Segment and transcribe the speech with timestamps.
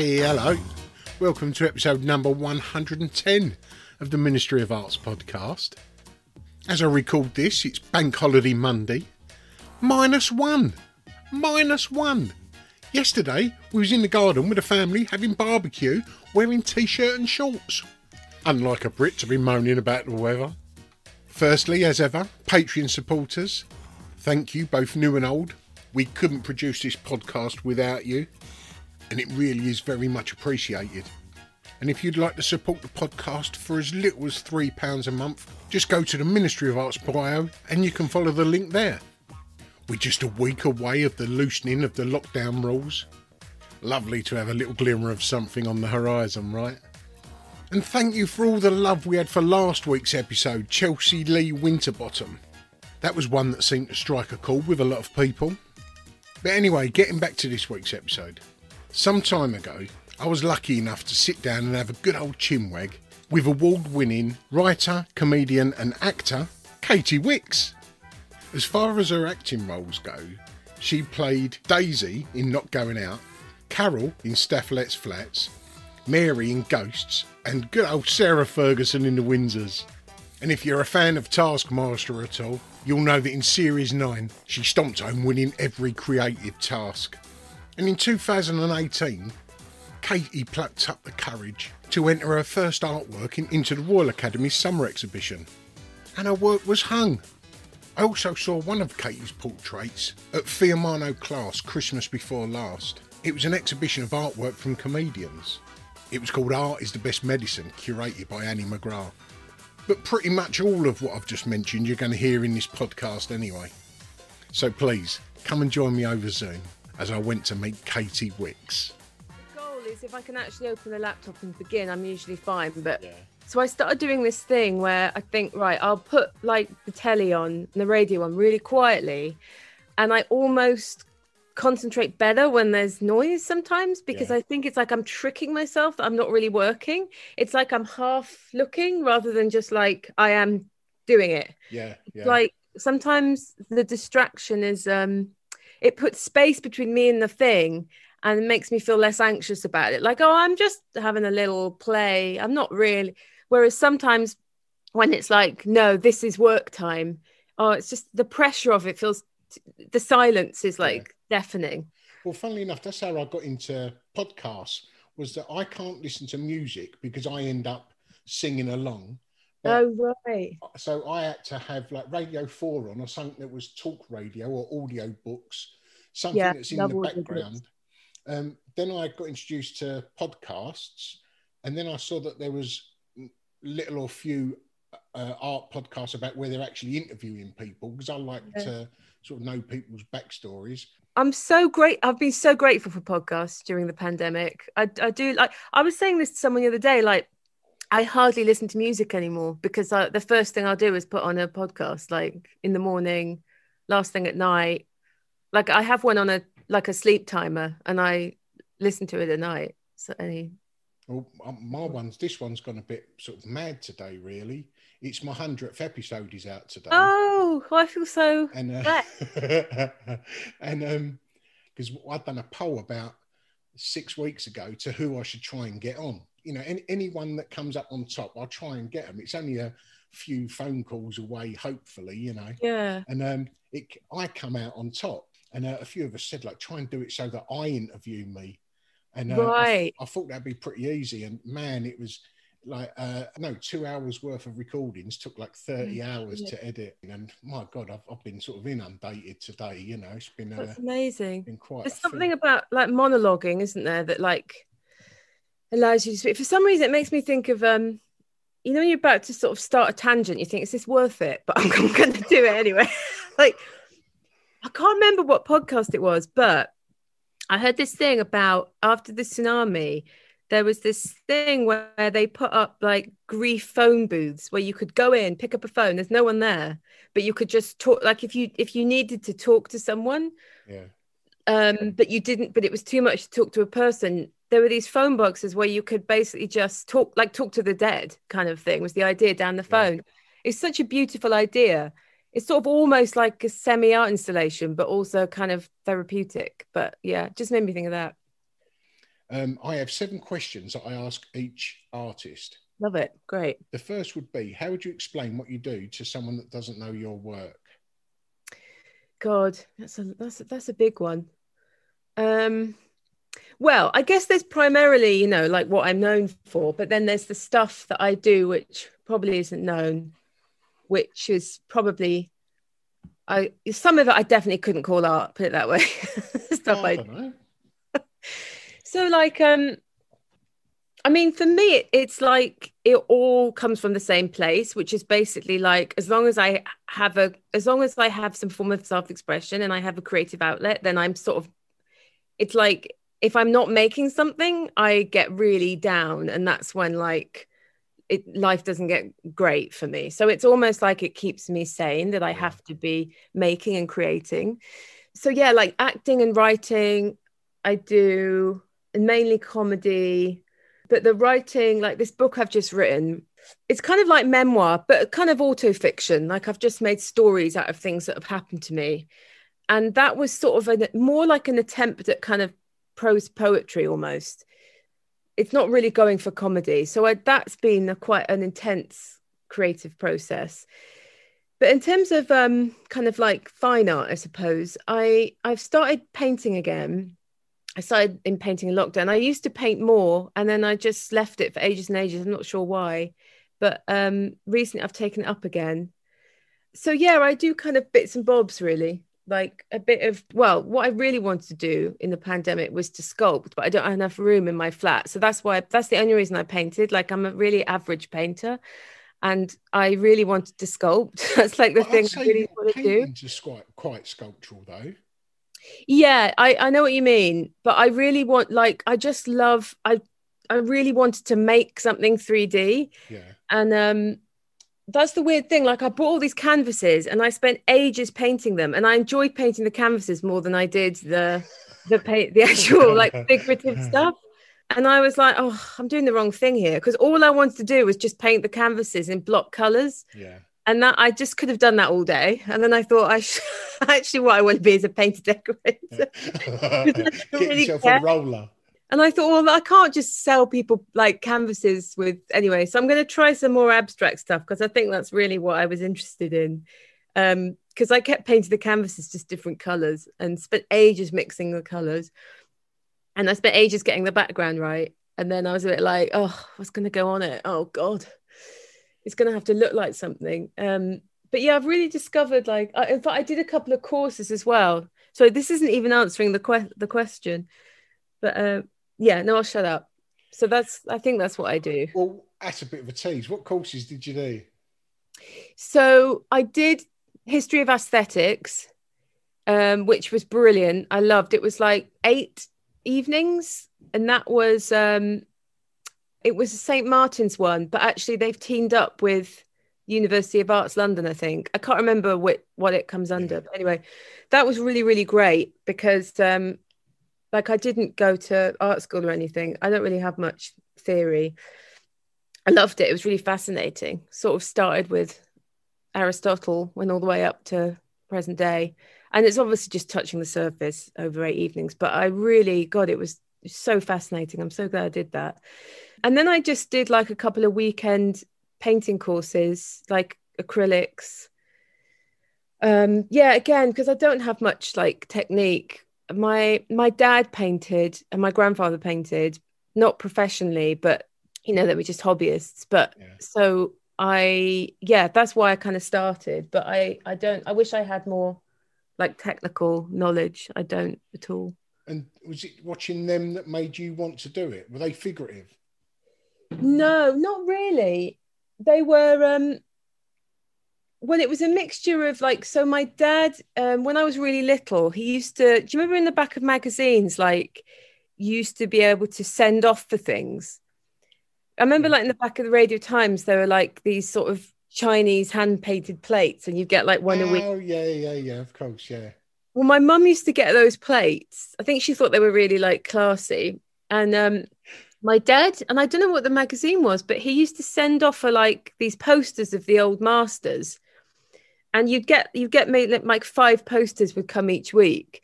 [0.00, 0.56] Hey, hello.
[1.18, 3.56] Welcome to episode number 110
[4.00, 5.74] of the Ministry of Arts podcast.
[6.66, 9.04] As I record this, it's Bank Holiday Monday.
[9.82, 10.72] Minus one.
[11.30, 12.32] Minus one.
[12.94, 16.00] Yesterday, we was in the garden with the family having barbecue,
[16.32, 17.82] wearing t-shirt and shorts.
[18.46, 20.54] Unlike a Brit to be moaning about the weather.
[21.26, 23.66] Firstly, as ever, Patreon supporters,
[24.16, 25.52] thank you, both new and old.
[25.92, 28.28] We couldn't produce this podcast without you,
[29.10, 31.04] and it really is very much appreciated.
[31.80, 35.50] And if you'd like to support the podcast for as little as £3 a month,
[35.70, 39.00] just go to the Ministry of Arts bio and you can follow the link there.
[39.88, 43.06] We're just a week away of the loosening of the lockdown rules.
[43.82, 46.78] Lovely to have a little glimmer of something on the horizon, right?
[47.72, 51.52] And thank you for all the love we had for last week's episode, Chelsea Lee
[51.52, 52.38] Winterbottom.
[53.00, 55.56] That was one that seemed to strike a chord with a lot of people.
[56.42, 58.40] But anyway, getting back to this week's episode.
[58.92, 59.86] Some time ago,
[60.18, 62.94] I was lucky enough to sit down and have a good old chinwag
[63.30, 66.48] with award winning writer, comedian, and actor
[66.80, 67.74] Katy Wix.
[68.52, 70.18] As far as her acting roles go,
[70.80, 73.20] she played Daisy in Not Going Out,
[73.68, 75.50] Carol in Stath Lets Flats,
[76.08, 79.84] Mary in Ghosts, and good old Sarah Ferguson in The Windsors.
[80.42, 84.30] And if you're a fan of Taskmaster at all, you'll know that in Series 9
[84.46, 87.16] she stomped home winning every creative task.
[87.80, 89.32] And in 2018,
[90.02, 94.54] Katie plucked up the courage to enter her first artwork in, into the Royal Academy's
[94.54, 95.46] summer exhibition.
[96.18, 97.22] And her work was hung.
[97.96, 103.00] I also saw one of Katie's portraits at Fiumano Clase Christmas Before Last.
[103.24, 105.60] It was an exhibition of artwork from comedians.
[106.10, 109.12] It was called Art is the Best Medicine, curated by Annie McGrath.
[109.88, 112.66] But pretty much all of what I've just mentioned you're going to hear in this
[112.66, 113.70] podcast anyway.
[114.52, 116.60] So please, come and join me over Zoom
[117.00, 118.92] as I went to meet Katy Wix.
[119.54, 122.72] The goal is if I can actually open the laptop and begin, I'm usually fine.
[122.76, 123.02] But
[123.46, 127.32] so I started doing this thing where I think, right, I'll put like the telly
[127.32, 129.36] on, and the radio on really quietly,
[129.96, 131.04] and I almost
[131.54, 134.36] concentrate better when there's noise sometimes because Yeah.
[134.36, 137.08] I think it's like I'm tricking myself that I'm not really working.
[137.36, 140.66] It's like I'm half looking rather than just like I am
[141.06, 142.24] doing it Yeah, yeah.
[142.24, 145.30] like sometimes the distraction is um
[145.80, 147.88] it puts space between me and the thing
[148.22, 151.30] and it makes me feel less anxious about it like oh i'm just having a
[151.30, 153.14] little play i'm not really
[153.48, 154.36] whereas sometimes
[154.92, 157.18] when it's like no this is work time
[157.58, 159.22] oh it's just the pressure of it feels
[159.92, 161.86] the silence is like deafening
[162.24, 164.82] Well, funnily enough, that's how I got into podcasts.
[165.16, 167.92] Was that I can't listen to music because I end up
[168.26, 169.18] singing along.
[169.62, 170.56] But- Oh right.
[170.76, 174.48] so I had to have like Radio 4 on or something that was talk radio
[174.48, 175.74] or audio books,
[176.12, 177.62] something Yeah, that's in the background.
[178.26, 181.16] Um, then I got introduced to podcasts,
[181.64, 182.82] and then I saw that there was
[183.62, 184.56] little or few
[185.14, 188.64] uh, art podcasts about where they're actually interviewing people because I like Yeah.
[188.64, 188.88] to
[189.22, 190.86] sort of know people's backstories.
[191.16, 191.98] I'm so great.
[192.02, 194.70] I've been so grateful for podcasts during the pandemic.
[194.76, 195.52] I, I do like.
[195.72, 197.02] I was saying this to someone the other day.
[197.02, 197.28] Like,
[197.90, 201.24] I hardly listen to music anymore because I, the first thing I'll do is put
[201.24, 203.42] on a podcast, like in the morning,
[203.88, 204.86] last thing at night.
[205.52, 208.34] Like I have one on a like a sleep timer, and I
[208.78, 209.74] listen to it at night.
[209.96, 210.52] So any
[211.08, 214.18] Well, um, my one's this one's gone a bit sort of mad today.
[214.18, 214.68] Really,
[215.02, 216.90] it's my hundredth episode is out today.
[216.92, 218.48] oh, I feel so.
[218.54, 219.02] and uh,
[220.60, 221.18] and um
[221.74, 223.14] because I'd done a poll about
[223.76, 226.20] six weeks ago to who I should try and get on.
[226.44, 229.20] You know, any, anyone that comes up on top, I'll try and get them.
[229.20, 229.72] It's only a
[230.12, 232.16] few phone calls away, hopefully.
[232.16, 233.02] You know, Yeah.
[233.08, 236.44] and um, it I come out on top, and uh, a few of us said
[236.44, 238.58] like try and do it so that I interview me,
[239.14, 239.94] and uh, I, Right.
[240.00, 241.24] I thought that'd be pretty easy.
[241.24, 242.20] And man, it was
[242.66, 246.50] like uh, no two hours worth of recordings took like 30 hours yeah.
[246.50, 250.28] to edit and my god I've, I've been sort of inundated today you know it's
[250.28, 251.40] been uh, That's amazing.
[251.40, 252.10] been quite There's thing.
[252.10, 254.66] something about like monologuing, isn't there, that like
[255.72, 256.36] allows you to speak.
[256.36, 258.00] For some reason, it makes me think of um,
[258.64, 260.86] you know, when you're about to sort of start a tangent, you think, is this
[260.86, 261.42] worth it?
[261.46, 262.88] But I'm, I'm going to do it anyway.
[263.38, 263.56] like,
[264.62, 266.72] I can't remember what podcast it was, but
[267.48, 270.04] I heard this thing about after the tsunami,
[270.50, 274.94] there was this thing where they put up like grief phone booths where you could
[274.94, 275.96] go in, pick up a phone.
[275.96, 276.80] There's no one there,
[277.14, 278.02] but you could just talk.
[278.04, 280.32] Like if you if you needed to talk to someone,
[280.68, 280.86] yeah
[281.46, 284.30] um, but you didn't, but it was too much to talk to a person.
[284.50, 287.74] There were these phone boxes where you could basically just talk, like talk to the
[287.74, 289.68] dead kind of thing was the idea down the Yeah.
[289.68, 290.00] phone.
[290.44, 291.92] It's such a beautiful idea.
[292.32, 296.66] It's sort of almost like a semi art installation, but also kind of therapeutic.
[296.72, 298.14] But yeah, just made me think of that.
[299.30, 303.12] um, I have seven questions that I ask each artist Love it.
[303.26, 303.58] Great.
[303.72, 306.78] the first would be how would you explain what you do to someone that doesn't
[306.78, 307.59] know your work
[309.20, 311.26] God, that's a that's a, that's a big one.
[312.16, 312.74] Um,
[313.58, 317.26] well, I guess there's primarily, you know, like what I'm known for, but then there's
[317.26, 320.12] the stuff that I do which probably isn't known,
[320.88, 322.30] which is probably
[323.28, 325.80] I some of it I definitely couldn't call art, put it that way.
[326.52, 327.32] stuff I
[327.94, 328.00] I
[328.84, 329.76] so like um
[331.04, 335.02] I mean for me it's like it all comes from the same place which is
[335.02, 338.72] basically like as long as I have a as long as I have some form
[338.72, 341.50] of self-expression and I have a creative outlet then I'm sort of
[342.38, 346.28] it's like if I'm not making something I get really down.
[346.28, 347.48] And that's when like
[348.08, 350.10] it life doesn't get great for me.
[350.10, 353.88] So it's almost like it keeps me sane that I have to be making and
[353.88, 354.60] creating.
[355.14, 357.16] So yeah like acting and writing
[357.64, 358.62] I do
[358.94, 360.44] and mainly comedy,
[360.90, 363.22] but the writing, like this book I've just written,
[363.68, 366.28] it's kind of like memoir, but kind of auto fiction.
[366.28, 369.06] Like I've just made stories out of things that have happened to me.
[369.68, 372.52] And that was sort of a, more like an attempt at kind of
[372.96, 374.44] prose poetry almost.
[375.36, 376.84] It's not really going for comedy.
[376.84, 380.66] So I, that's been a, quite an intense creative process.
[381.60, 386.12] But in terms of um, kind of like fine art, I suppose, I, I've started
[386.12, 387.16] painting again.
[387.76, 389.08] I started in painting in lockdown.
[389.08, 392.22] I used to paint more and then I just left it for ages and ages.
[392.22, 393.12] I'm not sure why.
[393.60, 395.90] But um recently I've taken it up again.
[396.74, 399.04] So yeah, I do kind of bits and bobs really.
[399.26, 402.90] Like a bit of well, what I really wanted to do in the pandemic was
[402.90, 405.08] to sculpt, but I don't have enough room in my flat.
[405.08, 406.90] So that's why that's the only reason I painted.
[406.90, 408.58] Like I'm a really average painter
[409.22, 411.34] and I really wanted to sculpt.
[411.36, 412.82] that's like the I'd thing I really want to do.
[412.82, 414.94] painting's just quite quite sculptural though
[415.86, 419.74] Yeah, I, I know what you mean, but I really want like I just love
[419.84, 420.00] I
[420.48, 423.18] I really wanted to make something 3D yeah.
[423.50, 424.18] And um
[424.88, 428.56] that's the weird thing like I bought all these canvases and I spent ages painting
[428.56, 431.44] them and I enjoyed painting the canvases more than I did the
[431.88, 434.14] the paint the actual like figurative stuff.
[434.70, 437.56] And I was like oh I'm doing the wrong thing here because all I wanted
[437.58, 440.04] to do was just paint the canvases in block colors.
[440.14, 443.10] Yeah and that I just could have done that all day and then I thought
[443.10, 443.42] I should,
[443.88, 447.96] actually what I want to be is a painter decorator get really yourself care.
[447.98, 448.48] a roller
[448.90, 452.66] And I thought, well, I can't just sell people like canvases with anyway.
[452.66, 455.56] So I'm going to try some more abstract stuff because I think that's really what
[455.56, 456.66] I was interested in.
[457.14, 461.62] Um, because I kept painting the canvases just different colors and spent ages mixing the
[461.62, 462.10] colors.
[463.14, 464.92] And I spent ages getting the background right.
[465.16, 467.42] And then I was a bit like, oh, what's going to go on it?
[467.44, 468.04] Oh God,
[469.10, 470.50] it's going to have to look like something.
[470.56, 471.00] Um,
[471.32, 474.30] but yeah, I've really discovered like, I, in fact, I did a couple of courses
[474.30, 474.86] as well.
[475.14, 477.48] So this isn't even answering the que- the question,
[478.20, 478.62] but uh,
[478.98, 479.90] yeah, no, I'll shut up.
[480.30, 481.88] So that's, I think that's what I do.
[481.92, 483.28] Well, that's a bit of a tease.
[483.28, 484.42] What courses did you do?
[485.56, 486.82] So I did
[487.26, 488.68] history of aesthetics,
[489.48, 490.86] um, which was brilliant.
[490.92, 491.42] I loved it.
[491.42, 492.46] Was like eight
[492.84, 495.22] evenings, and that was um,
[496.22, 499.44] it was a St Martin's one, but actually they've teamed up with
[499.86, 501.06] University of Arts London.
[501.06, 503.82] I think I can't remember what what it comes under, but anyway,
[504.30, 506.58] that was really really great because um,
[507.32, 509.56] like I didn't go to art school or anything.
[509.62, 511.34] I don't really have much theory.
[512.46, 512.88] I loved it.
[512.88, 514.02] It was really fascinating.
[514.10, 515.20] Sort of started with
[515.94, 518.74] Aristotle, went all the way up to present day.
[519.12, 521.74] And it's obviously just touching the surface over eight evenings.
[521.74, 524.40] But I really, God, it was so fascinating.
[524.40, 525.38] I'm so glad I did that.
[526.02, 528.22] And then I just did like a couple of weekend
[528.60, 531.28] painting courses, like acrylics.
[532.62, 535.84] Um, yeah, again, because I don't have much like technique.
[536.12, 539.38] My my dad painted and my grandfather painted,
[539.74, 541.08] not professionally, but
[541.44, 542.66] you know, they were just hobbyists.
[542.68, 543.06] But Yeah.
[543.20, 546.50] so I yeah, that's why I kind of started.
[546.50, 548.40] But I I don't I wish I had more
[548.98, 550.48] like technical knowledge.
[550.54, 551.54] I don't at all.
[551.90, 554.70] And was it watching them that made you want to do it?
[554.70, 555.52] Were they figurative?
[556.52, 558.16] No, not really.
[558.64, 559.58] They were um
[561.00, 564.42] well, it was a mixture of like so my dad, um, when I was really
[564.42, 567.64] little, he used to do you remember in the back of magazines, like
[568.16, 570.60] you used to be able to send off for things?
[571.58, 574.30] I remember like in the back of the Radio Times, there were like these sort
[574.30, 577.42] of Chinese hand painted plates, and you get like one a week.
[577.44, 578.40] Oh yeah, yeah, yeah.
[578.40, 579.10] Of course, yeah.
[579.54, 581.54] Well, my mum used to get those plates.
[581.58, 583.60] I think she thought they were really like classy.
[583.90, 584.44] And um,
[585.02, 588.02] my dad, and I don't know what the magazine was, but he used to send
[588.02, 590.78] off for like these posters of the old masters.
[591.74, 595.22] And you'd get you'd get made like five posters would come each week.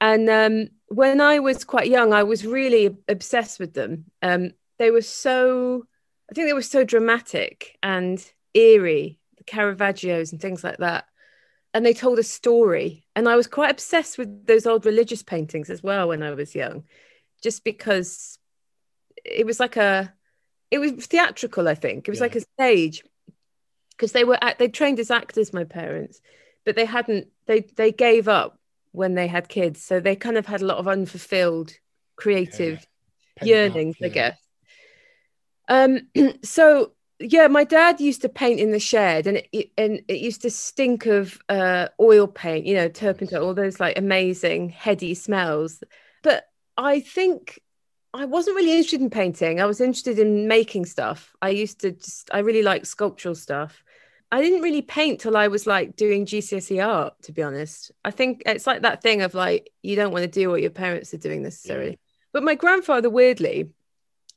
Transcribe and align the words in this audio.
And 0.00 0.28
um, 0.28 0.68
when 0.88 1.20
I 1.20 1.38
was 1.38 1.64
quite 1.64 1.88
young, 1.88 2.12
I 2.12 2.24
was 2.24 2.46
really 2.46 2.96
obsessed 3.08 3.58
with 3.58 3.74
them. 3.74 4.04
Um, 4.22 4.52
they 4.78 4.90
were 4.90 5.02
so, 5.02 5.86
I 6.30 6.34
think 6.34 6.48
they 6.48 6.52
were 6.52 6.62
so 6.62 6.84
dramatic 6.84 7.78
and 7.82 8.24
eerie, 8.54 9.18
the 9.38 9.44
Caravaggios 9.44 10.32
and 10.32 10.40
things 10.40 10.64
like 10.64 10.78
that 10.78 11.06
and 11.74 11.84
they 11.84 11.92
told 11.92 12.18
a 12.18 12.22
story. 12.22 13.04
And 13.16 13.28
i 13.28 13.36
was 13.36 13.46
quite 13.46 13.70
obsessed 13.70 14.16
with 14.18 14.46
those 14.46 14.66
old 14.66 14.86
religious 14.86 15.22
paintings 15.22 15.70
as 15.70 15.82
well 15.82 16.08
when 16.08 16.22
i 16.22 16.30
was 16.30 16.54
young 16.54 16.84
just 17.42 17.64
because 17.64 18.38
it 19.24 19.44
was 19.46 19.60
like 19.60 19.76
a 19.76 20.12
it 20.70 20.78
was 20.78 20.92
theatrical 21.06 21.68
i 21.68 21.74
think. 21.74 22.08
It 22.08 22.10
was 22.10 22.20
Yeah. 22.20 22.24
like 22.24 22.36
a 22.36 22.40
stage 22.40 23.04
because 23.90 24.12
they 24.12 24.24
were 24.24 24.38
they 24.58 24.68
trained 24.68 24.98
as 25.00 25.10
actors 25.10 25.52
my 25.52 25.64
parents 25.64 26.20
but 26.64 26.76
they 26.76 26.86
hadn't 26.86 27.28
they 27.46 27.60
they 27.76 27.92
gave 27.92 28.28
up 28.28 28.58
when 28.94 29.14
they 29.14 29.26
had 29.26 29.48
kids. 29.48 29.82
So 29.82 29.98
they 29.98 30.14
kind 30.14 30.38
of 30.38 30.46
had 30.46 30.62
a 30.62 30.66
lot 30.66 30.78
of 30.78 30.86
unfulfilled 30.86 31.72
creative 32.16 32.86
Pent 33.36 33.42
up, 33.42 33.46
yearnings, 33.48 33.96
I 34.02 34.08
guess. 34.08 34.38
Um, 35.68 36.08
so 36.44 36.92
yeah, 37.24 37.48
my 37.48 37.64
dad 37.64 38.00
used 38.00 38.22
to 38.22 38.28
paint 38.28 38.60
in 38.60 38.70
the 38.70 38.78
shed, 38.78 39.26
and 39.26 39.42
it 39.52 39.70
and 39.78 40.02
it 40.08 40.20
used 40.20 40.42
to 40.42 40.50
stink 40.50 41.06
of 41.06 41.40
uh, 41.48 41.88
oil 42.00 42.26
paint, 42.26 42.66
you 42.66 42.74
know, 42.74 42.88
turpentine, 42.88 43.40
all 43.40 43.54
those 43.54 43.80
like 43.80 43.98
amazing 43.98 44.68
heady 44.68 45.14
smells. 45.14 45.82
But 46.22 46.44
I 46.76 47.00
think 47.00 47.60
I 48.12 48.26
wasn't 48.26 48.56
really 48.56 48.72
interested 48.72 49.00
in 49.00 49.10
painting. 49.10 49.60
I 49.60 49.66
was 49.66 49.80
interested 49.80 50.18
in 50.18 50.48
making 50.48 50.86
stuff. 50.86 51.34
I 51.40 51.48
used 51.50 51.80
to 51.80 51.92
just 51.92 52.30
I 52.32 52.40
really 52.40 52.62
like 52.62 52.84
sculptural 52.86 53.34
stuff. 53.34 53.82
I 54.30 54.42
didn't 54.42 54.62
really 54.62 54.82
paint 54.82 55.20
till 55.20 55.36
I 55.36 55.48
was 55.48 55.66
like 55.66 55.96
doing 55.96 56.26
GCSE 56.26 56.84
art, 56.84 57.14
to 57.22 57.32
be 57.32 57.42
honest. 57.42 57.92
I 58.04 58.10
think 58.10 58.42
it's 58.44 58.66
like 58.66 58.82
that 58.82 59.02
thing 59.02 59.22
of 59.22 59.34
like 59.34 59.70
you 59.82 59.96
don't 59.96 60.12
want 60.12 60.24
to 60.24 60.30
do 60.30 60.50
what 60.50 60.60
your 60.60 60.70
parents 60.70 61.14
are 61.14 61.18
doing 61.18 61.42
necessarily. 61.42 61.98
But 62.32 62.42
my 62.42 62.54
grandfather, 62.54 63.08
weirdly, 63.08 63.70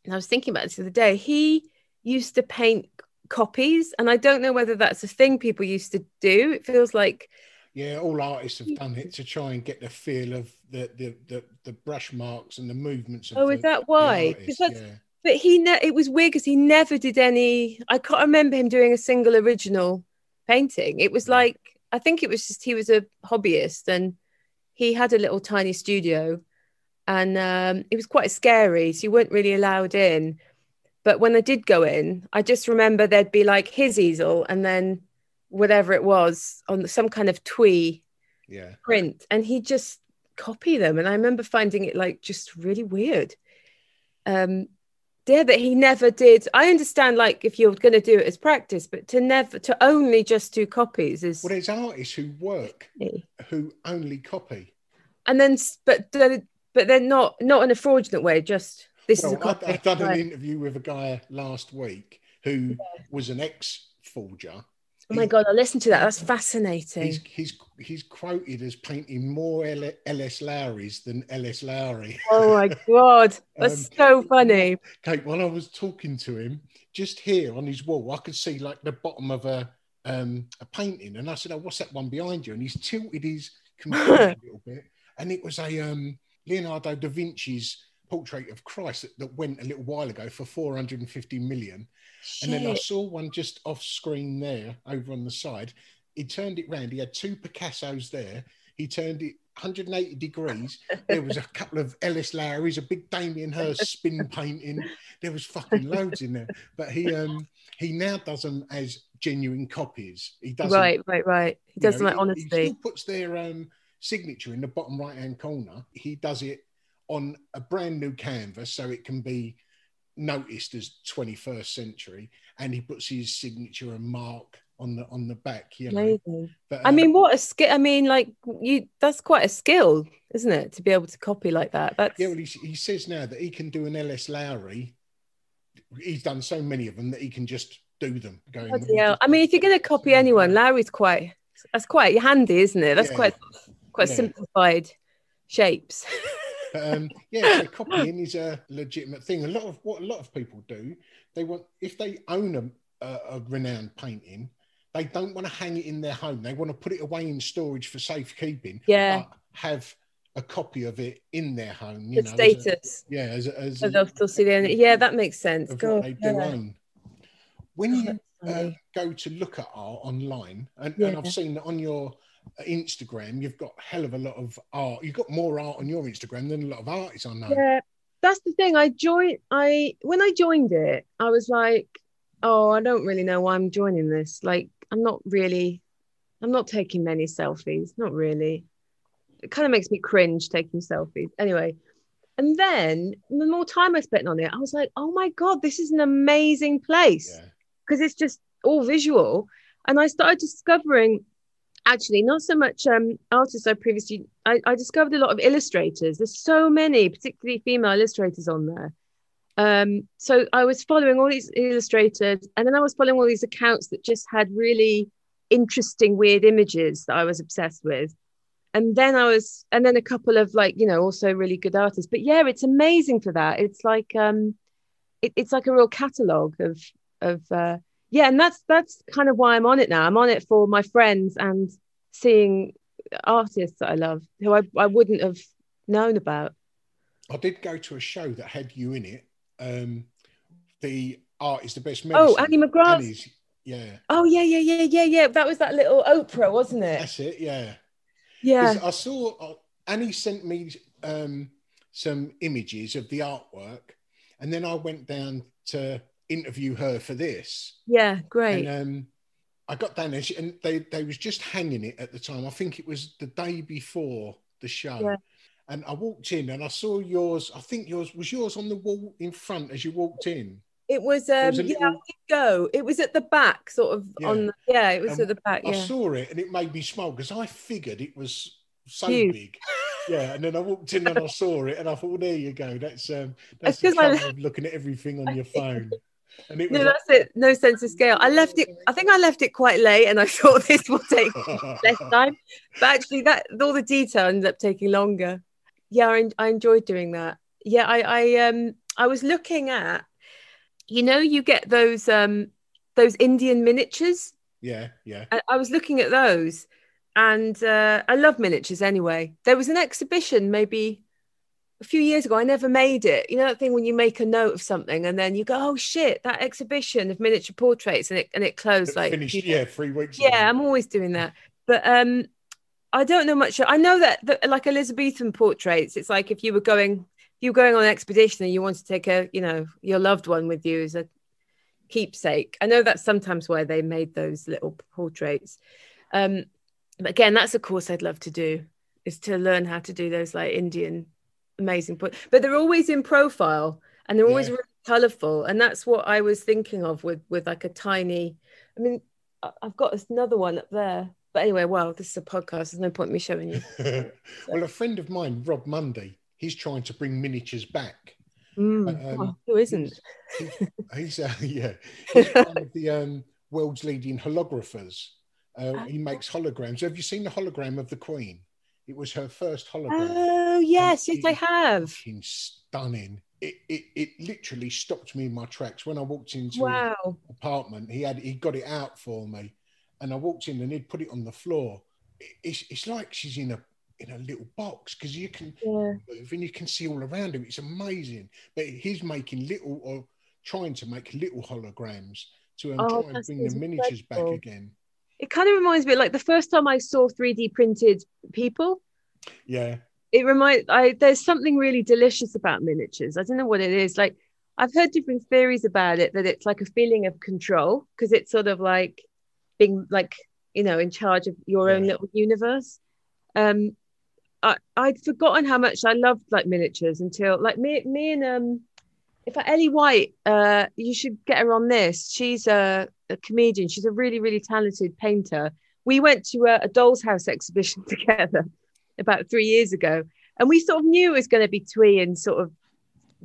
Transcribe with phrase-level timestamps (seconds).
[0.06, 1.70] and I was thinking about this the other day, he
[2.08, 2.90] used to paint
[3.30, 3.94] copies.
[4.00, 6.52] And I don't know whether that's a thing people used to do.
[6.54, 7.30] It feels like,
[7.74, 11.16] Yeah, all artists have done it to try and get the feel of the the
[11.28, 13.32] the, the brush marks and the movements.
[13.32, 14.34] Of Oh, the, is that why?
[14.34, 14.46] why?
[14.46, 14.96] 'Cause yeah.
[15.24, 18.70] but he, ne- it was weird because he never did any, I can't remember him
[18.70, 20.04] doing a single original
[20.48, 21.00] painting.
[21.00, 21.60] It was like,
[21.92, 24.16] I think it was just he was a hobbyist and
[24.74, 26.42] he had a little tiny studio
[27.08, 28.94] and um, it was quite scary.
[28.94, 30.40] So you weren't really allowed in.
[31.08, 34.66] But when I did go in, I just remember there'd be like his easel and
[34.66, 35.04] then
[35.48, 38.04] whatever it was on some kind of twee
[38.50, 38.72] yeah.
[38.84, 40.02] print and he just
[40.36, 43.34] copy them and i remember finding it like just really weird
[44.26, 44.68] um
[45.28, 48.38] yeah that he never did i understand like if you're going to do it as
[48.38, 52.90] practice but to never to only just do copies is Well, there's artists who work
[53.48, 54.74] who only copy.
[55.26, 59.38] and then but but they're not not in a fraudulent way just this is a
[59.38, 62.76] Well, I, copy I've done an interview with a guy last week who
[63.12, 64.54] was an ex forger.
[65.10, 69.30] oh my god i listened to that that's fascinating He's, he's he's quoted as painting
[69.34, 70.42] more L- L.S.
[70.42, 71.64] Lowry's than L.S.
[71.64, 72.20] Lowry.
[72.32, 76.62] oh my god that's Um, so funny Kate, while I was talking to him,
[76.94, 79.70] just here on his wall, I could see like the bottom of a
[80.06, 83.24] um, a painting, and I said, "Oh, what's that one behind you?" And he's tilted
[83.26, 84.86] his computer a little bit,
[85.18, 87.78] and it was a um, Leonardo da Vinci's
[88.10, 91.88] portrait of Christ that, that went a little while ago for 450 million.
[92.44, 95.74] And then I saw one just off screen there over on the side.
[96.16, 96.92] He turned it round.
[96.92, 98.44] He had two Picassos there.
[98.76, 100.80] he turned it 180 degrees.
[101.08, 102.34] There was a couple of L.S.
[102.34, 104.84] Lowrys, a big Damien Hirst spin painting.
[105.22, 106.48] There was fucking loads in there.
[106.76, 107.48] But he um
[107.80, 110.34] he now does them as genuine copies.
[110.42, 111.58] He doesn't Right, right, right.
[111.74, 112.44] He does them know, like he- honesty.
[112.44, 115.84] He still puts their um, signature in the bottom right hand corner.
[115.92, 116.64] He does it
[117.08, 119.56] on a brand new canvas so it can be
[120.16, 125.36] noticed as 21st century, and he puts his signature and mark on the on the
[125.36, 125.80] back.
[125.80, 127.72] You know, but, I um, mean, what a skill!
[127.72, 128.30] I mean, like
[128.62, 131.96] you, that's quite a skill, isn't it, to be able to copy like that?
[131.98, 132.28] That's yeah.
[132.28, 134.96] Well, he, he says now that he can do an LS Lowry.
[136.02, 138.42] He's done so many of them that he can just do them.
[138.52, 139.18] Going, hell.
[139.22, 141.34] I mean, if you're going to copy anyone, Larry's quite
[141.72, 142.96] that's quite handy, isn't it?
[142.96, 143.16] That's Yeah.
[143.16, 143.36] quite
[143.94, 144.16] quite Yeah.
[144.16, 144.92] simplified
[145.48, 146.06] shapes.
[146.74, 149.46] But um, yeah, so copying is a legitimate thing.
[149.46, 150.96] A lot of what a lot of people do,
[151.34, 152.56] they want if they own
[153.02, 154.50] a, a, a renowned painting,
[154.94, 156.42] they don't want to hang it in their home.
[156.42, 158.82] They want to put it away in storage for safekeeping.
[158.88, 159.20] Yeah.
[159.20, 159.96] but have
[160.36, 162.10] a copy of it in their home.
[162.10, 163.06] the You know, as a- status.
[163.10, 164.68] yeah, as a, as they'll still see the end.
[164.70, 165.74] Yeah, that makes sense.
[165.74, 166.76] God, they do own.
[167.76, 171.80] When you uh, go to look at art online, and, and I've seen that on
[171.80, 172.14] your
[172.68, 175.04] Instagram, you've got a hell of a lot of art.
[175.04, 177.50] You've got more art on your Instagram than a lot of artists I know.
[177.50, 177.80] Yeah,
[178.22, 178.76] that's the thing.
[178.76, 179.38] I joined.
[179.52, 181.88] I when I joined it, I was like,
[182.44, 184.44] oh, I don't really know why I'm joining this.
[184.44, 185.82] Like, I'm not really.
[186.42, 187.92] I'm not taking many selfies.
[187.98, 188.66] Not really.
[189.42, 191.30] It kind of makes me cringe taking selfies.
[191.40, 191.76] Anyway,
[192.38, 195.62] and then the more time I spent on it, I was like, oh my god,
[195.62, 197.46] this is an amazing place Yeah.
[197.88, 199.48] because it's just all visual.
[199.88, 201.26] And I started discovering
[201.88, 206.18] actually not so much um, artists I previously I, I discovered a lot of illustrators.
[206.18, 208.94] There's so many, particularly female illustrators on there.
[209.58, 213.44] Um, so I was following all these illustrators, and then I was following all these
[213.44, 215.10] accounts that just had really
[215.50, 218.14] interesting, weird images that I was obsessed with.
[218.74, 221.76] And then I was, and then a couple of like, you know, also really good
[221.76, 222.10] artists.
[222.10, 223.60] But yeah, it's amazing for that.
[223.60, 224.56] It's like um
[225.22, 226.80] it, it's like a real catalogue of
[227.22, 227.78] of uh
[228.10, 230.04] yeah, and that's that's kind of why I'm on it now.
[230.06, 231.70] I'm on it for my friends and
[232.12, 232.74] seeing
[233.24, 235.38] artists that I love who I, I wouldn't have
[235.88, 236.54] known about.
[237.30, 239.26] I did go to a show that had you in it.
[239.60, 240.06] Um,
[240.82, 242.36] the art is the best medicine.
[242.38, 242.96] Oh, Annie McGrath.
[242.96, 243.30] Annie's-
[243.64, 245.28] yeah, Oh yeah, yeah, yeah, yeah, yeah.
[245.28, 247.00] That was that little Oprah, wasn't it?
[247.00, 247.38] that's it.
[247.42, 247.74] Yeah,
[248.42, 248.80] Yeah.
[248.82, 250.72] I saw uh, Annie sent me
[251.04, 251.50] um,
[251.92, 253.96] some images of the artwork,
[254.40, 257.80] and then I went down to interview her for this.
[257.88, 258.66] Yeah, great.
[258.66, 259.08] And um,
[259.68, 262.46] I got down there, and they they was just hanging it at the time.
[262.46, 265.00] I think it was the day before the show.
[265.02, 265.16] Yeah.
[265.70, 267.52] And I walked in and I saw yours.
[267.54, 270.62] I think yours was yours on the wall in front as you walked in.
[270.88, 272.70] It was um was yeah, little- I did go.
[272.74, 274.28] It was at the back, sort of Yeah.
[274.30, 275.72] on the, yeah, it was Um, at the back, Yeah.
[275.72, 279.34] I saw it and it made me smile because I figured it was so Huge.
[279.34, 279.58] big.
[280.08, 282.38] Yeah, and then I walked in and I saw it and I thought, well, there
[282.38, 282.78] you go.
[282.78, 285.92] That's um, that's It's the 'cause I- trouble of looking at everything on your phone.
[286.50, 287.32] And it was No, like, that's it.
[287.36, 288.18] No sense of scale.
[288.20, 288.70] I left it.
[288.88, 291.34] I think I left it quite late, and I thought this will take
[291.84, 292.38] less time.
[292.80, 295.42] But actually, that all the detail ended up taking longer.
[295.90, 297.38] Yeah, I, I enjoyed doing that.
[297.66, 300.06] Yeah, I, I um I was looking at,
[300.88, 302.48] you know, you get those um
[302.96, 304.34] those Indian miniatures.
[304.62, 305.26] yeah, yeah.
[305.32, 306.68] I, I was looking at those,
[307.16, 309.34] and uh, I love miniatures anyway.
[309.44, 311.04] There was an exhibition maybe
[311.80, 312.36] a few years ago.
[312.36, 313.30] I never made it.
[313.30, 315.58] You know that thing when you make a note of something and then you go,
[315.60, 319.42] "Oh shit, that exhibition of miniature portraits," and it and it closed like Finished, you-
[319.46, 320.28] yeah, three weeks ago.
[320.30, 320.50] yeah.
[320.50, 321.34] I'm always doing that,
[321.66, 322.26] but um,
[322.94, 323.60] I don't know much.
[323.66, 327.52] I know that, that like Elizabethan portraits, it's like if you were going if you
[327.52, 330.28] were going on an expedition and you want to take a you know your loved
[330.28, 331.08] one with you as a
[331.90, 332.58] keepsake.
[332.60, 335.58] I know that's sometimes why they made those little portraits.
[336.12, 336.46] Um,
[337.00, 338.66] but again, that's a course I'd love to do
[339.06, 341.06] is to learn how to do those like Indian
[341.60, 344.54] amazing put but they're always in profile and they're always Yeah.
[344.54, 348.38] really colorful and that's what I was thinking of with with like a tiny
[348.78, 349.02] I mean
[349.62, 352.90] I've got another one up there but anyway well this is a podcast there's no
[352.90, 353.62] point me showing you
[354.48, 358.16] well, a friend of mine, Rob Munday, he's trying to bring miniatures back.
[358.58, 359.94] Mm, Um, oh, who isn't
[360.40, 360.52] He's,
[360.96, 361.74] he's uh, yeah,
[362.14, 365.10] he's one of the um, world's leading holographers.
[365.58, 366.82] Uh, he makes holograms.
[366.82, 368.40] Have you seen the hologram of the Queen?
[368.88, 369.92] It was her first hologram.
[370.16, 373.22] oh yes yes I have Fucking stunning.
[373.42, 377.18] It, it it literally stopped me in my tracks when I walked into his wow
[377.30, 377.92] apartment.
[377.92, 379.54] He had he got it out for me,
[380.02, 381.82] and I walked in and he'd put it on the floor.
[382.20, 383.62] It- It's it's like she's in a
[384.00, 387.36] in a little box because you can yeah move and you can see all around
[387.36, 387.44] him.
[387.44, 388.30] It's amazing.
[388.56, 390.06] But he's making little or
[390.44, 392.24] trying to make little holograms
[392.60, 394.72] to um, Oh, try and bring the miniatures back again.
[395.20, 398.04] It kind of reminds me like the first time I saw 3D printed
[398.34, 398.82] people.
[399.46, 399.78] Yeah.
[400.12, 403.18] It reminds I there's something really delicious about miniatures.
[403.18, 403.98] I don't know what it is.
[403.98, 404.16] Like
[404.58, 408.32] I've heard different theories about it that it's like a feeling of control because it's
[408.32, 409.02] sort of like
[409.60, 410.16] being like
[410.54, 412.80] you know in charge of your own little universe.
[413.36, 413.76] Um,
[414.42, 418.62] I I'd forgotten how much I loved like miniatures until like me me and um
[419.34, 422.10] fact Ellie White uh you should get her on this.
[422.12, 423.68] She's a, a comedian.
[423.68, 425.52] She's a really really talented painter.
[425.86, 428.46] We went to a, a doll's house exhibition together
[429.00, 430.04] about three years ago,
[430.40, 432.52] and we sort of knew it was going to be twee and sort of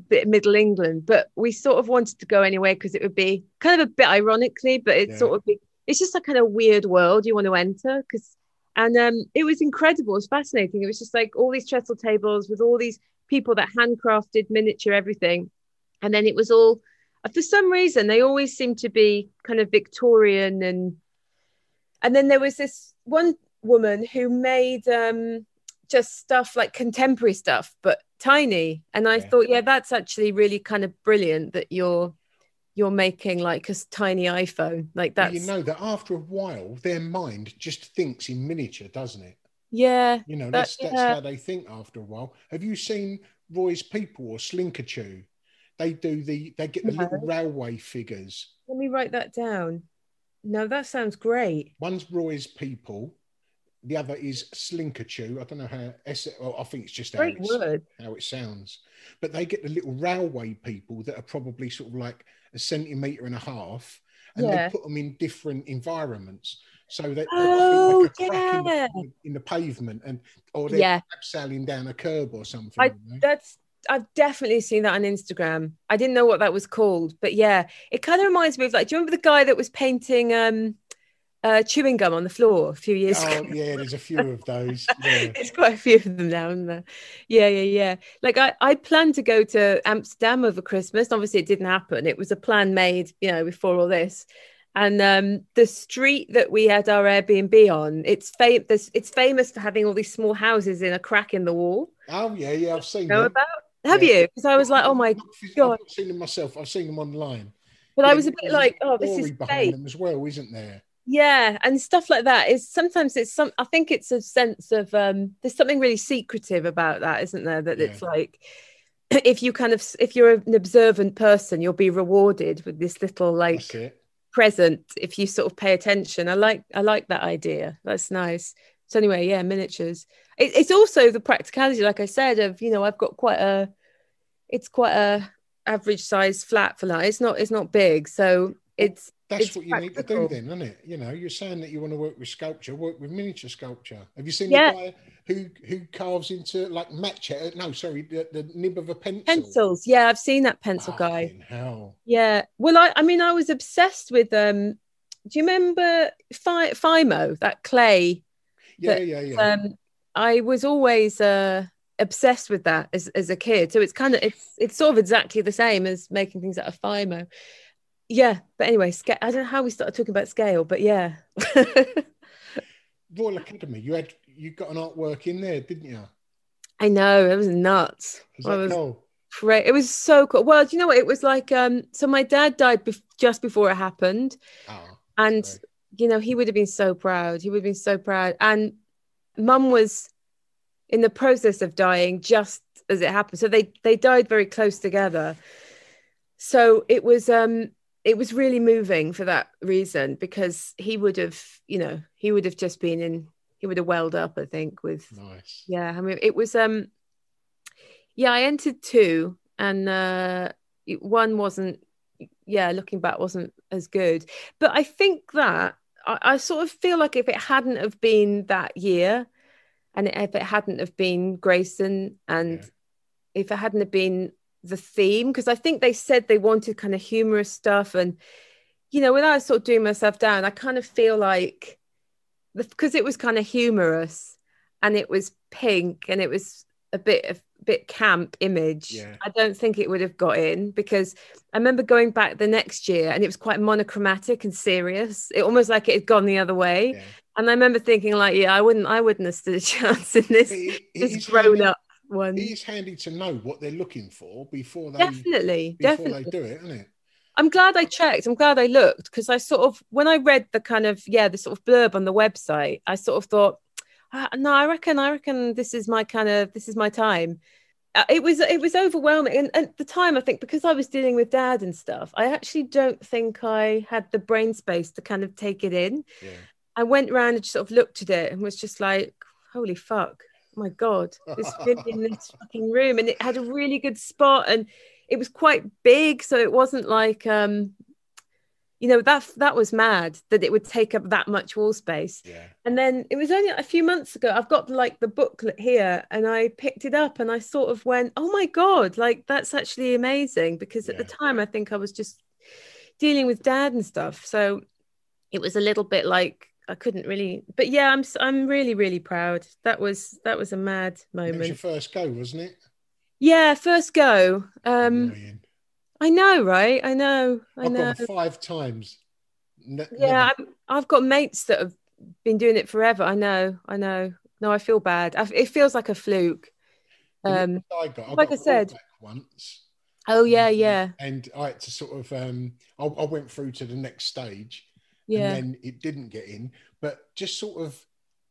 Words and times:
bit 0.09 0.27
middle 0.29 0.55
England, 0.55 1.05
but 1.07 1.29
we 1.37 1.53
sort 1.53 1.79
of 1.79 1.89
wanted 1.89 2.19
to 2.19 2.27
go 2.27 2.43
anyway 2.43 2.75
because 2.75 2.95
it 2.95 3.03
would 3.03 3.15
be 3.15 3.45
kind 3.61 3.81
of 3.81 3.89
a 3.89 3.91
bit 3.91 4.09
ironically, 4.09 4.79
but 4.79 4.97
it's 4.97 5.13
Yeah. 5.13 5.19
sort 5.19 5.35
of 5.37 5.45
be, 5.45 5.59
it's 5.87 5.99
just 5.99 6.15
a 6.15 6.21
kind 6.21 6.39
of 6.39 6.49
weird 6.51 6.85
world 6.87 7.27
you 7.27 7.35
want 7.35 7.47
to 7.47 7.55
enter 7.55 8.03
because 8.03 8.37
and 8.77 8.97
um 8.97 9.25
it 9.35 9.45
was 9.45 9.61
incredible, 9.61 10.15
it 10.15 10.19
was 10.23 10.27
fascinating. 10.29 10.83
It 10.83 10.87
was 10.87 10.99
just 10.99 11.15
like 11.15 11.37
all 11.37 11.51
these 11.51 11.69
trestle 11.69 11.97
tables 11.97 12.49
with 12.49 12.61
all 12.61 12.79
these 12.79 12.99
people 13.29 13.55
that 13.57 13.69
handcrafted 13.79 14.47
miniature 14.51 14.95
everything, 14.95 15.51
and 16.03 16.13
then 16.13 16.27
it 16.27 16.35
was 16.35 16.51
all 16.51 16.81
for 17.33 17.41
some 17.43 17.71
reason 17.71 18.09
they 18.09 18.21
always 18.21 18.57
seemed 18.57 18.79
to 18.79 18.89
be 18.89 19.31
kind 19.45 19.61
of 19.61 19.71
Victorian 19.71 20.63
and 20.63 20.97
and 22.03 22.15
then 22.15 22.29
there 22.29 22.41
was 22.41 22.57
this 22.57 22.93
one 23.05 23.35
woman 23.63 24.05
who 24.05 24.29
made 24.29 24.87
um 24.89 25.47
just 25.89 26.19
stuff 26.19 26.57
like 26.57 26.73
contemporary 26.73 27.35
stuff 27.35 27.75
but 27.83 28.01
tiny 28.19 28.83
and 28.95 29.07
i 29.09 29.17
Yeah. 29.17 29.29
thought 29.29 29.49
yeah 29.49 29.61
that's 29.61 29.93
actually 29.93 30.33
really 30.33 30.59
kind 30.59 30.85
of 30.85 30.93
brilliant 31.05 31.53
that 31.53 31.71
you're 31.71 32.13
you're 32.75 32.91
making 32.91 33.39
like 33.39 33.69
a 33.69 33.75
tiny 33.91 34.25
iphone 34.25 34.89
like 34.95 35.15
that 35.17 35.33
you 35.33 35.41
know 35.41 35.63
that 35.63 35.81
after 35.81 36.15
a 36.15 36.19
while, 36.19 36.75
their 36.83 37.01
mind 37.01 37.57
just 37.59 37.95
thinks 37.95 38.29
in 38.29 38.49
miniature, 38.49 38.89
doesn't 38.89 39.23
it? 39.23 39.37
yeah 39.71 40.21
You 40.27 40.37
know, 40.37 40.47
That- 40.51 40.53
that's 40.53 40.77
that's 40.77 40.95
yeah. 40.95 41.15
how 41.15 41.21
they 41.21 41.37
think 41.37 41.69
after 41.69 42.01
a 42.01 42.03
while. 42.03 42.35
Have 42.51 42.63
you 42.65 42.75
seen 42.75 43.21
Roy's 43.51 43.83
People 43.83 44.31
or 44.31 44.39
Slinkachu? 44.39 45.25
They 45.83 45.93
do 45.95 46.23
the 46.23 46.55
they 46.57 46.69
get 46.69 46.87
the 46.87 46.93
No. 46.93 47.03
little 47.03 47.27
railway 47.27 47.77
figures. 47.77 48.53
let 48.69 48.79
me 48.79 48.87
write 48.89 49.11
that 49.13 49.33
down 49.35 49.83
no 50.45 50.67
that 50.69 50.87
sounds 50.87 51.17
great 51.17 51.75
One's 51.81 52.09
Roy's 52.11 52.47
People, 52.47 53.15
the 53.83 53.97
other 53.97 54.15
is 54.15 54.49
Slinkachu. 54.55 55.41
I 55.41 55.45
don't 55.45 55.59
know 55.59 55.67
how 55.67 55.93
S 56.07 56.29
well, 56.41 56.55
I 56.57 56.63
think 56.63 56.85
it's 56.85 56.93
just 56.93 57.17
how 57.17 57.23
it's, 57.25 57.85
how 58.01 58.15
it 58.15 58.23
sounds. 58.23 58.79
But 59.21 59.33
they 59.33 59.45
get 59.45 59.65
the 59.65 59.71
little 59.71 59.95
railway 59.95 60.55
people 60.55 61.03
that 61.03 61.17
are 61.19 61.23
probably 61.35 61.69
sort 61.69 61.89
of 61.91 61.97
like 61.97 62.25
a 62.55 62.61
centimetre 62.61 63.25
and 63.27 63.35
a 63.35 63.41
half, 63.41 64.01
and 64.37 64.47
Yeah. 64.47 64.69
they 64.69 64.73
put 64.73 64.85
them 64.85 64.97
in 64.97 65.17
different 65.19 65.67
environments. 65.67 66.61
So 66.89 67.13
that 67.15 67.27
Oh, 67.33 68.01
like 68.05 68.15
crack 68.31 68.55
in, 68.55 68.65
yeah. 68.67 68.89
the, 68.95 69.11
in 69.25 69.33
the 69.33 69.41
pavement, 69.41 70.03
and 70.05 70.21
or 70.55 70.69
they're 70.69 70.79
yeah 70.79 71.01
sailing 71.23 71.65
down 71.65 71.89
a 71.89 71.95
curb 71.95 72.35
or 72.35 72.45
something. 72.45 72.79
I- 72.79 72.89
know? 72.91 73.19
that's 73.21 73.59
I've 73.91 74.07
definitely 74.15 74.61
seen 74.61 74.85
that 74.85 74.95
on 74.95 75.03
Instagram. 75.03 75.73
I 75.91 75.97
didn't 75.97 76.15
know 76.15 76.27
what 76.27 76.41
that 76.41 76.53
was 76.53 76.67
called, 76.67 77.15
but 77.21 77.35
yeah, 77.35 77.69
it 77.91 78.03
kind 78.03 78.21
of 78.21 78.27
reminds 78.27 78.59
me 78.59 78.67
of 78.67 78.73
like, 78.73 78.89
do 78.89 78.95
you 78.95 78.99
remember 79.01 79.17
the 79.17 79.23
guy 79.23 79.45
that 79.45 79.57
was 79.57 79.71
painting 79.71 80.33
um 80.33 80.77
uh 81.45 81.63
chewing 81.65 81.97
gum 81.99 82.15
on 82.15 82.25
the 82.25 82.31
floor 82.31 82.71
a 82.71 82.77
few 82.77 82.97
years 82.97 83.25
Oh 83.25 83.43
ago? 83.45 83.49
yeah, 83.49 83.77
there's 83.77 83.93
a 83.93 83.99
few 83.99 84.31
of 84.31 84.45
those. 84.45 84.95
Yeah. 84.97 85.33
It's 85.35 85.51
quite 85.51 85.75
a 85.75 85.77
few 85.77 85.97
of 85.97 86.05
them 86.05 86.29
now, 86.29 86.51
isn't 86.51 86.67
there? 86.67 86.85
Yeah, 87.29 87.49
yeah, 87.49 87.63
yeah. 87.63 87.97
Like 88.23 88.39
I, 88.39 88.55
I 88.61 88.75
planned 88.75 89.15
to 89.17 89.23
go 89.23 89.45
to 89.45 89.81
Amsterdam 89.87 90.45
over 90.45 90.63
Christmas. 90.63 91.13
Obviously, 91.13 91.41
it 91.41 91.47
didn't 91.47 91.67
happen. 91.67 92.07
It 92.07 92.19
was 92.19 92.31
a 92.31 92.37
plan 92.37 92.75
made, 92.75 93.13
you 93.21 93.31
know, 93.31 93.45
before 93.45 93.77
all 93.77 93.89
this. 93.89 94.27
And 94.75 95.03
um, 95.03 95.45
the 95.55 95.67
street 95.67 96.33
that 96.33 96.51
we 96.51 96.65
had 96.67 96.89
our 96.89 97.05
Airbnb 97.05 97.71
on, 97.75 98.03
it's 98.07 98.31
fam- 98.31 98.65
it's 98.69 99.11
famous 99.11 99.53
for 99.53 99.61
having 99.61 99.85
all 99.85 99.93
these 99.95 100.13
small 100.13 100.33
houses 100.35 100.81
in 100.83 100.93
a 100.95 100.99
crack 100.99 101.35
in 101.35 101.45
the 101.45 101.53
wall. 101.53 101.91
Oh 102.09 102.35
yeah, 102.35 102.53
yeah, 102.53 102.77
I've 102.77 102.85
seen 102.85 103.09
Know 103.09 103.23
them. 103.23 103.37
about? 103.37 103.62
Have 103.85 104.03
Yeah. 104.03 104.21
you? 104.21 104.29
Because 104.29 104.45
I 104.45 104.57
was 104.57 104.71
like, 104.71 104.85
oh 104.85 104.95
my 104.95 105.15
God. 105.57 105.79
I've 105.83 105.91
seen 105.91 106.09
them 106.09 106.19
myself. 106.19 106.57
I've 106.57 106.69
seen 106.69 106.87
them 106.87 106.99
online. 106.99 107.53
But 107.97 108.07
I 108.07 108.15
was 108.15 108.27
a 108.27 108.33
bit 108.33 108.51
like, 108.51 108.79
oh, 108.81 108.97
this 108.97 109.19
is 109.19 109.33
behind 109.33 109.51
fake. 109.61 109.73
them 109.73 109.85
as 109.87 109.97
well, 109.97 110.25
isn't 110.25 110.53
there? 110.53 110.83
Yeah, 111.05 111.59
and 111.63 111.81
stuff 111.81 112.09
like 112.09 112.25
that 112.25 112.49
is 112.49 112.69
sometimes 112.69 113.17
it's 113.17 113.33
some. 113.33 113.51
I 113.59 113.65
think 113.65 113.91
it's 113.91 114.13
a 114.13 114.23
sense 114.23 114.71
of 114.73 114.95
um. 114.95 115.33
There's 115.43 115.57
something 115.57 115.81
really 115.81 115.97
secretive 115.97 116.65
about 116.65 117.01
that, 117.01 117.23
isn't 117.25 117.45
there? 117.45 117.61
That 117.61 117.81
it's 117.81 118.01
like 118.01 118.39
if 119.11 119.43
you 119.43 119.53
kind 119.53 119.73
of 119.73 119.85
if 119.99 120.15
you're 120.15 120.31
an 120.35 120.55
observant 120.55 121.17
person, 121.17 121.61
you'll 121.61 121.73
be 121.73 121.91
rewarded 121.91 122.65
with 122.65 122.79
this 122.79 123.03
little 123.03 123.33
like 123.35 123.65
present 124.33 124.85
if 124.97 125.19
you 125.19 125.27
sort 125.27 125.51
of 125.51 125.57
pay 125.57 125.73
attention. 125.75 126.29
I 126.29 126.35
like 126.35 126.63
I 126.73 126.83
like 126.83 127.09
that 127.09 127.23
idea. 127.25 127.79
That's 127.85 128.11
nice. 128.13 128.55
So 128.93 128.99
anyway, 128.99 129.27
yeah, 129.27 129.43
miniatures. 129.43 130.07
It, 130.37 130.53
it's 130.55 130.71
also 130.71 131.11
the 131.11 131.19
practicality, 131.21 131.81
like 131.83 131.99
I 131.99 132.05
said, 132.05 132.39
of 132.39 132.61
you 132.61 132.71
know 132.71 132.85
I've 132.85 132.99
got 132.99 133.17
quite 133.17 133.39
a. 133.41 133.71
It's 134.51 134.69
quite 134.69 134.93
a 134.93 135.31
average 135.67 136.03
size 136.05 136.45
flat 136.45 136.79
for 136.79 136.85
that. 136.87 137.07
It's 137.07 137.21
not. 137.21 137.39
It's 137.41 137.51
not 137.51 137.73
big, 137.73 138.07
so 138.07 138.55
it's 138.77 139.11
That's 139.31 139.47
It's 139.47 139.57
what 139.57 139.65
you 139.65 139.81
need 139.81 139.95
to 139.95 140.03
do 140.03 140.29
then, 140.29 140.47
isn't 140.47 140.61
it? 140.63 140.81
You 140.85 140.99
know, 140.99 141.11
you're 141.11 141.31
saying 141.31 141.61
that 141.63 141.71
you 141.71 141.81
want 141.81 141.95
to 141.95 141.97
work 141.97 142.19
with 142.19 142.29
sculpture, 142.29 142.75
work 142.75 143.01
with 143.01 143.11
miniature 143.11 143.49
sculpture. 143.49 144.01
Have 144.15 144.27
you 144.27 144.33
seen 144.33 144.51
Yeah. 144.51 144.73
the 144.73 144.77
guy 144.79 144.95
who 145.27 145.47
who 145.67 145.81
carves 145.93 146.31
into 146.31 146.69
like 146.69 146.93
match? 146.93 147.33
No, 147.57 147.73
sorry, 147.73 148.03
the, 148.03 148.29
the 148.31 148.51
nib 148.55 148.77
of 148.77 148.91
a 148.91 148.95
pencil. 148.95 149.25
pencils. 149.25 149.87
Yeah, 149.87 150.09
I've 150.09 150.19
seen 150.19 150.43
that 150.43 150.61
pencil 150.61 150.95
guy. 150.99 151.29
Fucking 151.29 151.45
Hell. 151.49 151.97
Yeah. 152.05 152.45
Well, 152.59 152.77
I, 152.77 152.93
I 152.95 153.01
mean, 153.01 153.23
I 153.23 153.33
was 153.33 153.49
obsessed 153.49 154.13
with 154.13 154.35
um. 154.35 154.75
Do 155.27 155.39
you 155.39 155.47
remember 155.47 156.11
Fi- 156.35 156.73
Fimo, 156.73 157.39
that 157.39 157.63
clay? 157.63 158.23
Yeah, 158.83 158.95
That, 158.95 159.07
yeah, 159.07 159.21
yeah. 159.21 159.37
Um, 159.37 159.75
I 160.15 160.41
was 160.41 160.65
always 160.65 161.21
uh 161.21 161.67
obsessed 161.99 162.51
with 162.51 162.65
that 162.65 162.89
as, 162.93 163.09
as 163.09 163.31
a 163.31 163.37
kid. 163.37 163.73
So 163.73 163.81
it's 163.81 163.93
kind 163.93 164.15
of 164.15 164.23
it's 164.23 164.51
it's 164.59 164.77
sort 164.77 164.93
of 164.93 164.99
exactly 164.99 165.41
the 165.43 165.53
same 165.53 165.87
as 165.87 166.11
making 166.11 166.41
things 166.41 166.59
out 166.59 166.67
of 166.67 166.81
Fimo. 166.81 167.27
Yeah, 168.09 168.41
but 168.59 168.67
anyway, 168.69 168.91
sca- 168.91 169.25
I 169.25 169.31
don't 169.31 169.43
know 169.43 169.49
how 169.49 169.63
we 169.63 169.71
started 169.71 169.95
talking 169.95 170.11
about 170.13 170.29
scale, 170.29 170.65
but 170.65 170.81
yeah. 170.81 171.15
Royal 173.17 173.37
Academy, 173.39 173.81
you 173.81 173.95
had 173.95 174.13
you 174.27 174.51
got 174.51 174.71
an 174.71 174.77
artwork 174.77 175.27
in 175.27 175.41
there, 175.41 175.61
didn't 175.61 175.85
you? 175.85 176.01
I 176.81 176.89
know 176.89 177.31
it 177.31 177.37
was 177.37 177.47
nuts. 177.49 178.21
I 178.45 178.51
that 178.51 178.57
was 178.57 178.73
cool? 178.73 179.07
great. 179.39 179.67
It 179.67 179.73
was 179.73 179.89
so 179.89 180.27
cool. 180.27 180.45
Well, 180.45 180.65
do 180.65 180.71
you 180.73 180.79
know 180.79 180.89
what? 180.89 180.99
It 180.99 181.07
was 181.07 181.23
like 181.23 181.53
um. 181.53 181.83
So 181.93 182.07
my 182.07 182.23
dad 182.23 182.57
died 182.57 182.85
bef- 182.85 183.03
just 183.19 183.41
before 183.43 183.71
it 183.71 183.77
happened, 183.77 184.37
Oh, 184.69 184.99
and 185.17 185.47
sorry. 185.47 185.59
You 185.97 186.09
know 186.09 186.19
he 186.19 186.35
would 186.35 186.49
have 186.49 186.55
been 186.55 186.67
so 186.67 186.95
proud. 186.95 187.43
He 187.43 187.51
would 187.51 187.59
have 187.59 187.65
been 187.65 187.75
so 187.75 187.99
proud. 187.99 188.37
And 188.41 188.75
mum 189.37 189.71
was 189.71 190.09
in 190.89 191.01
the 191.01 191.11
process 191.11 191.63
of 191.63 191.75
dying 191.75 192.21
just 192.21 192.63
as 192.89 193.01
it 193.01 193.11
happened. 193.11 193.41
So 193.41 193.49
they 193.49 193.73
they 193.83 193.97
died 193.97 194.29
very 194.29 194.47
close 194.47 194.79
together. 194.79 195.37
So 196.39 196.85
it 196.89 197.05
was 197.05 197.29
um 197.29 197.71
it 198.05 198.19
was 198.19 198.33
really 198.33 198.61
moving 198.61 199.13
for 199.13 199.25
that 199.25 199.49
reason 199.61 200.17
because 200.17 200.75
he 200.77 200.97
would 200.97 201.17
have 201.17 201.41
you 201.69 201.79
know 201.79 202.01
he 202.15 202.33
would 202.33 202.45
have 202.45 202.57
just 202.57 202.81
been 202.81 203.01
in 203.01 203.29
he 203.59 203.67
would 203.67 203.77
have 203.77 203.87
welled 203.87 204.17
up 204.17 204.37
i 204.39 204.45
think 204.45 204.83
with 204.83 205.07
nice. 205.17 205.63
yeah 205.69 205.95
i 205.97 206.01
mean 206.01 206.19
it 206.21 206.35
was 206.35 206.57
um 206.57 206.89
yeah 208.17 208.33
i 208.33 208.43
entered 208.43 208.83
two 208.83 209.39
and 209.57 209.89
uh 209.89 210.49
one 210.99 211.39
wasn't 211.39 211.79
yeah 212.45 212.73
looking 212.73 213.01
back 213.01 213.19
wasn't 213.19 213.53
as 213.71 213.87
good. 213.87 214.29
But 214.59 214.73
i 214.75 214.83
think 214.83 215.33
that 215.33 215.77
I, 216.07 216.19
I 216.23 216.37
sort 216.37 216.65
of 216.65 216.71
feel 216.71 216.99
like 216.99 217.17
if 217.17 217.29
it 217.29 217.37
hadn't 217.37 217.77
have 217.77 218.01
been 218.01 218.47
that 218.47 218.77
year 218.77 219.27
and 219.95 220.09
if 220.09 220.35
it 220.35 220.43
hadn't 220.43 220.81
have 220.81 220.97
been 220.97 221.37
grayson 221.37 222.19
and 222.27 222.59
Yeah. 222.61 222.69
if 223.35 223.51
it 223.51 223.57
hadn't 223.57 223.81
have 223.81 223.91
been 223.91 224.33
the 224.65 224.77
theme 224.77 225.29
because 225.29 225.49
i 225.49 225.57
think 225.57 225.81
they 225.81 225.93
said 225.93 226.29
they 226.29 226.39
wanted 226.39 226.77
kind 226.77 226.95
of 226.95 227.01
humorous 227.01 227.51
stuff 227.51 227.97
and 227.97 228.17
you 228.93 229.01
know 229.01 229.13
without 229.13 229.43
sort 229.43 229.59
of 229.59 229.65
doing 229.65 229.83
myself 229.83 230.19
down 230.21 230.45
i 230.45 230.51
kind 230.51 230.79
of 230.79 230.87
feel 230.87 231.17
like 231.17 231.79
because 232.55 232.95
it 232.95 233.03
was 233.03 233.17
kind 233.17 233.39
of 233.39 233.47
humorous 233.47 234.37
and 234.81 234.97
it 234.97 235.11
was 235.11 235.33
pink 235.51 236.05
and 236.09 236.21
it 236.21 236.31
was 236.31 236.65
a 236.93 236.99
bit 236.99 237.25
of 237.25 237.41
bit 237.65 237.89
camp 237.89 238.37
image 238.41 238.93
Yeah. 238.93 239.17
i 239.25 239.31
don't 239.31 239.57
think 239.57 239.79
it 239.79 239.89
would 239.91 240.01
have 240.01 240.17
got 240.17 240.39
in 240.39 240.71
because 240.71 241.15
i 241.53 241.57
remember 241.59 241.83
going 241.83 242.11
back 242.11 242.39
the 242.39 242.47
next 242.47 242.89
year 242.89 243.11
and 243.11 243.23
it 243.23 243.27
was 243.27 243.37
quite 243.37 243.61
monochromatic 243.61 244.45
and 244.45 244.55
serious 244.55 245.29
it 245.35 245.43
almost 245.43 245.69
like 245.69 245.89
it 245.89 245.95
had 245.95 246.07
gone 246.07 246.27
the 246.27 246.39
other 246.39 246.55
way 246.55 246.93
Yeah. 246.95 247.03
and 247.37 247.49
i 247.49 247.53
remember 247.53 247.79
thinking 247.79 248.15
like 248.15 248.37
yeah 248.37 248.55
i 248.55 248.61
wouldn't 248.61 248.87
i 248.87 249.01
wouldn't 249.01 249.27
have 249.27 249.35
stood 249.35 249.55
a 249.55 249.61
chance 249.75 250.15
in 250.17 250.25
this 250.29 250.51
It- 250.51 250.83
it 250.95 251.01
this 251.01 251.27
grown 251.27 251.45
handy- 251.57 251.63
up 251.65 251.79
one 252.09 252.37
It 252.37 252.43
is 252.51 252.63
handy 252.63 252.95
to 252.97 253.11
know 253.11 253.35
what 253.37 253.61
they're 253.61 253.71
looking 253.71 254.11
for 254.11 254.47
before 254.53 254.93
they 254.93 254.99
definitely 254.99 255.77
before 255.79 255.97
definitely 255.97 256.25
they 256.25 256.31
do 256.31 256.45
it, 256.45 256.57
isn't 256.63 256.71
it? 256.81 256.89
I'm 257.39 257.49
glad 257.49 257.79
I 257.79 257.87
checked. 257.87 258.27
I'm 258.27 258.35
glad 258.35 258.59
I 258.59 258.67
looked 258.67 259.05
because 259.05 259.31
I 259.31 259.39
sort 259.39 259.63
of, 259.63 259.83
when 259.89 260.07
I 260.07 260.19
read 260.19 260.49
the 260.53 260.61
kind 260.61 260.85
of, 260.85 261.03
yeah, 261.07 261.29
the 261.29 261.39
sort 261.39 261.57
of 261.59 261.65
blurb 261.65 261.95
on 261.95 262.05
the 262.05 262.13
website, 262.13 262.83
I 262.87 262.95
sort 262.97 263.17
of 263.17 263.31
thought, 263.31 263.57
no, 264.35 264.53
I 264.53 264.67
reckon, 264.67 264.99
I 264.99 265.11
reckon 265.11 265.55
this 265.55 265.75
is 265.75 265.89
my 265.89 266.05
kind 266.05 266.29
of, 266.29 266.53
this 266.53 266.69
is 266.69 266.77
my 266.77 266.91
time. 266.91 267.41
Uh, 267.95 268.05
It 268.09 268.23
was, 268.23 268.41
it 268.41 268.61
was 268.61 268.75
overwhelming. 268.75 269.37
And, 269.37 269.51
at 269.55 269.77
the 269.77 269.85
time, 269.85 270.17
I 270.17 270.21
think 270.21 270.41
because 270.41 270.65
I 270.65 270.73
was 270.73 270.89
dealing 270.89 271.15
with 271.17 271.31
dad 271.31 271.63
and 271.63 271.75
stuff, 271.75 272.11
I 272.15 272.33
actually 272.33 272.65
don't 272.65 273.05
think 273.05 273.45
I 273.45 273.87
had 273.89 274.11
the 274.11 274.19
brain 274.19 274.55
space 274.55 274.91
to 274.93 275.03
kind 275.03 275.25
of 275.25 275.37
take 275.37 275.65
it 275.65 275.73
in. 275.73 276.05
Yeah. 276.23 276.31
I 276.77 276.85
went 276.85 277.11
around 277.11 277.35
and 277.35 277.43
just 277.43 277.53
sort 277.53 277.71
of 277.71 277.77
looked 277.77 278.03
at 278.03 278.11
it 278.11 278.33
and 278.33 278.41
was 278.41 278.57
just 278.57 278.81
like, 278.81 279.15
holy 279.53 279.75
fuck. 279.75 280.23
Oh 280.57 280.61
my 280.63 280.69
God, 280.71 281.17
really 281.67 281.83
in 281.87 282.03
this 282.03 282.31
fucking 282.41 282.71
room. 282.71 282.99
And 282.99 283.09
it 283.09 283.21
had 283.21 283.37
a 283.37 283.43
really 283.43 283.79
good 283.79 283.99
spot 283.99 284.49
and 284.49 284.67
it 285.09 285.19
was 285.19 285.29
quite 285.29 285.65
big. 285.83 286.23
So 286.23 286.37
it 286.37 286.53
wasn't 286.53 286.89
like, 286.89 287.27
um, 287.27 287.73
you 288.83 288.89
know, 288.89 289.01
that 289.01 289.31
that 289.37 289.55
was 289.55 289.73
mad 289.73 290.19
that 290.31 290.43
it 290.43 290.51
would 290.51 290.65
take 290.65 290.93
up 290.93 291.09
that 291.11 291.29
much 291.29 291.57
wall 291.57 291.73
space. 291.73 292.21
Yeah. 292.25 292.47
And 292.65 292.77
then 292.77 293.05
it 293.11 293.17
was 293.17 293.31
only 293.31 293.51
a 293.51 293.63
few 293.63 293.85
months 293.85 294.17
ago. 294.17 294.33
I've 294.35 294.49
got 294.49 294.69
like 294.69 294.99
the 294.99 295.07
booklet 295.07 295.61
here 295.61 296.05
and 296.11 296.27
I 296.27 296.49
picked 296.49 296.85
it 296.85 296.93
up 296.93 297.21
and 297.21 297.31
I 297.31 297.39
sort 297.39 297.71
of 297.71 297.87
went, 297.87 298.13
oh 298.17 298.33
my 298.33 298.47
God, 298.47 298.99
like 298.99 299.25
that's 299.29 299.55
actually 299.55 299.95
amazing. 299.95 300.59
Because 300.59 300.89
at 300.89 300.99
the 300.99 301.05
time, 301.05 301.39
I 301.39 301.47
think 301.47 301.71
I 301.71 301.77
was 301.77 301.93
just 301.93 302.21
dealing 302.99 303.29
with 303.29 303.45
dad 303.45 303.73
and 303.73 303.87
stuff. 303.87 304.27
So 304.27 304.63
it 305.31 305.41
was 305.41 305.55
a 305.55 305.61
little 305.61 305.85
bit 305.85 306.05
like 306.05 306.49
I 306.69 306.75
couldn't 306.75 307.07
really, 307.07 307.45
but 307.57 307.69
yeah, 307.69 307.89
I'm 307.93 308.03
I'm 308.19 308.49
really 308.49 308.75
really 308.75 308.99
proud. 308.99 309.47
That 309.63 309.79
was 309.79 310.19
that 310.25 310.39
was 310.39 310.53
a 310.53 310.57
mad 310.57 310.95
It 310.95 311.17
was 311.17 311.29
your 311.29 311.39
moment. 311.39 311.59
first 311.61 311.95
go, 311.95 312.09
wasn't 312.09 312.43
it? 312.43 312.57
Yeah, 313.21 313.55
first 313.55 313.95
go. 313.95 314.43
Um, 314.65 315.13
Annoying. 315.13 315.39
I 316.03 316.11
know, 316.11 316.43
right? 316.43 316.81
I 316.83 316.95
know, 316.95 317.41
I 317.57 317.67
I've 317.67 317.73
know. 317.73 317.95
five 318.09 318.41
times. 318.41 318.99
Ne- 319.65 319.87
Yeah, 319.97 320.31
I'm, 320.37 320.47
I've 320.69 320.89
got 320.89 321.05
mates 321.05 321.45
that 321.45 321.61
have 321.61 321.75
been 322.25 322.39
doing 322.39 322.57
it 322.57 322.69
forever. 322.69 323.05
I 323.05 323.15
know, 323.15 323.57
I 323.69 323.77
know. 323.77 324.13
No, 324.41 324.51
I 324.51 324.59
feel 324.59 324.81
bad. 324.81 325.15
I, 325.15 325.29
it 325.33 325.49
feels 325.49 325.77
like 325.77 325.89
a 325.89 325.95
fluke. 325.95 326.49
Um, 327.23 327.63
I 327.81 327.87
got, 327.87 328.09
I 328.09 328.13
like 328.15 328.31
got 328.31 328.33
I 328.41 328.43
said- 328.43 328.75
once. 329.01 329.63
oh 330.09 330.25
yeah, 330.25 330.49
yeah, 330.49 330.89
And 330.99 331.29
I 331.37 331.47
had 331.49 331.61
to 331.61 331.71
sort 331.71 331.93
of, 332.01 332.13
um, 332.13 332.55
I, 332.81 332.85
I 332.87 333.05
went 333.05 333.31
through 333.31 333.53
to 333.53 333.65
the 333.65 333.77
next 333.77 334.07
stage, 334.07 334.67
yeah. 335.07 335.33
and 335.35 335.37
then 335.55 335.59
it 335.63 335.81
didn't 335.81 336.09
get 336.09 336.25
in. 336.27 336.51
But 336.81 337.15
just 337.15 337.39
sort 337.39 337.65
of 337.65 337.79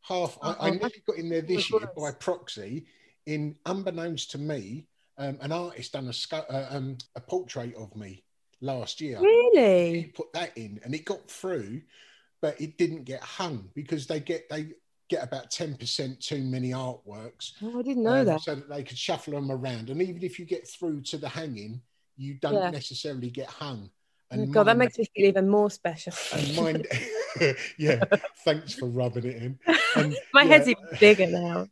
half, 0.02 0.38
I, 0.42 0.50
I 0.52 0.56
Oh, 0.60 0.72
nearly 0.74 1.04
got 1.08 1.16
in 1.18 1.30
there 1.30 1.42
this 1.42 1.72
year 1.72 1.90
by 1.96 2.12
proxy. 2.12 2.86
In 3.28 3.56
unbeknownst 3.66 4.32
to 4.32 4.38
me, 4.40 4.88
um, 5.22 5.38
an 5.42 5.52
artist 5.52 5.94
done 5.94 6.08
a 6.12 6.36
uh, 6.36 6.68
um, 6.72 6.98
a 7.16 7.22
portrait 7.22 7.76
of 7.76 7.96
me 7.96 8.24
last 8.60 9.00
year. 9.00 9.20
Really? 9.22 10.02
He 10.02 10.06
put 10.08 10.34
that 10.34 10.58
in, 10.58 10.80
and 10.84 10.96
it 10.96 11.06
got 11.06 11.30
through, 11.30 11.82
but 12.42 12.60
it 12.60 12.78
didn't 12.78 13.04
get 13.04 13.22
hung 13.22 13.70
because 13.76 14.08
they 14.08 14.20
get 14.20 14.50
they 14.50 14.74
get 15.10 15.24
about 15.24 15.52
ten 15.52 15.76
percent 15.76 16.20
too 16.20 16.42
many 16.42 16.72
artworks. 16.72 17.52
Oh, 17.62 17.80
I 17.80 17.82
didn't 17.84 18.04
know 18.04 18.22
um, 18.22 18.26
that. 18.26 18.42
so 18.42 18.56
that 18.56 18.70
they 18.70 18.84
could 18.84 18.98
shuffle 18.98 19.34
them 19.34 19.52
around. 19.52 19.90
And 19.92 20.02
even 20.02 20.24
if 20.24 20.40
you 20.40 20.46
get 20.46 20.68
through 20.68 21.02
to 21.02 21.18
the 21.18 21.30
hanging, 21.30 21.82
you 22.18 22.36
don't 22.36 22.56
Yeah. 22.56 22.72
necessarily 22.72 23.30
get 23.30 23.48
hung. 23.48 23.92
Oh, 24.32 24.36
And 24.36 24.54
God, 24.54 24.64
that 24.68 24.78
makes 24.78 24.98
me 24.98 25.06
feel 25.16 25.28
even 25.28 25.50
more 25.50 25.70
special. 25.70 26.14
and 26.34 26.56
mine, 26.56 26.84
yeah. 27.78 28.06
Thanks 28.44 28.74
for 28.74 28.88
rubbing 28.88 29.26
it 29.26 29.36
in. 29.36 29.60
And, 29.96 30.16
My 30.34 30.44
yeah, 30.44 30.50
head's 30.50 30.70
even 30.70 30.88
bigger 31.00 31.28
now. 31.28 31.68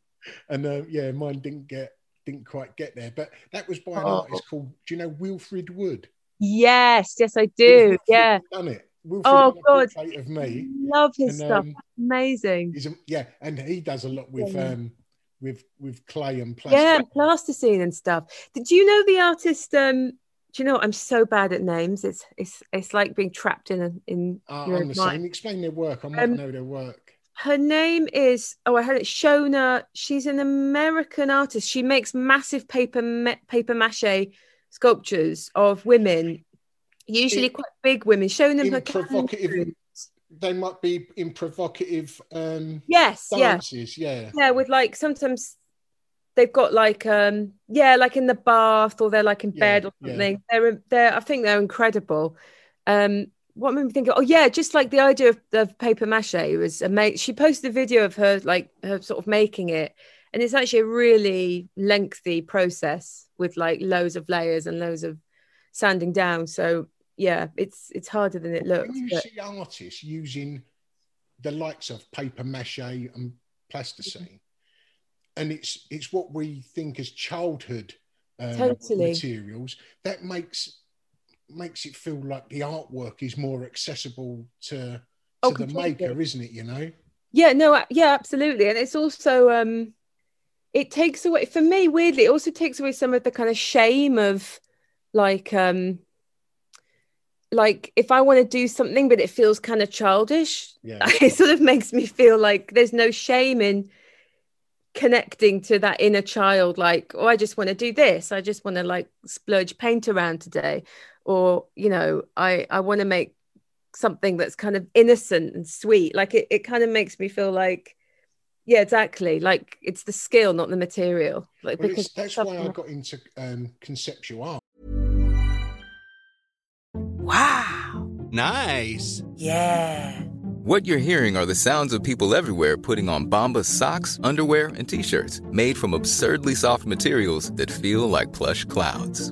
And 0.50 0.66
uh, 0.66 0.82
yeah, 0.90 1.12
mine 1.12 1.40
didn't 1.40 1.68
get 1.68 1.94
didn't 2.32 2.46
quite 2.46 2.76
get 2.76 2.96
there. 2.96 3.12
But 3.16 3.32
that 3.52 3.68
was 3.68 3.80
by 3.80 3.94
an 3.94 4.04
Oh. 4.06 4.22
artist 4.22 4.44
called, 4.50 4.72
do 4.86 4.94
you 4.94 5.00
know 5.00 5.10
Wilfred 5.10 5.70
Wood? 5.70 6.10
Yes, 6.40 7.16
yes, 7.20 7.36
I 7.36 7.48
do. 7.48 7.90
Wilfred 7.90 8.00
Yeah, 8.08 8.40
Done 8.52 8.68
it. 8.70 8.90
Wilfred 9.04 9.34
Oh, 9.34 9.56
God. 9.66 9.90
of 10.16 10.28
me. 10.28 10.68
love 10.82 11.14
his 11.18 11.40
And, 11.40 11.48
stuff. 11.48 11.66
um, 11.66 11.76
Amazing. 11.98 12.74
He's 12.74 12.86
a, 12.86 12.94
yeah, 13.08 13.26
and 13.42 13.60
he 13.60 13.82
does 13.82 14.06
a 14.06 14.10
lot 14.10 14.32
with 14.32 14.54
Yeah. 14.54 14.72
um 14.72 14.92
with 15.42 15.64
with 15.80 16.06
clay 16.06 16.42
and 16.42 16.56
plastic. 16.56 16.82
Yeah, 16.82 16.96
and 16.98 17.10
plasticine 17.12 17.82
and 17.82 17.94
stuff. 17.94 18.50
Did 18.54 18.70
you 18.72 18.86
know 18.86 19.04
the 19.06 19.20
artist? 19.22 19.74
Um, 19.74 20.12
do 20.12 20.64
you 20.64 20.66
know? 20.66 20.78
I'm 20.80 20.92
so 20.94 21.26
bad 21.26 21.54
at 21.54 21.62
names. 21.62 22.04
It's 22.04 22.26
it's 22.38 22.62
it's 22.74 22.94
like 22.94 23.16
being 23.16 23.32
trapped 23.32 23.72
in 23.72 23.82
a 23.82 23.92
in 24.08 24.42
Uh, 24.50 24.64
I'm 24.66 24.88
the 24.90 24.96
mind. 24.96 24.96
same. 24.96 25.26
Explain 25.26 25.62
their 25.62 25.72
work. 25.72 26.04
I 26.04 26.10
might 26.10 26.24
Um, 26.24 26.36
know 26.36 26.52
their 26.52 26.64
work. 26.64 27.09
Her 27.42 27.58
name 27.58 28.10
is 28.12 28.58
oh 28.66 28.76
I 28.76 28.82
heard 28.82 28.98
it 28.98 29.04
Shona. 29.06 29.84
She's 29.94 30.26
an 30.26 30.40
American 30.40 31.30
artist. 31.30 31.70
She 31.70 31.82
makes 31.84 32.14
massive 32.14 32.68
paper 32.68 33.02
ma- 33.02 33.36
paper 33.48 33.74
mache 33.74 34.28
sculptures 34.70 35.50
of 35.56 35.86
women, 35.86 36.44
usually 37.08 37.46
In- 37.46 37.54
quite 37.54 37.72
big 37.82 38.06
women, 38.06 38.28
showing 38.28 38.58
them 38.58 38.72
her 38.72 38.82
provocative- 38.82 39.74
They 40.30 40.54
might 40.54 40.82
be 40.82 41.08
in 41.16 41.32
provocative 41.34 42.22
um 42.34 42.82
Yes, 42.88 43.30
yeah, 43.32 43.54
dances. 43.54 43.98
Yeah. 43.98 44.32
yeah. 44.36 44.52
With 44.52 44.68
like 44.68 44.96
sometimes 44.98 45.56
they've 46.36 46.52
got 46.52 46.74
like 46.74 47.06
um 47.06 47.54
yeah 47.70 47.96
like 47.96 48.18
in 48.18 48.28
the 48.28 48.36
bath 48.36 49.00
or 49.02 49.10
they're 49.10 49.24
like 49.24 49.44
in 49.46 49.52
Yeah, 49.56 49.60
bed 49.60 49.86
or 49.86 49.94
yeah. 50.02 50.08
something. 50.10 50.44
They're 50.50 50.84
they're 50.90 51.16
I 51.16 51.20
think 51.22 51.46
they're 51.46 51.60
incredible. 51.62 52.36
Um, 52.86 53.28
what 53.60 53.74
made 53.74 53.86
me 53.86 53.92
think? 53.92 54.08
of, 54.08 54.16
Oh 54.18 54.22
yeah, 54.22 54.50
just 54.50 54.74
like 54.74 54.90
the 54.90 55.00
idea 55.00 55.30
of, 55.30 55.40
of 55.54 55.78
paper 55.78 56.06
mache 56.06 56.34
was 56.58 56.82
amazing. 56.82 57.18
She 57.18 57.34
posted 57.34 57.70
a 57.70 57.74
video 57.74 58.06
of 58.06 58.16
her 58.16 58.40
like 58.44 58.70
her 58.84 59.02
sort 59.02 59.20
of 59.20 59.28
making 59.28 59.70
it, 59.70 59.94
and 60.34 60.42
it's 60.42 60.54
actually 60.54 60.80
a 60.80 60.86
really 60.86 61.70
lengthy 61.76 62.42
process 62.42 63.28
with 63.38 63.58
like 63.58 63.80
loads 63.82 64.16
of 64.16 64.30
layers 64.30 64.68
and 64.68 64.80
loads 64.80 65.04
of 65.04 65.18
sanding 65.72 66.14
down. 66.14 66.48
So 66.48 66.88
yeah, 67.18 67.48
it's 67.58 67.92
it's 67.94 68.08
harder 68.08 68.40
than 68.40 68.56
it 68.56 68.66
looks. 68.66 68.90
When 68.90 68.98
you 68.98 69.10
but- 69.12 69.24
see 69.24 69.40
artists 69.40 70.04
using 70.04 70.64
the 71.42 71.52
likes 71.52 71.90
of 71.90 72.10
paper 72.12 72.44
mache 72.44 72.80
and 72.80 73.34
plasticine, 73.70 74.40
and 75.36 75.52
it's 75.52 75.88
it's 75.90 76.12
what 76.14 76.34
we 76.34 76.62
think 76.62 77.00
as 77.00 77.12
childhood 77.12 77.94
um, 78.40 78.56
Totally. 78.56 79.08
materials, 79.08 79.76
that 80.04 80.24
makes 80.24 80.80
makes 81.56 81.86
it 81.86 81.96
feel 81.96 82.22
like 82.22 82.48
the 82.50 82.62
artwork 82.62 83.22
is 83.24 83.38
more 83.38 83.64
accessible 83.66 84.46
to 84.62 85.02
to 85.42 85.48
Oh, 85.48 85.52
the 85.54 85.68
completely. 85.68 86.08
maker, 86.08 86.20
isn't 86.22 86.42
it? 86.42 86.52
You 86.52 86.64
know. 86.64 86.92
Yeah, 87.32 87.54
no, 87.54 87.84
yeah, 87.90 88.14
absolutely. 88.14 88.68
And 88.70 88.78
it's 88.78 88.96
also 88.96 89.50
um 89.50 89.94
it 90.74 90.92
takes 90.92 91.26
away 91.26 91.46
for 91.46 91.62
me 91.62 91.88
weirdly, 91.88 92.26
it 92.26 92.32
also 92.32 92.52
takes 92.52 92.80
away 92.80 92.92
some 92.94 93.14
of 93.14 93.24
the 93.24 93.32
kind 93.32 93.50
of 93.50 93.58
shame 93.58 94.18
of 94.20 94.60
like 95.14 95.54
um 95.54 96.00
like 97.52 97.92
if 97.96 98.12
I 98.12 98.22
want 98.22 98.38
to 98.40 98.46
do 98.46 98.68
something 98.68 99.10
but 99.10 99.20
it 99.20 99.30
feels 99.30 99.60
kind 99.60 99.82
of 99.82 99.90
childish, 99.90 100.74
Yeah. 100.84 101.00
it 101.22 101.34
sort 101.34 101.50
of 101.50 101.62
makes 101.62 101.92
me 101.94 102.06
feel 102.06 102.38
like 102.38 102.74
there's 102.74 102.94
no 102.94 103.12
shame 103.12 103.62
in 103.62 103.90
connecting 104.96 105.62
to 105.62 105.78
that 105.80 106.02
inner 106.02 106.22
child 106.22 106.78
like 106.78 107.14
oh 107.16 107.28
I 107.28 107.36
just 107.36 107.58
want 107.58 107.70
to 107.70 107.76
do 107.76 107.94
this. 107.94 108.32
I 108.32 108.42
just 108.42 108.66
want 108.66 108.76
to 108.78 108.84
like 108.84 109.08
splurge 109.26 109.78
paint 109.78 110.08
around 110.08 110.42
today 110.42 110.84
or 111.30 111.66
you 111.76 111.90
know, 111.90 112.24
I 112.36 112.66
I 112.72 112.80
want 112.80 113.00
to 113.02 113.06
make 113.06 113.36
something 113.96 114.38
that's 114.38 114.56
kind 114.56 114.76
of 114.76 114.88
innocent 114.96 115.56
and 115.56 115.68
sweet 115.68 116.16
like 116.16 116.34
it, 116.34 116.48
it 116.50 116.60
kind 116.60 116.84
of 116.84 116.90
makes 116.90 117.20
me 117.20 117.28
feel 117.28 117.52
like 117.52 117.96
yeah 118.66 118.82
exactly 118.82 119.40
like 119.40 119.78
it's 119.82 120.04
the 120.04 120.12
skill 120.12 120.54
not 120.54 120.70
the 120.70 120.78
material 120.78 121.50
like 121.64 121.80
Well, 121.80 121.90
because 121.90 122.10
that's 122.10 122.38
why 122.38 122.58
I 122.58 122.68
got 122.68 122.88
into 122.88 123.20
um, 123.36 123.74
conceptual 123.82 124.44
art. 124.44 124.64
Wow. 126.94 128.10
Nice. 128.32 129.24
Yeah. 129.36 130.22
What 130.64 130.86
you're 130.86 130.98
hearing 131.00 131.36
are 131.38 131.46
the 131.46 131.56
sounds 131.56 131.94
of 131.94 132.04
people 132.04 132.36
everywhere 132.36 132.78
putting 132.78 133.10
on 133.10 133.28
Bombas 133.28 133.66
socks, 133.66 134.20
underwear, 134.24 134.68
and 134.78 134.88
t-shirts 134.88 135.42
made 135.52 135.78
from 135.78 135.94
absurdly 135.94 136.56
soft 136.56 136.86
materials 136.86 137.52
that 137.54 137.72
feel 137.72 138.08
like 138.08 138.34
plush 138.34 138.66
clouds. 138.66 139.32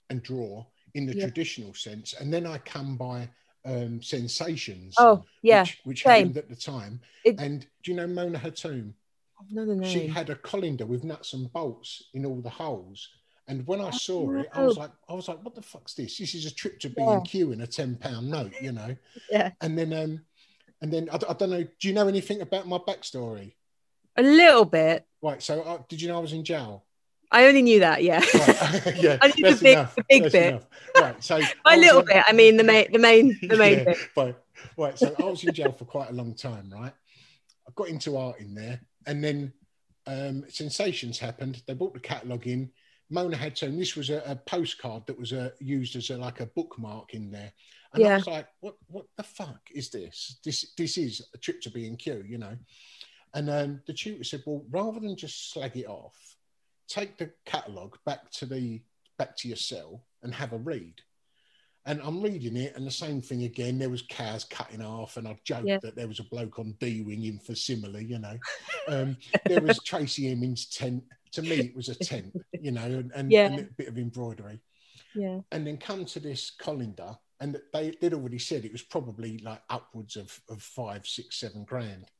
and 0.11 0.21
draw 0.21 0.65
in 0.93 1.05
the 1.05 1.15
Yeah. 1.15 1.23
traditional 1.25 1.73
sense, 1.73 2.13
and 2.13 2.31
then 2.31 2.45
I 2.45 2.57
come 2.59 2.97
by 2.97 3.29
um, 3.63 4.01
sensations. 4.01 4.95
Oh, 4.97 5.23
yeah, 5.43 5.61
which, 5.61 5.81
which 5.83 6.03
happened 6.03 6.35
at 6.37 6.49
the 6.49 6.55
time. 6.55 6.99
It- 7.23 7.39
and 7.39 7.61
do 7.83 7.91
you 7.91 7.95
know 7.97 8.07
Mona 8.07 8.39
Hatoum? 8.39 8.93
Another 9.51 9.75
name. 9.75 9.89
She 9.89 10.07
had 10.07 10.29
a 10.31 10.35
colander 10.35 10.85
with 10.85 11.03
nuts 11.03 11.33
and 11.33 11.51
bolts 11.53 12.09
in 12.13 12.25
all 12.25 12.41
the 12.41 12.49
holes. 12.49 13.09
And 13.47 13.65
when 13.67 13.79
I 13.79 13.87
Oh, 13.87 13.91
saw 13.91 14.33
it, 14.39 14.49
I 14.53 14.63
was 14.63 14.77
like, 14.77 14.91
I 15.09 15.13
was 15.13 15.27
like, 15.27 15.43
what 15.43 15.55
the 15.55 15.61
fuck's 15.61 15.93
this? 15.93 16.17
This 16.17 16.33
is 16.35 16.45
a 16.45 16.53
trip 16.53 16.79
to 16.79 16.89
B 16.89 17.03
and 17.03 17.23
Q 17.27 17.51
in 17.51 17.61
a 17.61 17.67
ten 17.67 17.95
pound 17.97 18.29
note, 18.29 18.53
you 18.61 18.71
know. 18.71 18.95
Yeah. 19.29 19.51
And 19.61 19.77
then, 19.77 19.93
um, 19.93 20.21
and 20.81 20.91
then 20.91 21.09
I 21.11 21.17
don't 21.17 21.49
know. 21.49 21.63
Do 21.63 21.87
you 21.87 21.93
know 21.93 22.07
anything 22.07 22.41
about 22.41 22.67
my 22.67 22.77
backstory? 22.79 23.53
a 24.17 24.21
little 24.23 24.65
bit. 24.65 25.05
Right. 25.21 25.41
So, 25.41 25.61
uh, 25.61 25.83
did 25.87 26.01
you 26.01 26.07
know 26.07 26.17
I 26.17 26.21
was 26.21 26.33
in 26.33 26.43
jail? 26.43 26.83
I 27.31 27.45
only 27.47 27.61
knew 27.61 27.79
that. 27.79 28.03
Yeah. 28.03 28.19
Right. 28.19 28.95
yeah. 29.01 29.17
I 29.21 29.27
knew 29.35 29.51
the 29.53 29.59
big- 29.61 29.73
enough. 29.77 29.95
the 29.95 30.05
big 30.09 30.23
That's 30.23 30.31
bit. 30.33 30.47
enough. 30.49 30.67
Right. 30.99 31.23
So, 31.23 31.39
By 31.63 31.71
I 31.71 31.73
a 31.73 31.77
was 31.77 31.85
little 31.85 31.99
in- 32.01 32.05
bit. 32.07 32.23
I 32.27 32.33
mean 32.33 32.57
the 32.57 32.63
main, 32.63 32.91
the 32.91 32.99
main, 32.99 33.39
the 33.41 33.57
main 33.57 33.77
Yeah, 33.79 33.83
bit. 33.85 33.97
Right, 34.17 34.35
right. 34.77 34.99
So 34.99 35.15
I 35.19 35.23
was 35.23 35.43
in 35.43 35.53
jail 35.53 35.71
for 35.71 35.85
quite 35.85 36.09
a 36.09 36.13
long 36.13 36.33
time, 36.35 36.69
right? 36.71 36.93
I 37.67 37.71
got 37.75 37.87
into 37.89 38.17
art 38.17 38.39
in 38.39 38.53
there, 38.53 38.81
and 39.07 39.23
then 39.23 39.53
um, 40.07 40.43
sensations 40.49 41.19
happened. 41.19 41.61
They 41.67 41.73
brought 41.73 41.93
the 41.93 41.99
catalogue 41.99 42.47
in. 42.47 42.71
Mona 43.13 43.35
Hatoum, 43.35 43.67
and 43.69 43.81
this 43.81 43.97
was 43.97 44.09
a, 44.09 44.23
a 44.25 44.35
postcard 44.37 45.05
that 45.05 45.19
was 45.19 45.33
uh, 45.33 45.49
used 45.59 45.97
as 45.97 46.09
a, 46.11 46.17
like 46.17 46.39
a 46.39 46.45
bookmark 46.45 47.13
in 47.13 47.29
there. 47.29 47.51
And 47.93 48.03
I 48.05 48.07
Yeah. 48.07 48.15
was 48.15 48.27
like, 48.27 48.47
"What? 48.61 48.75
What 48.87 49.05
the 49.17 49.23
fuck 49.23 49.59
is 49.75 49.89
this? 49.89 50.39
This 50.45 50.73
this 50.77 50.97
is 50.97 51.21
a 51.33 51.37
trip 51.37 51.59
to 51.63 51.69
B 51.71 51.87
and 51.87 51.99
Q, 51.99 52.23
you 52.25 52.37
know." 52.37 52.55
And 53.33 53.49
um, 53.49 53.81
the 53.85 53.91
tutor 53.93 54.23
said, 54.23 54.43
"Well, 54.45 54.63
rather 54.69 55.01
than 55.01 55.17
just 55.17 55.51
slag 55.51 55.75
it 55.75 55.87
off, 55.87 56.30
take 56.87 57.17
the 57.17 57.31
catalogue 57.45 57.97
back 58.05 58.29
to 58.31 58.45
the 58.45 58.81
back 59.17 59.35
to 59.37 59.47
your 59.47 59.57
cell 59.57 60.03
and 60.23 60.33
have 60.33 60.53
a 60.53 60.57
read." 60.57 61.01
And 61.83 61.99
I'm 62.03 62.21
reading 62.21 62.57
it, 62.57 62.75
and 62.75 62.85
the 62.85 62.91
same 62.91 63.21
thing 63.23 63.43
again. 63.43 63.79
There 63.79 63.89
was 63.89 64.03
cows 64.03 64.43
cut 64.43 64.69
in 64.71 64.81
half, 64.81 65.17
and 65.17 65.27
I 65.27 65.35
joked 65.43 65.65
Yeah. 65.67 65.79
that 65.81 65.95
there 65.95 66.07
was 66.07 66.19
a 66.19 66.23
bloke 66.23 66.59
on 66.59 66.73
D 66.79 67.01
wing 67.01 67.23
in 67.25 67.39
for 67.39 67.55
simile, 67.55 67.99
you 67.99 68.19
know. 68.19 68.37
Um, 68.87 69.17
there 69.47 69.61
was 69.61 69.79
Tracey 69.83 70.31
Emin's 70.31 70.67
tent. 70.67 71.03
To 71.31 71.41
me, 71.41 71.55
it 71.55 71.75
was 71.75 71.89
a 71.89 71.95
tent, 71.95 72.35
you 72.59 72.71
know, 72.71 72.83
and, 72.83 73.11
and, 73.15 73.31
Yeah. 73.31 73.47
and 73.47 73.59
a 73.61 73.63
bit 73.63 73.87
of 73.87 73.97
embroidery. 73.97 74.59
Yeah. 75.15 75.39
And 75.51 75.65
then 75.65 75.77
come 75.77 76.05
to 76.05 76.19
this 76.19 76.51
colander, 76.51 77.17
and 77.39 77.59
they 77.73 77.95
they'd 77.99 78.13
already 78.13 78.37
said 78.37 78.63
it 78.63 78.71
was 78.71 78.83
probably 78.83 79.39
like 79.39 79.63
upwards 79.67 80.17
of, 80.17 80.39
of 80.49 80.61
five, 80.61 81.07
six, 81.07 81.39
seven 81.39 81.63
grand. 81.63 82.11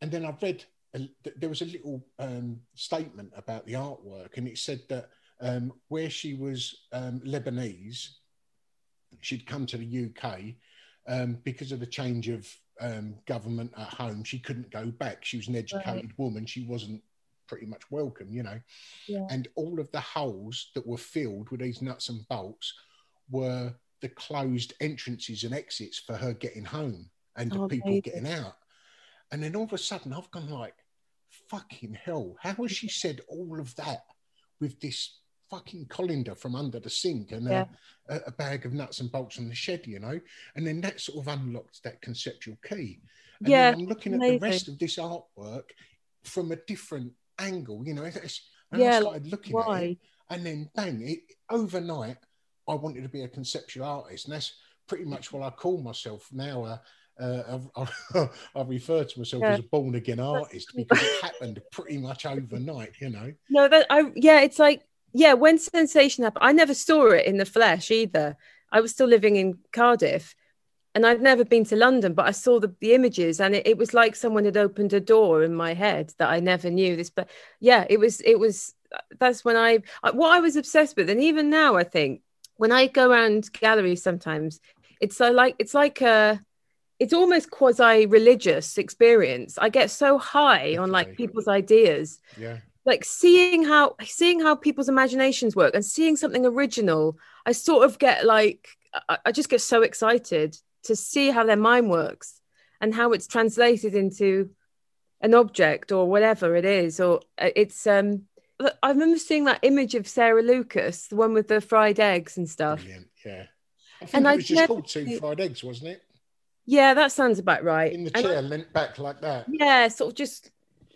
And 0.00 0.10
then 0.10 0.24
I 0.24 0.34
read 0.40 0.64
a, 0.94 1.08
there 1.36 1.48
was 1.48 1.62
a 1.62 1.66
little 1.66 2.04
um, 2.18 2.60
statement 2.74 3.32
about 3.36 3.66
the 3.66 3.74
artwork, 3.74 4.36
and 4.36 4.46
it 4.46 4.58
said 4.58 4.80
that 4.88 5.08
um, 5.40 5.72
where 5.88 6.10
she 6.10 6.34
was 6.34 6.86
um, 6.92 7.20
Lebanese, 7.20 8.08
she'd 9.20 9.46
come 9.46 9.66
to 9.66 9.78
the 9.78 10.06
UK 10.06 10.38
um, 11.08 11.38
because 11.44 11.72
of 11.72 11.80
the 11.80 11.86
change 11.86 12.28
of 12.28 12.46
um, 12.80 13.14
government 13.26 13.72
at 13.76 13.88
home. 13.88 14.24
She 14.24 14.38
couldn't 14.38 14.70
go 14.70 14.86
back. 14.86 15.24
She 15.24 15.36
was 15.36 15.48
an 15.48 15.56
educated 15.56 16.12
woman. 16.16 16.46
She 16.46 16.64
wasn't 16.66 17.02
pretty 17.46 17.66
much 17.66 17.90
welcome, 17.90 18.32
you 18.32 18.42
know. 18.42 18.60
Yeah. 19.08 19.26
And 19.30 19.48
all 19.56 19.80
of 19.80 19.90
the 19.92 20.00
holes 20.00 20.70
that 20.74 20.86
were 20.86 20.96
filled 20.96 21.50
with 21.50 21.60
these 21.60 21.82
nuts 21.82 22.08
and 22.08 22.26
bolts 22.28 22.72
were 23.30 23.74
the 24.00 24.08
closed 24.10 24.74
entrances 24.80 25.44
and 25.44 25.54
exits 25.54 25.98
for 25.98 26.16
her 26.16 26.32
getting 26.34 26.64
home 26.64 27.10
and 27.36 27.50
the 27.50 27.60
Oh, 27.60 27.68
people 27.68 27.90
amazing. 27.90 28.02
getting 28.02 28.28
out. 28.28 28.56
And 29.30 29.42
then 29.42 29.56
all 29.56 29.64
of 29.64 29.72
a 29.72 29.78
sudden, 29.78 30.12
I've 30.12 30.30
gone 30.30 30.48
like, 30.50 30.74
fucking 31.48 31.96
hell, 32.04 32.36
how 32.40 32.54
has 32.54 32.72
she 32.72 32.88
said 32.88 33.20
all 33.28 33.58
of 33.60 33.74
that 33.76 34.04
with 34.60 34.80
this 34.80 35.18
fucking 35.50 35.86
colander 35.86 36.34
from 36.34 36.54
under 36.54 36.80
the 36.80 36.88
sink 36.88 37.32
and 37.32 37.44
Yeah. 37.44 37.66
a, 38.08 38.20
a 38.28 38.30
bag 38.30 38.64
of 38.64 38.72
nuts 38.72 39.00
and 39.00 39.12
bolts 39.12 39.36
from 39.36 39.48
the 39.48 39.54
shed, 39.54 39.86
you 39.86 39.98
know? 39.98 40.18
And 40.56 40.66
then 40.66 40.80
that 40.80 41.00
sort 41.00 41.18
of 41.18 41.28
unlocked 41.28 41.82
that 41.82 42.00
conceptual 42.00 42.56
key. 42.66 43.00
And 43.40 43.48
Yeah, 43.48 43.70
then 43.70 43.80
I'm 43.80 43.86
looking 43.86 44.14
at 44.14 44.20
the 44.20 44.38
rest 44.38 44.68
of 44.68 44.78
this 44.78 44.96
artwork 44.96 45.64
from 46.24 46.52
a 46.52 46.56
different 46.56 47.12
angle, 47.38 47.82
you 47.86 47.94
know? 47.94 48.04
And 48.04 48.32
Yeah, 48.74 48.96
I 48.96 49.00
started 49.00 49.26
looking 49.26 49.58
at 49.58 49.82
it, 49.82 49.98
and 50.30 50.46
then 50.46 50.70
bang, 50.74 51.06
it, 51.06 51.20
overnight, 51.50 52.16
I 52.66 52.74
wanted 52.74 53.02
to 53.02 53.08
be 53.10 53.22
a 53.22 53.28
conceptual 53.28 53.84
artist. 53.84 54.24
And 54.24 54.34
that's 54.34 54.54
pretty 54.86 55.04
much 55.04 55.32
what 55.32 55.42
I 55.42 55.50
call 55.50 55.82
myself 55.82 56.28
now. 56.32 56.64
Uh, 56.64 56.78
uh, 57.22 57.58
I, 58.14 58.28
I 58.56 58.62
refer 58.62 59.04
to 59.04 59.18
myself 59.18 59.42
Yeah. 59.42 59.52
as 59.54 59.58
a 59.60 59.62
born 59.64 59.94
again 59.94 60.20
artist 60.20 60.72
because 60.76 61.02
it 61.02 61.22
happened 61.22 61.60
pretty 61.70 61.98
much 61.98 62.26
overnight, 62.26 62.94
you 63.00 63.10
know. 63.10 63.32
No, 63.50 63.68
that 63.68 63.86
I 63.90 64.10
yeah, 64.14 64.40
it's 64.40 64.58
like 64.58 64.82
yeah, 65.12 65.34
when 65.34 65.58
sensation 65.58 66.24
happened, 66.24 66.44
I 66.44 66.52
never 66.52 66.74
saw 66.74 67.10
it 67.10 67.26
in 67.26 67.36
the 67.36 67.44
flesh 67.44 67.90
either. 67.90 68.36
I 68.70 68.80
was 68.80 68.92
still 68.92 69.06
living 69.06 69.36
in 69.36 69.58
Cardiff 69.72 70.34
and 70.94 71.06
I'd 71.06 71.22
never 71.22 71.44
been 71.44 71.64
to 71.66 71.76
London, 71.76 72.14
but 72.14 72.26
I 72.26 72.30
saw 72.32 72.60
the, 72.60 72.74
the 72.80 72.94
images 72.94 73.40
and 73.40 73.54
it, 73.54 73.66
it 73.66 73.78
was 73.78 73.94
like 73.94 74.14
someone 74.16 74.44
had 74.44 74.56
opened 74.56 74.92
a 74.92 75.00
door 75.00 75.42
in 75.42 75.54
my 75.54 75.74
head 75.74 76.12
that 76.18 76.30
I 76.30 76.40
never 76.40 76.70
knew 76.70 76.96
this. 76.96 77.10
But 77.10 77.30
yeah, 77.60 77.86
it 77.88 77.98
was 77.98 78.20
it 78.22 78.38
was 78.38 78.74
that's 79.18 79.44
when 79.44 79.56
I 79.56 79.80
I- 80.02 80.10
what 80.12 80.32
I 80.32 80.40
was 80.40 80.56
obsessed 80.56 80.96
with, 80.96 81.08
and 81.10 81.20
even 81.20 81.50
now 81.50 81.76
I 81.76 81.84
think 81.84 82.22
when 82.56 82.72
I 82.72 82.86
go 82.86 83.10
around 83.10 83.50
galleries 83.52 84.02
sometimes, 84.02 84.60
it's 85.00 85.16
so 85.16 85.30
like 85.30 85.56
it's 85.58 85.74
like 85.74 86.00
a 86.02 86.40
it's 87.02 87.12
almost 87.20 87.50
quasi 87.50 88.06
religious 88.18 88.78
experience. 88.84 89.50
I 89.66 89.68
get 89.78 89.88
so 89.90 90.10
high 90.18 90.76
on 90.82 90.88
like 90.98 91.16
people's 91.20 91.48
ideas 91.60 92.06
Yeah. 92.44 92.58
like 92.90 93.04
seeing 93.04 93.60
how 93.72 93.84
seeing 94.18 94.38
how 94.46 94.54
people's 94.66 94.88
imaginations 94.96 95.52
work 95.60 95.72
and 95.74 95.84
seeing 95.84 96.16
something 96.22 96.44
original 96.54 97.04
i 97.48 97.52
sort 97.68 97.82
of 97.86 97.92
get 98.06 98.18
like 98.36 98.62
I, 99.10 99.14
I 99.26 99.30
just 99.38 99.50
get 99.54 99.60
so 99.72 99.78
excited 99.90 100.50
to 100.88 100.94
see 100.96 101.26
how 101.34 101.44
their 101.46 101.62
mind 101.70 101.86
works 102.00 102.28
and 102.80 102.94
how 102.98 103.08
it's 103.14 103.28
translated 103.34 103.92
into 104.02 104.50
an 105.26 105.32
object 105.42 105.86
or 105.96 106.02
whatever 106.14 106.48
it 106.60 106.64
is 106.82 106.92
or 107.06 107.14
uh, 107.44 107.50
it's 107.62 107.86
um 107.96 108.08
i 108.86 108.88
remember 108.94 109.18
seeing 109.28 109.44
that 109.46 109.60
image 109.70 109.94
of 109.98 110.04
sarah 110.16 110.42
lucas 110.52 110.96
the 111.10 111.16
one 111.24 111.32
with 111.38 111.48
the 111.52 111.60
fried 111.60 112.00
eggs 112.00 112.32
and 112.38 112.48
stuff 112.56 112.80
Brilliant. 112.80 113.08
Yeah. 113.24 113.44
I 114.00 114.04
think 114.06 114.14
And 114.16 114.26
it 114.26 114.30
I'd 114.30 114.40
just 114.40 114.60
never 114.60 114.66
called 114.74 114.88
two 114.88 115.06
fried 115.20 115.40
eggs, 115.46 115.62
wasn't 115.70 115.90
it? 115.94 116.00
Yeah 116.66 116.94
that 116.94 117.12
sounds 117.12 117.38
about 117.38 117.64
right 117.64 117.92
In 117.92 118.04
the 118.04 118.12
And 118.16 118.24
chair, 118.26 118.42
leant 118.42 118.72
back 118.72 118.98
like 118.98 119.20
that. 119.22 119.46
yeah 119.48 119.88
sort 119.88 120.12
of 120.12 120.16
just 120.16 120.50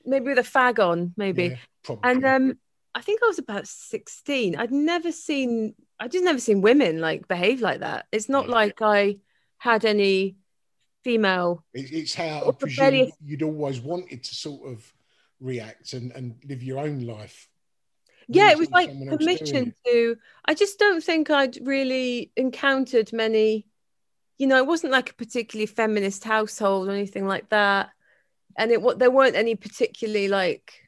maybe 0.05 0.27
with 0.27 0.39
a 0.39 0.43
fag 0.43 0.79
on 0.79 1.13
maybe 1.17 1.45
Yeah, 1.49 1.57
probably. 1.83 2.11
and 2.11 2.25
um 2.25 2.59
i 2.95 3.01
think 3.01 3.21
i 3.23 3.27
was 3.27 3.39
about 3.39 3.67
16 3.67 4.57
i'd 4.57 4.71
never 4.73 5.11
seen 5.13 5.75
i 5.99 6.07
just 6.09 6.25
never 6.25 6.39
seen 6.39 6.61
women 6.61 7.01
like 7.01 7.27
behave 7.29 7.61
like 7.61 7.81
that 7.81 8.07
it's 8.13 8.29
not 8.29 8.47
Yeah. 8.47 8.55
like 8.55 8.81
i 8.83 9.17
had 9.59 9.85
any 9.85 10.37
female 11.03 11.65
it's 11.75 12.15
how 12.15 12.49
I 12.49 12.53
presume 12.53 12.85
rebellious- 12.85 13.17
you'd 13.25 13.43
always 13.43 13.81
wanted 13.81 14.23
to 14.25 14.35
sort 14.35 14.71
of 14.73 14.93
react 15.41 15.93
and, 15.93 16.13
and 16.13 16.35
live 16.49 16.63
your 16.63 16.79
own 16.81 17.01
life. 17.07 17.49
yeah 18.29 18.51
it 18.51 18.59
was 18.59 18.71
like 18.71 18.89
someone 18.89 19.09
else 19.11 19.19
doing 19.19 19.37
permission 19.39 19.75
to 19.87 20.17
i 20.47 20.55
just 20.55 20.79
don't 20.79 21.03
think 21.05 21.31
i'd 21.31 21.59
really 21.67 22.33
encountered 22.37 23.13
many 23.13 23.67
you 24.39 24.47
know 24.47 24.59
it 24.59 24.67
wasn't 24.67 24.93
like 24.93 25.11
a 25.11 25.15
particularly 25.15 25.67
feminist 25.67 26.25
household 26.25 26.89
or 26.89 26.93
anything 26.93 27.27
like 27.27 27.49
that. 27.51 27.91
And 28.59 28.71
it 28.71 28.81
what 28.81 28.99
there 28.99 29.11
weren't 29.11 29.37
any 29.37 29.55
particularly 29.55 30.29
like 30.29 30.87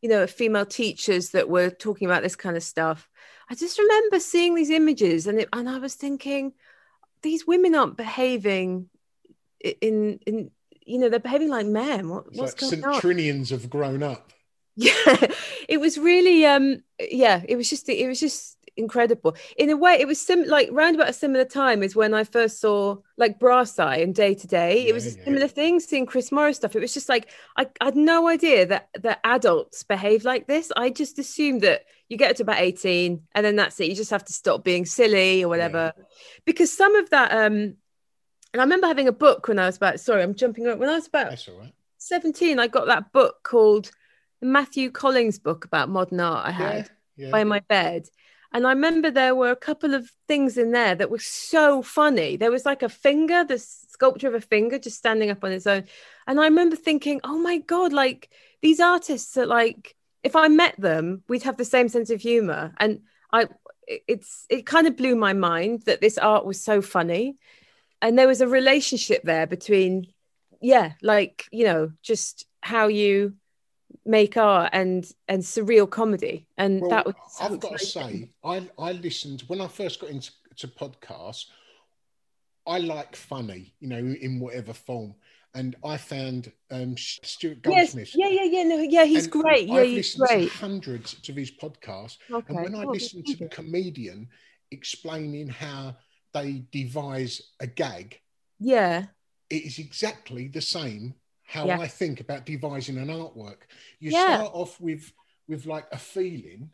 you 0.00 0.08
know 0.08 0.26
female 0.26 0.66
teachers 0.66 1.30
that 1.30 1.48
were 1.48 1.70
talking 1.70 2.06
about 2.06 2.22
this 2.22 2.36
kind 2.36 2.56
of 2.56 2.62
stuff. 2.62 3.08
I 3.50 3.54
just 3.54 3.78
remember 3.78 4.20
seeing 4.20 4.54
these 4.54 4.70
images 4.70 5.26
and 5.26 5.40
it, 5.40 5.48
and 5.54 5.70
i 5.70 5.78
was 5.78 5.94
thinking 5.94 6.52
these 7.22 7.46
women 7.46 7.74
aren't 7.74 7.96
behaving 7.96 8.90
in 9.60 10.20
in 10.26 10.50
you 10.86 10.98
know 10.98 11.08
they're 11.08 11.20
behaving 11.20 11.50
like 11.50 11.66
men. 11.66 12.08
What, 12.08 12.26
what's 12.34 12.60
like 12.60 12.70
going 12.70 12.84
on? 12.84 12.94
centurions 12.94 13.50
have 13.50 13.68
grown 13.70 14.02
up. 14.02 14.32
yeah. 14.76 15.32
It 15.68 15.80
was 15.80 15.98
really 15.98 16.46
um 16.46 16.82
yeah 17.00 17.42
it 17.46 17.56
was 17.56 17.68
just 17.68 17.88
it 17.88 18.06
was 18.06 18.20
just 18.20 18.57
incredible. 18.78 19.36
In 19.56 19.70
a 19.70 19.76
way 19.76 19.94
it 20.00 20.06
was 20.06 20.20
sim 20.20 20.44
like 20.46 20.68
round 20.72 20.94
about 20.96 21.08
a 21.10 21.12
similar 21.12 21.44
time 21.44 21.82
as 21.82 21.94
when 21.96 22.14
i 22.14 22.24
first 22.24 22.60
saw 22.60 22.96
like 23.16 23.38
brass 23.38 23.78
eye 23.78 23.96
and 23.96 24.14
Day 24.14 24.34
Today. 24.34 24.86
It 24.86 24.94
was 24.94 25.04
a 25.06 25.10
Yeah, 25.10 25.16
yeah. 25.18 25.24
similar 25.24 25.48
thing 25.48 25.80
seeing 25.80 26.06
chris 26.06 26.30
morris 26.32 26.56
stuff. 26.56 26.76
It 26.76 26.80
was 26.80 26.94
just 26.94 27.08
like 27.08 27.30
I, 27.56 27.66
I 27.80 27.86
had 27.86 27.96
no 27.96 28.28
idea 28.28 28.64
that 28.66 28.88
that 29.00 29.20
adults 29.24 29.82
behave 29.82 30.24
like 30.24 30.46
this. 30.46 30.70
I 30.76 30.90
just 30.90 31.18
assumed 31.18 31.60
that 31.62 31.82
you 32.08 32.16
get 32.16 32.36
to 32.36 32.42
about 32.44 32.60
18 32.60 33.20
and 33.34 33.44
then 33.44 33.56
that's 33.56 33.78
it. 33.80 33.88
You 33.88 33.94
just 33.94 34.10
have 34.12 34.24
to 34.24 34.32
stop 34.32 34.64
being 34.64 34.86
silly 34.86 35.42
or 35.44 35.48
whatever. 35.48 35.92
Because 36.46 36.72
some 36.72 36.94
of 36.96 37.10
that 37.10 37.32
um 37.32 37.74
and 38.52 38.62
i 38.62 38.64
remember 38.64 38.86
having 38.86 39.08
a 39.08 39.12
book 39.12 39.46
when 39.48 39.58
i 39.58 39.66
was 39.66 39.76
about 39.76 40.00
sorry 40.00 40.22
i'm 40.22 40.34
jumping 40.34 40.66
up 40.66 40.78
when 40.78 40.88
i 40.88 40.94
was 40.94 41.06
about 41.06 41.30
right. 41.58 41.72
17 41.98 42.58
i 42.58 42.66
got 42.66 42.86
that 42.86 43.12
book 43.12 43.42
called 43.42 43.90
matthew 44.40 44.90
collings 44.90 45.38
book 45.38 45.64
about 45.66 45.88
modern 45.90 46.20
art 46.20 46.46
i 46.46 46.50
had 46.50 46.90
Yeah. 47.16 47.30
by 47.30 47.44
my 47.44 47.60
bed 47.60 48.08
And 48.52 48.66
I 48.66 48.70
remember 48.70 49.10
there 49.10 49.34
were 49.34 49.50
a 49.50 49.56
couple 49.56 49.94
of 49.94 50.10
things 50.26 50.56
in 50.56 50.72
there 50.72 50.94
that 50.94 51.10
were 51.10 51.18
so 51.18 51.82
funny. 51.82 52.36
There 52.36 52.50
was 52.50 52.64
like 52.64 52.82
a 52.82 52.88
finger, 52.88 53.44
the 53.44 53.58
sculpture 53.58 54.28
of 54.28 54.34
a 54.34 54.40
finger 54.40 54.78
just 54.78 54.96
standing 54.96 55.30
up 55.30 55.44
on 55.44 55.52
its 55.52 55.66
own. 55.66 55.84
And 56.26 56.40
I 56.40 56.44
remember 56.44 56.76
thinking, 56.76 57.20
oh 57.24 57.38
my 57.38 57.58
God, 57.58 57.92
like 57.92 58.30
these 58.62 58.80
artists 58.80 59.36
are 59.36 59.46
like, 59.46 59.94
if 60.22 60.34
I 60.34 60.48
met 60.48 60.80
them, 60.80 61.22
we'd 61.28 61.42
have 61.42 61.58
the 61.58 61.64
same 61.64 61.88
sense 61.88 62.10
of 62.10 62.20
humor. 62.20 62.72
And 62.78 63.02
I, 63.32 63.48
it's, 63.86 64.46
it 64.48 64.66
kind 64.66 64.86
of 64.86 64.96
blew 64.96 65.14
my 65.14 65.34
mind 65.34 65.82
that 65.82 66.00
this 66.00 66.16
art 66.16 66.46
was 66.46 66.60
so 66.60 66.80
funny. 66.80 67.36
And 68.00 68.18
there 68.18 68.28
was 68.28 68.40
a 68.40 68.48
relationship 68.48 69.22
there 69.24 69.46
between, 69.46 70.06
yeah, 70.60 70.92
like, 71.02 71.44
you 71.50 71.64
know, 71.64 71.92
just 72.02 72.46
how 72.62 72.86
you 72.86 73.34
make 74.08 74.36
art 74.36 74.70
and 74.72 75.08
and 75.28 75.42
surreal 75.42 75.88
comedy. 75.88 76.46
And 76.56 76.80
Well, 76.80 76.90
that 76.90 77.06
was 77.06 77.14
I've 77.40 77.60
got 77.60 77.78
to 77.78 77.84
say, 77.86 78.30
I 78.42 78.68
I 78.78 78.92
listened 78.92 79.42
when 79.46 79.60
I 79.60 79.68
first 79.68 80.00
got 80.00 80.10
into 80.10 80.32
to 80.56 80.68
podcasts. 80.68 81.44
I 82.66 82.78
like 82.78 83.14
funny, 83.16 83.74
you 83.80 83.88
know, 83.88 83.96
in 83.98 84.40
whatever 84.40 84.72
form, 84.74 85.14
and 85.54 85.74
I 85.84 85.96
found 85.96 86.52
um, 86.70 86.96
Stuart 86.98 87.58
yes. 87.64 87.92
Goldsmith. 87.94 88.10
yeah 88.14 88.28
yeah 88.28 88.44
yeah. 88.44 88.62
No 88.64 88.76
yeah 88.78 89.04
he's 89.04 89.24
and 89.24 89.32
great. 89.32 89.68
Yeah 89.68 89.74
I've 89.76 89.86
he's 89.86 90.18
listened 90.18 90.28
great. 90.28 90.50
to 90.50 90.56
hundreds 90.58 91.28
of 91.28 91.36
his 91.36 91.50
podcasts, 91.50 92.18
Okay. 92.30 92.46
and 92.54 92.62
when 92.64 92.74
I 92.74 92.84
Oh, 92.84 92.90
listen 92.90 93.22
to 93.24 93.36
the 93.36 93.48
comedian 93.48 94.28
explaining 94.70 95.48
how 95.48 95.96
they 96.34 96.64
devise 96.72 97.40
a 97.60 97.66
gag, 97.66 98.20
yeah. 98.58 99.06
it 99.48 99.64
is 99.64 99.78
exactly 99.78 100.48
the 100.48 100.60
same 100.60 101.14
how 101.48 101.66
Yeah. 101.66 101.78
I 101.80 101.88
think 101.88 102.20
about 102.20 102.44
devising 102.44 102.98
an 102.98 103.08
artwork. 103.08 103.60
You 104.00 104.10
Yeah. 104.10 104.36
start 104.36 104.54
off 104.54 104.80
with 104.80 105.12
with 105.48 105.64
like 105.64 105.86
a 105.92 105.98
feeling, 105.98 106.70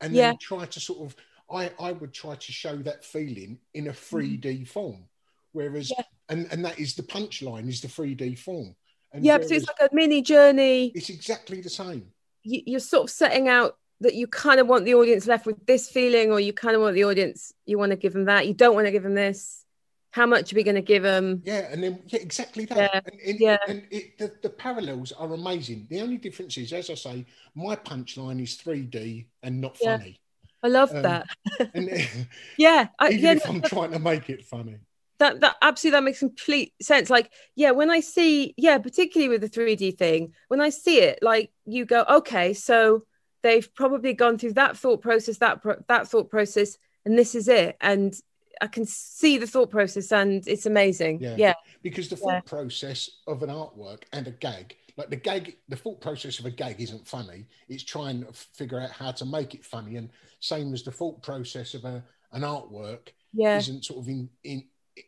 and 0.00 0.14
Yeah. 0.14 0.28
then 0.30 0.38
try 0.38 0.64
to 0.64 0.80
sort 0.80 1.00
of 1.00 1.16
I 1.50 1.72
I 1.78 1.90
would 1.92 2.14
try 2.14 2.36
to 2.36 2.52
show 2.52 2.76
that 2.88 3.04
feeling 3.04 3.58
in 3.74 3.88
a 3.88 3.92
3D 3.92 4.64
form, 4.64 5.08
whereas 5.50 5.90
Mm-hmm. 5.90 6.00
Yeah. 6.00 6.04
and 6.28 6.52
and 6.52 6.64
that 6.64 6.78
is 6.78 6.94
the 6.94 7.02
punchline 7.02 7.68
is 7.68 7.80
the 7.80 7.88
3D 7.88 8.38
form. 8.38 8.76
And 9.12 9.24
yeah 9.24 9.38
so 9.40 9.54
it's 9.54 9.66
like 9.66 9.90
a 9.90 9.94
mini 9.94 10.22
journey 10.22 10.92
it's 10.94 11.10
exactly 11.10 11.60
the 11.60 11.68
same. 11.68 12.12
you, 12.44 12.62
you're 12.64 12.80
sort 12.80 13.04
of 13.04 13.10
setting 13.10 13.48
out 13.48 13.76
that 14.00 14.14
you 14.14 14.26
kind 14.26 14.58
of 14.60 14.66
want 14.68 14.84
the 14.84 14.94
audience 14.94 15.26
left 15.26 15.44
with 15.46 15.66
this 15.66 15.88
feeling 15.90 16.30
or 16.32 16.40
you 16.40 16.52
kind 16.52 16.74
of 16.76 16.80
want 16.80 16.94
the 16.94 17.04
audience 17.04 17.52
you 17.66 17.76
want 17.76 17.90
to 17.90 17.96
give 17.96 18.12
them 18.14 18.24
that 18.26 18.46
you 18.48 18.54
don't 18.54 18.74
want 18.76 18.86
to 18.86 18.90
give 18.92 19.02
them 19.02 19.14
this 19.14 19.64
how 20.12 20.26
much 20.26 20.52
are 20.52 20.56
we 20.56 20.62
going 20.62 20.76
to 20.76 20.82
give 20.82 21.02
them 21.02 21.42
Yeah, 21.44 21.68
and 21.72 21.82
then 21.82 22.02
yeah, 22.06 22.20
exactly 22.20 22.64
that. 22.66 22.76
Yeah, 22.78 23.00
And, 23.04 23.20
and, 23.26 23.40
yeah. 23.40 23.58
and 23.66 23.82
it, 23.90 24.18
the, 24.18 24.32
the 24.42 24.50
parallels 24.50 25.12
are 25.12 25.32
amazing. 25.32 25.86
The 25.90 26.00
only 26.00 26.18
difference 26.18 26.56
is, 26.58 26.72
as 26.72 26.90
I 26.90 26.94
say, 26.94 27.26
my 27.54 27.76
punchline 27.76 28.40
is 28.42 28.56
3D 28.56 29.26
and 29.42 29.60
not 29.60 29.76
Yeah. 29.80 29.98
funny. 29.98 30.20
i 30.62 30.68
love 30.68 30.90
Um, 30.94 31.02
that 31.02 31.26
And 31.74 31.88
yeah 32.58 32.88
I, 32.98 33.10
even 33.10 33.24
yeah 33.24 33.32
if 33.32 33.48
I'm 33.48 33.60
that- 33.60 33.70
trying 33.70 33.92
to 33.92 33.98
make 33.98 34.30
it 34.30 34.44
funny. 34.44 34.76
that 35.18 35.40
that 35.40 35.56
absolutely 35.62 35.96
that 35.98 36.04
makes 36.04 36.18
complete 36.20 36.72
sense 36.82 37.08
like 37.10 37.30
yeah 37.54 37.70
when 37.70 37.90
i 37.90 38.00
see 38.00 38.54
yeah 38.56 38.78
particularly 38.78 39.28
with 39.28 39.40
the 39.40 39.48
3d 39.48 39.96
thing 39.96 40.32
when 40.48 40.60
i 40.60 40.68
see 40.70 40.98
it 41.00 41.18
like 41.22 41.50
you 41.64 41.84
go 41.84 42.04
okay 42.18 42.52
so 42.54 43.04
they've 43.42 43.72
probably 43.74 44.12
gone 44.14 44.36
through 44.38 44.52
that 44.54 44.76
thought 44.76 45.00
process 45.02 45.38
that 45.38 45.62
pro- 45.62 45.82
that 45.88 46.08
thought 46.08 46.28
process 46.30 46.76
and 47.04 47.18
this 47.18 47.34
is 47.34 47.48
it 47.48 47.76
and 47.80 48.14
i 48.62 48.66
can 48.66 48.86
see 48.86 49.36
the 49.38 49.46
thought 49.46 49.70
process 49.70 50.12
and 50.12 50.46
it's 50.48 50.66
amazing 50.66 51.20
Yeah. 51.20 51.34
yeah 51.36 51.54
Because 51.82 52.08
the 52.08 52.16
thought 52.16 52.46
process 52.46 53.10
of 53.26 53.42
an 53.42 53.50
artwork 53.50 54.04
and 54.12 54.26
a 54.28 54.30
gag, 54.30 54.76
like 54.96 55.10
the 55.10 55.16
gag, 55.16 55.56
the 55.68 55.76
thought 55.76 56.00
process 56.00 56.38
of 56.38 56.46
a 56.46 56.50
gag 56.50 56.80
isn't 56.80 57.06
funny. 57.08 57.46
It's 57.68 57.82
trying 57.82 58.18
to 58.24 58.32
figure 58.60 58.78
out 58.80 58.90
how 58.90 59.10
to 59.20 59.24
make 59.24 59.54
it 59.54 59.64
funny. 59.64 59.96
And 59.96 60.08
same 60.40 60.72
as 60.74 60.82
the 60.84 60.92
thought 60.92 61.22
process 61.22 61.74
of 61.74 61.84
a, 61.84 61.96
an 62.32 62.42
artwork 62.42 63.04
yeah 63.32 63.56
isn't 63.58 63.84
sort 63.84 64.00
of 64.00 64.08
in, 64.08 64.28
in, 64.44 64.58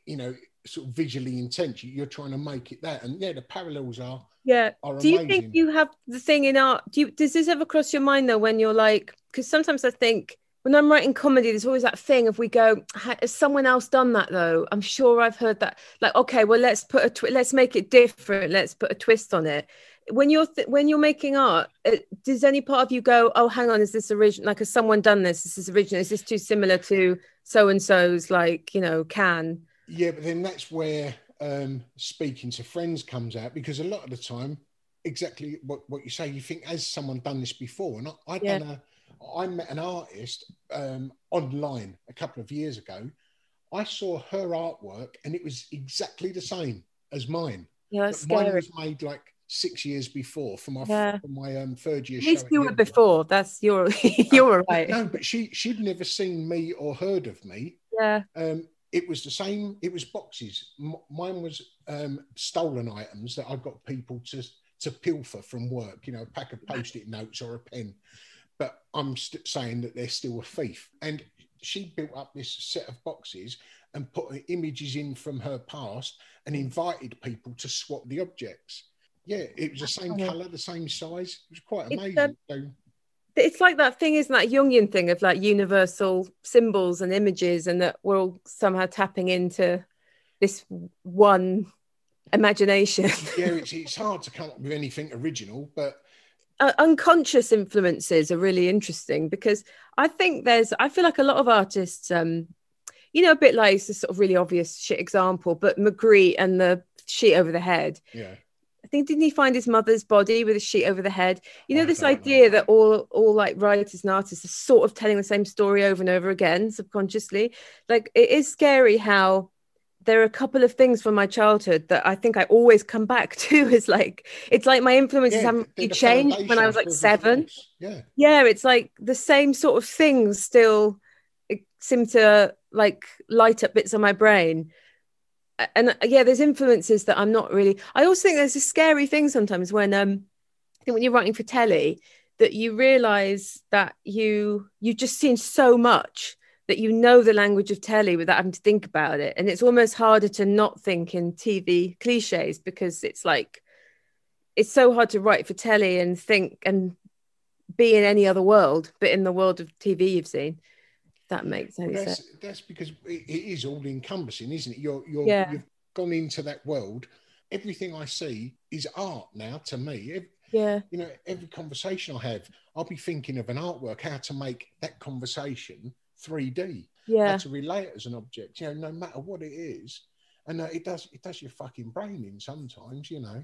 you 0.06 0.16
know, 0.16 0.34
sort 0.66 0.88
of 0.88 0.94
visually 0.94 1.38
intense. 1.38 1.84
You're 1.84 2.06
trying 2.18 2.30
to 2.32 2.38
make 2.38 2.72
it 2.72 2.80
that. 2.82 3.02
And 3.04 3.20
yeah, 3.20 3.34
the 3.34 3.42
parallels 3.42 4.00
are, 4.00 4.20
yeah 4.44 4.70
are 4.82 4.98
do 4.98 5.08
you 5.08 5.20
amazing. 5.20 5.42
think 5.42 5.54
you 5.54 5.70
have 5.78 5.88
the 6.08 6.18
thing 6.28 6.44
in 6.44 6.56
art 6.56 6.82
do 6.90 7.00
you 7.02 7.10
does 7.10 7.32
this 7.34 7.48
ever 7.48 7.64
cross 7.64 7.92
your 7.94 8.02
mind 8.02 8.28
though 8.28 8.42
when 8.46 8.58
you're 8.58 8.74
like 8.88 9.14
because 9.30 9.48
sometimes 9.48 9.84
i 9.84 9.90
think 9.90 10.36
when 10.64 10.74
i'm 10.74 10.90
writing 10.90 11.14
comedy 11.14 11.50
there's 11.50 11.66
always 11.66 11.82
that 11.82 11.98
thing 11.98 12.26
if 12.26 12.38
we 12.38 12.48
go 12.48 12.82
has 12.94 13.30
someone 13.32 13.66
else 13.66 13.86
done 13.88 14.12
that 14.14 14.30
though? 14.30 14.66
I'm 14.72 14.80
sure 14.80 15.20
i've 15.20 15.36
heard 15.36 15.60
that. 15.60 15.78
Like 16.00 16.14
okay 16.16 16.44
well 16.44 16.58
let's 16.58 16.84
put 16.84 17.04
a 17.04 17.10
twi- 17.10 17.30
let's 17.30 17.52
make 17.52 17.76
it 17.76 17.90
different. 17.90 18.50
Let's 18.50 18.74
put 18.74 18.90
a 18.90 18.94
twist 18.94 19.34
on 19.34 19.46
it. 19.46 19.68
When 20.10 20.30
you're 20.30 20.46
th- 20.46 20.66
when 20.68 20.88
you're 20.88 20.98
making 20.98 21.36
art 21.36 21.68
uh, 21.84 21.96
does 22.24 22.44
any 22.44 22.60
part 22.62 22.80
of 22.82 22.92
you 22.92 23.02
go 23.02 23.30
oh 23.36 23.48
hang 23.48 23.70
on 23.70 23.80
is 23.82 23.92
this 23.92 24.10
original 24.10 24.46
like 24.46 24.58
has 24.60 24.70
someone 24.70 25.02
done 25.02 25.22
this? 25.22 25.44
Is 25.46 25.54
this 25.56 25.68
original 25.68 26.00
is 26.00 26.08
this 26.08 26.22
too 26.22 26.38
similar 26.38 26.78
to 26.78 27.18
so 27.42 27.68
and 27.68 27.82
so's 27.82 28.30
like 28.30 28.74
you 28.74 28.80
know 28.80 29.04
can? 29.04 29.62
Yeah, 29.86 30.12
but 30.12 30.24
then 30.24 30.42
that's 30.42 30.70
where 30.70 31.14
um, 31.40 31.84
speaking 31.96 32.50
to 32.52 32.64
friends 32.64 33.02
comes 33.02 33.36
out 33.36 33.54
because 33.54 33.80
a 33.80 33.84
lot 33.84 34.04
of 34.04 34.10
the 34.10 34.16
time, 34.16 34.58
exactly 35.04 35.58
what, 35.66 35.88
what 35.90 36.04
you 36.04 36.10
say, 36.10 36.28
you 36.28 36.40
think, 36.40 36.64
has 36.64 36.86
someone 36.86 37.20
done 37.20 37.40
this 37.40 37.52
before? 37.52 37.98
And 37.98 38.08
I, 38.08 38.12
I 38.34 38.38
Yeah. 38.40 38.58
done 38.58 38.68
a, 38.68 38.82
I 39.36 39.46
met 39.46 39.70
an 39.70 39.78
artist 39.78 40.52
um, 40.72 41.12
online 41.30 41.96
a 42.08 42.12
couple 42.12 42.42
of 42.42 42.50
years 42.50 42.78
ago. 42.78 43.10
I 43.72 43.84
saw 43.84 44.20
her 44.30 44.48
artwork 44.48 45.14
and 45.24 45.34
it 45.34 45.42
was 45.44 45.66
exactly 45.72 46.30
the 46.32 46.40
same 46.40 46.84
as 47.12 47.28
mine. 47.28 47.66
yeah 47.90 48.12
mine 48.28 48.54
was 48.54 48.70
made 48.76 49.02
like 49.02 49.22
six 49.46 49.84
years 49.84 50.08
before 50.08 50.56
for 50.58 50.70
my 50.70 50.84
Yeah. 50.88 51.18
for 51.18 51.28
my 51.28 51.56
um, 51.60 51.74
third 51.76 52.08
year. 52.08 52.20
at 52.20 52.24
least 52.26 52.46
you 52.50 52.62
were 52.62 52.72
before 52.72 53.24
that's 53.24 53.62
you're 53.62 53.88
you're 54.32 54.58
all 54.60 54.64
right 54.70 54.88
No, 54.88 55.04
but 55.06 55.24
she 55.24 55.50
she'd 55.52 55.80
never 55.80 56.04
seen 56.04 56.48
me 56.48 56.72
or 56.72 56.94
heard 56.94 57.26
of 57.26 57.44
me. 57.44 57.76
yeah 58.00 58.22
Um, 58.36 58.68
it 58.92 59.08
was 59.08 59.24
the 59.24 59.30
same. 59.30 59.76
It 59.82 59.92
was 59.92 60.04
boxes. 60.04 60.70
M- 60.78 60.94
mine 61.10 61.42
was 61.42 61.60
um, 61.88 62.24
stolen 62.36 62.88
items 62.88 63.34
that 63.34 63.46
I 63.50 63.56
got 63.56 63.84
people 63.84 64.20
to 64.26 64.40
to 64.84 64.90
pilfer 64.92 65.42
from 65.42 65.68
work. 65.68 66.06
You 66.06 66.12
know, 66.12 66.22
a 66.22 66.26
pack 66.26 66.52
of 66.52 66.64
post-it 66.66 67.08
notes 67.08 67.42
or 67.42 67.56
a 67.56 67.58
pen. 67.58 67.92
But 68.58 68.78
I'm 68.92 69.16
st- 69.16 69.46
saying 69.46 69.82
that 69.82 69.94
they're 69.94 70.08
still 70.08 70.40
a 70.40 70.44
thief. 70.44 70.88
And 71.02 71.22
she 71.62 71.92
built 71.96 72.10
up 72.14 72.32
this 72.34 72.50
set 72.50 72.88
of 72.88 73.02
boxes 73.04 73.56
and 73.94 74.12
put 74.12 74.44
images 74.48 74.96
in 74.96 75.14
from 75.14 75.40
her 75.40 75.58
past 75.58 76.20
and 76.46 76.54
invited 76.54 77.20
people 77.22 77.54
to 77.58 77.68
swap 77.68 78.02
the 78.06 78.20
objects. 78.20 78.84
Yeah, 79.26 79.44
it 79.56 79.72
was 79.72 79.80
the 79.80 79.88
same 79.88 80.18
colour, 80.18 80.48
the 80.48 80.58
same 80.58 80.88
size. 80.88 81.40
It 81.50 81.50
was 81.50 81.60
quite 81.60 81.86
It's, 81.90 82.00
amazing. 82.02 82.18
um, 82.18 82.36
so, 82.50 82.62
it's 83.36 83.60
like 83.60 83.78
that 83.78 83.98
thing, 83.98 84.14
isn't 84.14 84.32
that 84.32 84.48
Jungian 84.48 84.92
thing 84.92 85.10
of 85.10 85.22
like 85.22 85.40
universal 85.40 86.28
symbols 86.42 87.00
and 87.00 87.12
images, 87.12 87.66
and 87.66 87.80
that 87.80 87.96
we're 88.02 88.18
all 88.18 88.40
somehow 88.46 88.86
tapping 88.86 89.28
into 89.28 89.84
this 90.40 90.64
one 91.02 91.66
imagination. 92.32 93.04
yeah, 93.38 93.46
it's, 93.46 93.72
it's 93.72 93.96
hard 93.96 94.22
to 94.22 94.30
come 94.30 94.50
up 94.50 94.60
with 94.60 94.72
anything 94.72 95.10
original, 95.14 95.70
but 95.74 96.02
Uh, 96.60 96.72
unconscious 96.78 97.50
influences 97.52 98.30
are 98.30 98.38
really 98.38 98.68
interesting 98.68 99.28
because 99.28 99.64
I 99.96 100.08
think 100.08 100.44
there's, 100.44 100.72
I 100.78 100.88
feel 100.88 101.04
like 101.04 101.18
a 101.18 101.24
lot 101.24 101.38
of 101.38 101.48
artists, 101.48 102.10
um, 102.10 102.46
you 103.12 103.22
know, 103.22 103.32
a 103.32 103.36
bit 103.36 103.54
like 103.54 103.76
it's 103.76 103.88
a 103.88 103.94
sort 103.94 104.10
of 104.10 104.18
really 104.18 104.36
obvious 104.36 104.78
shit 104.78 105.00
example, 105.00 105.54
but 105.54 105.78
Magritte 105.78 106.36
and 106.38 106.60
the 106.60 106.82
sheet 107.06 107.36
over 107.36 107.52
the 107.52 107.60
head. 107.60 108.00
yeah. 108.12 108.34
I 108.84 108.86
think 108.88 109.08
didn't 109.08 109.22
he 109.22 109.30
find 109.30 109.54
his 109.54 109.66
mother's 109.66 110.04
body 110.04 110.44
with 110.44 110.56
a 110.56 110.60
sheet 110.60 110.84
over 110.84 111.00
the 111.00 111.10
head? 111.10 111.40
You 111.68 111.76
know, 111.76 111.86
this 111.86 112.00
don't 112.00 112.10
know. 112.10 112.18
idea 112.18 112.50
that 112.50 112.66
all 112.68 113.08
all 113.10 113.32
like 113.32 113.60
writers 113.60 114.04
and 114.04 114.12
artists 114.12 114.44
are 114.44 114.48
sort 114.48 114.84
of 114.84 114.94
telling 114.94 115.16
the 115.16 115.22
same 115.22 115.46
story 115.46 115.84
over 115.84 116.02
and 116.02 116.10
over 116.10 116.28
again 116.28 116.70
subconsciously. 116.70 117.54
Like 117.88 118.10
it 118.14 118.28
is 118.28 118.46
scary 118.46 118.98
how 118.98 119.50
there 120.04 120.20
are 120.20 120.24
a 120.24 120.30
couple 120.30 120.62
of 120.62 120.72
things 120.72 121.02
from 121.02 121.14
my 121.14 121.26
childhood 121.26 121.88
that 121.88 122.06
I 122.06 122.14
think 122.14 122.36
I 122.36 122.44
always 122.44 122.82
come 122.82 123.06
back 123.06 123.36
to. 123.46 123.56
Is 123.56 123.88
like 123.88 124.26
it's 124.50 124.66
like 124.66 124.82
my 124.82 124.96
influences 124.96 125.40
Yeah, 125.40 125.46
haven't 125.46 125.70
really 125.76 125.88
changed 125.88 126.48
when 126.48 126.58
I 126.58 126.66
was 126.66 126.76
like 126.76 126.90
seven. 126.90 127.46
Yeah. 127.78 128.02
Yeah, 128.16 128.44
it's 128.44 128.64
like 128.64 128.92
the 128.98 129.14
same 129.14 129.54
sort 129.54 129.82
of 129.82 129.88
things 129.88 130.42
still 130.42 131.00
seem 131.80 132.06
to 132.06 132.54
like 132.72 133.04
light 133.28 133.62
up 133.62 133.74
bits 133.74 133.92
of 133.92 134.00
my 134.00 134.12
brain. 134.12 134.72
And 135.76 135.90
uh, 135.90 135.94
yeah, 136.02 136.24
there's 136.24 136.40
influences 136.40 137.04
that 137.04 137.18
I'm 137.18 137.30
not 137.30 137.52
really. 137.52 137.78
I 137.94 138.06
also 138.06 138.22
think 138.22 138.36
there's 138.36 138.56
a 138.56 138.60
scary 138.60 139.06
thing 139.06 139.28
sometimes 139.28 139.72
when 139.72 139.94
um, 139.94 140.24
I 140.80 140.84
think 140.84 140.94
when 140.94 141.02
you're 141.02 141.12
writing 141.12 141.34
for 141.34 141.42
telly 141.42 142.00
that 142.38 142.52
you 142.52 142.74
realize 142.74 143.60
that 143.70 143.94
you 144.02 144.68
you've 144.80 144.96
just 144.96 145.18
seen 145.18 145.36
so 145.36 145.78
much 145.78 146.36
that 146.66 146.78
you 146.78 146.92
know 146.92 147.22
the 147.22 147.32
language 147.32 147.70
of 147.70 147.80
telly 147.80 148.16
without 148.16 148.36
having 148.36 148.52
to 148.52 148.60
think 148.60 148.86
about 148.86 149.20
it, 149.20 149.34
and 149.36 149.48
it's 149.48 149.62
almost 149.62 149.94
harder 149.94 150.28
to 150.28 150.46
not 150.46 150.80
think 150.80 151.14
in 151.14 151.32
TV 151.32 151.98
cliches 152.00 152.58
because 152.58 153.04
it's 153.04 153.24
like 153.24 153.62
it's 154.56 154.72
so 154.72 154.94
hard 154.94 155.10
to 155.10 155.20
write 155.20 155.46
for 155.46 155.54
telly 155.54 155.98
and 156.00 156.18
think 156.18 156.58
and 156.64 156.96
be 157.76 157.96
in 157.96 158.04
any 158.04 158.26
other 158.26 158.42
world, 158.42 158.92
but 159.00 159.10
in 159.10 159.24
the 159.24 159.32
world 159.32 159.60
of 159.60 159.76
TV 159.78 160.12
you've 160.12 160.26
seen. 160.26 160.60
That 161.28 161.46
makes 161.46 161.76
sense. 161.76 162.04
that's 162.04 162.22
that's 162.40 162.60
because 162.60 162.90
it, 163.04 163.22
it 163.28 163.52
is 163.52 163.64
all 163.64 163.84
encompassing, 163.86 164.52
isn't 164.52 164.72
it? 164.72 164.78
You're 164.78 165.02
you're 165.08 165.26
Yeah. 165.26 165.50
you've 165.50 165.64
gone 165.94 166.12
into 166.12 166.42
that 166.42 166.64
world. 166.66 167.08
Everything 167.50 167.94
I 167.94 168.04
see 168.04 168.54
is 168.70 168.86
art 168.96 169.28
now 169.34 169.58
to 169.66 169.78
me. 169.78 170.20
Yeah, 170.52 170.80
you 170.90 170.98
know, 170.98 171.10
every 171.26 171.48
conversation 171.48 172.16
I 172.16 172.20
have, 172.20 172.48
I'll 172.76 172.84
be 172.84 172.96
thinking 172.96 173.38
of 173.38 173.48
an 173.48 173.56
artwork, 173.56 174.00
how 174.00 174.18
to 174.18 174.34
make 174.34 174.68
that 174.80 175.00
conversation 175.00 175.92
3D. 176.24 176.86
Yeah. 177.06 177.32
How 177.32 177.36
to 177.38 177.48
relate 177.48 177.88
it 177.88 177.92
as 177.96 178.06
an 178.06 178.14
object, 178.14 178.60
you 178.60 178.68
know, 178.68 178.74
no 178.74 178.92
matter 178.92 179.18
what 179.18 179.42
it 179.42 179.52
is. 179.52 180.00
And 180.46 180.60
uh, 180.60 180.68
it 180.72 180.84
does 180.84 181.08
it 181.12 181.22
does 181.22 181.40
your 181.40 181.50
fucking 181.50 181.90
brain 181.90 182.24
in 182.24 182.40
sometimes, 182.40 183.10
you 183.10 183.20
know. 183.20 183.42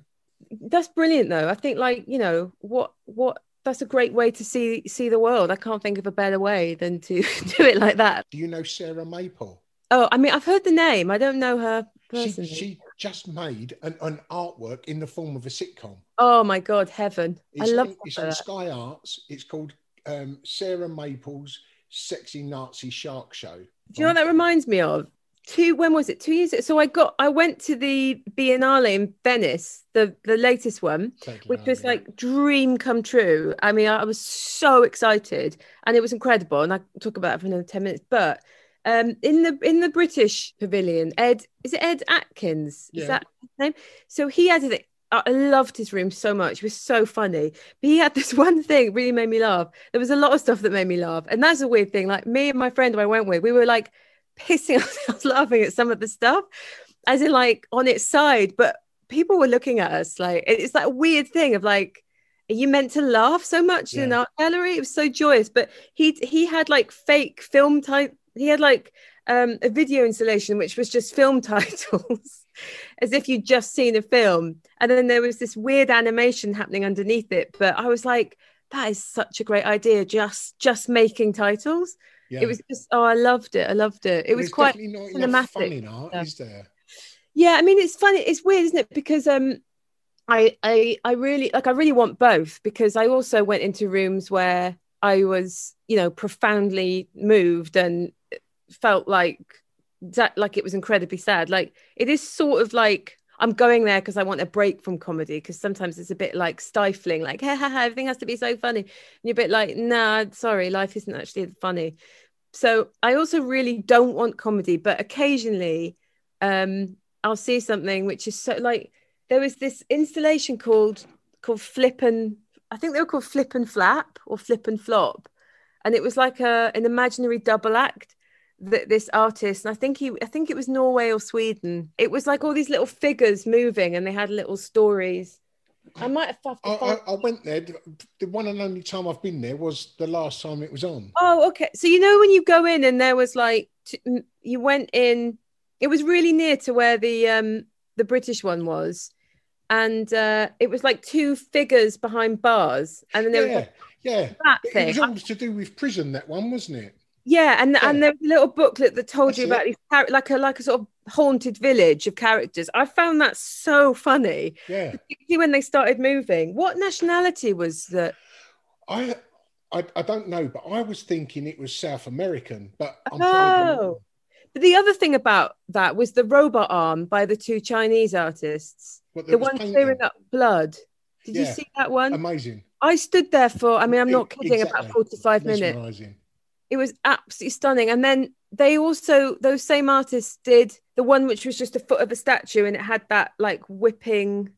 That's 0.60 0.88
brilliant 0.88 1.28
though. 1.28 1.48
I 1.48 1.54
think 1.54 1.78
like, 1.78 2.04
you 2.06 2.18
know, 2.18 2.52
what 2.60 2.92
what 3.04 3.42
that's 3.64 3.82
a 3.82 3.86
great 3.86 4.12
way 4.12 4.30
to 4.30 4.44
see 4.44 4.82
see 4.86 5.08
the 5.08 5.18
world. 5.18 5.50
I 5.50 5.56
can't 5.56 5.82
think 5.82 5.98
of 5.98 6.06
a 6.06 6.12
better 6.12 6.38
way 6.38 6.74
than 6.74 7.00
to 7.00 7.22
do 7.56 7.62
it 7.64 7.78
like 7.78 7.96
that. 7.96 8.26
Do 8.30 8.38
you 8.38 8.48
know 8.48 8.62
Sarah 8.62 9.04
Maple? 9.04 9.62
Oh, 9.90 10.08
I 10.12 10.18
mean, 10.18 10.32
I've 10.32 10.44
heard 10.44 10.64
the 10.64 10.70
name. 10.70 11.10
I 11.10 11.18
don't 11.18 11.40
know 11.40 11.58
her 11.58 11.86
She, 12.02 12.08
personally. 12.16 12.48
she 12.48 12.80
just 12.96 13.26
made 13.26 13.76
an, 13.82 13.96
an 14.00 14.20
artwork 14.30 14.84
in 14.84 15.00
the 15.00 15.06
form 15.06 15.34
of 15.34 15.46
a 15.46 15.48
sitcom. 15.48 15.96
Oh 16.16 16.44
my 16.44 16.60
god, 16.60 16.88
heaven! 16.88 17.38
It's, 17.52 17.70
I 17.70 17.74
love 17.74 17.96
it's 18.04 18.18
on 18.18 18.30
Sky 18.32 18.70
Arts. 18.70 19.20
It's 19.28 19.44
called 19.44 19.74
um, 20.06 20.38
Sarah 20.44 20.88
Maple's 20.88 21.58
Sexy 21.90 22.42
Nazi 22.42 22.90
Shark 22.90 23.34
Show. 23.34 23.58
Do 23.58 24.00
you 24.00 24.02
know 24.02 24.10
what 24.10 24.14
that 24.14 24.26
reminds 24.26 24.66
me 24.66 24.80
of? 24.80 25.08
Two 25.46 25.74
when 25.74 25.92
was 25.92 26.08
it? 26.08 26.20
Two 26.20 26.32
years. 26.32 26.52
ago. 26.52 26.60
So 26.60 26.78
I 26.78 26.86
got 26.86 27.14
I 27.18 27.28
went 27.28 27.58
to 27.62 27.74
the 27.74 28.22
Biennale 28.36 28.94
in 28.94 29.14
Venice, 29.24 29.84
the 29.94 30.14
the 30.24 30.36
latest 30.36 30.82
one, 30.82 31.12
which 31.46 31.64
was 31.66 31.82
like 31.82 32.14
dream 32.14 32.76
come 32.76 33.02
true. 33.02 33.54
I 33.62 33.72
mean, 33.72 33.88
I 33.88 34.04
was 34.04 34.20
so 34.20 34.84
excited, 34.84 35.56
and 35.84 35.96
it 35.96 36.00
was 36.00 36.12
incredible. 36.12 36.62
And 36.62 36.72
I 36.72 36.80
talk 37.00 37.16
about 37.16 37.34
it 37.34 37.40
for 37.40 37.46
another 37.46 37.64
ten 37.64 37.82
minutes. 37.82 38.04
But 38.08 38.40
um, 38.84 39.16
in 39.22 39.42
the 39.42 39.58
in 39.62 39.80
the 39.80 39.88
British 39.88 40.54
Pavilion, 40.58 41.12
Ed 41.18 41.44
is 41.64 41.72
it 41.72 41.82
Ed 41.82 42.02
Atkins? 42.06 42.90
Yeah. 42.92 43.02
Is 43.02 43.08
that 43.08 43.26
his 43.40 43.50
name? 43.58 43.74
So 44.06 44.28
he 44.28 44.48
had 44.48 44.62
it. 44.62 44.86
I 45.12 45.30
loved 45.30 45.76
his 45.76 45.92
room 45.92 46.10
so 46.10 46.34
much. 46.34 46.58
It 46.58 46.62
was 46.62 46.76
so 46.76 47.04
funny. 47.04 47.50
But 47.50 47.88
he 47.88 47.98
had 47.98 48.14
this 48.16 48.32
one 48.34 48.62
thing 48.62 48.92
really 48.92 49.12
made 49.12 49.28
me 49.28 49.40
laugh. 49.40 49.68
There 49.92 49.98
was 49.98 50.10
a 50.10 50.16
lot 50.16 50.32
of 50.32 50.40
stuff 50.40 50.60
that 50.62 50.72
made 50.72 50.86
me 50.86 50.96
laugh. 50.96 51.24
And 51.28 51.42
that's 51.42 51.60
a 51.60 51.68
weird 51.68 51.90
thing. 51.92 52.06
Like 52.06 52.26
me 52.26 52.50
and 52.50 52.58
my 52.58 52.70
friend 52.70 52.94
who 52.94 53.00
I 53.00 53.06
went 53.06 53.26
with, 53.26 53.42
we 53.42 53.52
were 53.52 53.66
like 53.66 53.90
pissing 54.38 54.76
ourselves 54.82 55.24
laughing 55.24 55.62
at 55.62 55.72
some 55.72 55.90
of 55.90 56.00
the 56.00 56.08
stuff, 56.08 56.44
as 57.06 57.22
in 57.22 57.30
like 57.32 57.66
on 57.72 57.86
its 57.88 58.04
side. 58.06 58.54
But 58.56 58.76
people 59.08 59.38
were 59.38 59.48
looking 59.48 59.80
at 59.80 59.92
us 59.92 60.18
like 60.18 60.44
it- 60.46 60.60
it's 60.60 60.72
that 60.72 60.94
weird 60.94 61.28
thing 61.28 61.54
of 61.54 61.62
like, 61.64 62.02
are 62.50 62.54
you 62.54 62.68
meant 62.68 62.92
to 62.92 63.00
laugh 63.00 63.44
so 63.44 63.62
much 63.62 63.96
in 63.96 64.02
an 64.04 64.12
art 64.12 64.28
gallery? 64.38 64.74
It 64.76 64.80
was 64.80 64.92
so 64.94 65.08
joyous. 65.08 65.48
But 65.48 65.70
he 65.94 66.12
he 66.22 66.46
had 66.46 66.68
like 66.68 66.90
fake 66.90 67.42
film 67.42 67.80
type. 67.80 68.16
He 68.34 68.48
had 68.48 68.60
like 68.60 68.92
um, 69.26 69.58
a 69.62 69.68
video 69.68 70.04
installation 70.04 70.58
which 70.58 70.76
was 70.76 70.88
just 70.88 71.14
film 71.14 71.40
titles, 71.52 72.39
as 73.00 73.12
if 73.12 73.28
you'd 73.28 73.44
just 73.44 73.74
seen 73.74 73.96
a 73.96 74.02
film, 74.02 74.56
and 74.80 74.90
then 74.90 75.06
there 75.06 75.22
was 75.22 75.38
this 75.38 75.56
weird 75.56 75.90
animation 75.90 76.54
happening 76.54 76.84
underneath 76.84 77.32
it. 77.32 77.54
But 77.58 77.78
I 77.78 77.86
was 77.86 78.04
like, 78.04 78.36
that 78.70 78.90
is 78.90 79.02
such 79.02 79.40
a 79.40 79.44
great 79.44 79.64
idea. 79.64 80.04
Just 80.04 80.58
just 80.58 80.88
making 80.88 81.32
titles. 81.32 81.96
Yeah. 82.30 82.40
It 82.42 82.46
was 82.46 82.62
just 82.70 82.88
oh, 82.92 83.02
I 83.02 83.14
loved 83.14 83.56
it. 83.56 83.68
I 83.68 83.72
loved 83.72 84.06
it. 84.06 84.26
It 84.28 84.36
was 84.36 84.46
There's 84.46 84.52
quite 84.52 84.76
cinematic. 84.76 85.78
in 85.78 85.88
art, 85.88 86.14
is 86.14 86.36
there? 86.36 86.68
Yeah, 87.34 87.56
I 87.58 87.62
mean 87.62 87.78
it's 87.78 87.96
funny. 87.96 88.20
It's 88.20 88.44
weird, 88.44 88.64
isn't 88.66 88.78
it? 88.78 88.90
Because 88.90 89.26
um, 89.26 89.58
I 90.28 90.56
I 90.62 90.98
I 91.04 91.12
really 91.14 91.50
like 91.52 91.66
I 91.66 91.72
really 91.72 91.92
want 91.92 92.18
both 92.18 92.60
because 92.62 92.96
I 92.96 93.08
also 93.08 93.42
went 93.42 93.62
into 93.62 93.88
rooms 93.88 94.30
where 94.30 94.76
I 95.02 95.24
was 95.24 95.74
you 95.88 95.96
know 95.96 96.10
profoundly 96.10 97.08
moved 97.14 97.76
and 97.76 98.12
felt 98.70 99.08
like 99.08 99.40
that 100.02 100.36
like 100.36 100.56
it 100.56 100.64
was 100.64 100.74
incredibly 100.74 101.18
sad. 101.18 101.50
Like 101.50 101.74
it 101.96 102.08
is 102.08 102.26
sort 102.26 102.62
of 102.62 102.72
like 102.72 103.18
I'm 103.38 103.52
going 103.52 103.84
there 103.84 104.00
because 104.00 104.16
I 104.16 104.22
want 104.22 104.40
a 104.40 104.46
break 104.46 104.82
from 104.82 104.98
comedy 104.98 105.38
because 105.38 105.58
sometimes 105.58 105.98
it's 105.98 106.10
a 106.10 106.14
bit 106.14 106.34
like 106.34 106.60
stifling, 106.60 107.22
like 107.22 107.40
ha 107.42 107.56
ha 107.56 107.68
ha, 107.68 107.82
everything 107.82 108.06
has 108.06 108.18
to 108.18 108.26
be 108.26 108.36
so 108.36 108.56
funny. 108.56 108.80
And 108.80 108.88
you're 109.22 109.32
a 109.32 109.34
bit 109.34 109.50
like, 109.50 109.76
nah, 109.76 110.26
sorry, 110.32 110.70
life 110.70 110.96
isn't 110.96 111.14
actually 111.14 111.52
funny. 111.60 111.96
So 112.52 112.88
I 113.02 113.14
also 113.14 113.40
really 113.42 113.78
don't 113.78 114.14
want 114.14 114.36
comedy, 114.36 114.76
but 114.76 115.00
occasionally 115.00 115.96
um 116.42 116.96
I'll 117.22 117.36
see 117.36 117.60
something 117.60 118.06
which 118.06 118.26
is 118.26 118.40
so 118.40 118.56
like 118.56 118.92
there 119.28 119.40
was 119.40 119.56
this 119.56 119.82
installation 119.90 120.58
called 120.58 121.04
called 121.42 121.60
Flip 121.60 122.02
and 122.02 122.36
I 122.70 122.76
think 122.76 122.94
they 122.94 123.00
were 123.00 123.06
called 123.06 123.24
Flip 123.24 123.54
and 123.54 123.68
Flap 123.68 124.18
or 124.26 124.38
Flip 124.38 124.66
and 124.66 124.80
Flop, 124.80 125.28
and 125.84 125.94
it 125.94 126.02
was 126.02 126.16
like 126.16 126.40
a 126.40 126.70
an 126.74 126.86
imaginary 126.86 127.38
double 127.38 127.76
act 127.76 128.16
that 128.60 128.88
this 128.88 129.08
artist 129.12 129.64
and 129.64 129.72
I 129.72 129.74
think 129.74 129.98
he 129.98 130.12
I 130.22 130.26
think 130.26 130.50
it 130.50 130.56
was 130.56 130.68
Norway 130.68 131.10
or 131.10 131.20
Sweden. 131.20 131.92
It 131.98 132.10
was 132.10 132.26
like 132.26 132.44
all 132.44 132.54
these 132.54 132.68
little 132.70 132.86
figures 132.86 133.46
moving 133.46 133.96
and 133.96 134.06
they 134.06 134.12
had 134.12 134.30
little 134.30 134.56
stories. 134.56 135.40
I 135.96 136.08
might 136.08 136.26
have 136.28 136.42
to 136.42 136.56
I, 136.64 136.76
find- 136.76 137.00
I, 137.06 137.12
I 137.12 137.14
went 137.16 137.44
there. 137.44 137.60
The, 137.60 138.26
one 138.26 138.46
and 138.46 138.60
only 138.60 138.82
time 138.82 139.08
I've 139.08 139.22
been 139.22 139.40
there 139.40 139.56
was 139.56 139.94
the 139.98 140.06
last 140.06 140.42
time 140.42 140.62
it 140.62 140.70
was 140.72 140.84
on. 140.84 141.10
Oh, 141.18 141.48
okay. 141.48 141.70
So 141.74 141.86
you 141.86 142.00
know 142.00 142.18
when 142.18 142.30
you 142.30 142.44
go 142.44 142.64
in 142.66 142.84
and 142.84 143.00
there 143.00 143.16
was 143.16 143.34
like 143.36 143.70
t- 143.86 144.00
you 144.42 144.60
went 144.60 144.90
in, 144.92 145.38
it 145.80 145.88
was 145.88 146.02
really 146.02 146.32
near 146.32 146.56
to 146.58 146.74
where 146.74 146.98
the 146.98 147.28
um 147.28 147.64
the 147.96 148.04
British 148.04 148.44
one 148.44 148.64
was, 148.66 149.10
and 149.70 150.12
uh 150.14 150.50
it 150.60 150.70
was 150.70 150.84
like 150.84 151.02
two 151.02 151.36
figures 151.36 151.96
behind 151.96 152.42
bars, 152.42 153.04
and 153.14 153.26
then 153.26 153.32
there 153.32 153.42
was 153.42 153.50
Yeah, 153.50 153.56
like, 153.56 153.74
yeah. 154.02 154.32
that 154.44 154.60
It 154.64 154.72
thing. 154.72 154.86
was 154.88 154.98
all 154.98 155.14
to 155.14 155.34
do 155.34 155.52
with 155.52 155.76
prison, 155.76 156.12
that 156.12 156.28
one, 156.28 156.50
wasn't 156.50 156.78
it? 156.84 156.96
Yeah, 157.30 157.62
and 157.62 157.76
and 157.80 158.02
there 158.02 158.10
was 158.10 158.20
a 158.24 158.28
little 158.28 158.48
booklet 158.48 158.96
that 158.96 159.06
told 159.06 159.38
you 159.38 159.46
about 159.46 159.60
it. 159.60 159.76
these 159.92 160.10
like 160.10 160.30
a 160.30 160.36
like 160.36 160.58
a 160.58 160.64
sort 160.64 160.80
of 160.80 160.86
haunted 161.12 161.58
village 161.58 162.08
of 162.08 162.16
characters. 162.16 162.68
I 162.74 162.86
found 162.86 163.20
that 163.20 163.36
so 163.36 163.94
funny, 163.94 164.54
Yeah. 164.68 164.90
particularly 164.90 165.38
when 165.38 165.52
they 165.52 165.60
started 165.60 166.00
moving. 166.00 166.56
What 166.56 166.76
nationality 166.76 167.52
was 167.52 167.86
that? 167.86 168.16
I, 168.88 169.14
I 169.70 169.84
I 169.94 170.02
don't 170.02 170.26
know, 170.28 170.48
but 170.48 170.64
I 170.68 170.82
was 170.82 171.04
thinking 171.04 171.46
it 171.46 171.56
was 171.60 171.72
South 171.72 172.08
American, 172.08 172.72
but 172.80 172.98
I'm. 173.12 173.22
Oh, 173.22 174.00
but 174.52 174.62
the 174.62 174.74
other 174.74 174.92
thing 174.92 175.14
about 175.14 175.56
that 175.68 175.94
was 175.94 176.10
the 176.10 176.24
robot 176.24 176.66
arm 176.70 177.04
by 177.04 177.26
the 177.26 177.36
two 177.36 177.60
Chinese 177.60 178.12
artists. 178.12 179.02
What, 179.12 179.28
the 179.28 179.38
one 179.38 179.56
clearing 179.56 180.02
up 180.02 180.14
blood. 180.32 180.76
Did 181.24 181.36
you 181.36 181.44
see 181.46 181.66
that 181.76 181.92
one? 181.92 182.12
Amazing. 182.12 182.64
I 182.82 182.96
stood 182.96 183.30
there 183.30 183.50
for, 183.50 183.76
I 183.76 183.86
mean, 183.86 184.00
I'm 184.00 184.10
not 184.10 184.30
kidding, 184.30 184.54
exactly. 184.54 184.80
about 184.80 184.92
45 184.92 185.44
minutes. 185.44 186.00
It 186.70 186.76
was 186.76 186.94
absolutely 187.04 187.50
stunning. 187.50 187.90
And 187.90 188.04
then 188.04 188.32
they 188.52 188.78
also, 188.78 189.36
those 189.40 189.62
same 189.62 189.88
artists 189.88 190.38
did 190.44 190.78
the 190.96 191.02
one 191.02 191.26
which 191.26 191.44
was 191.44 191.58
just 191.58 191.76
a 191.76 191.80
foot 191.80 192.00
of 192.00 192.12
a 192.12 192.16
statue 192.16 192.64
and 192.64 192.76
it 192.76 192.82
had 192.82 193.02
that 193.08 193.32
like 193.38 193.62
whipping 193.68 194.50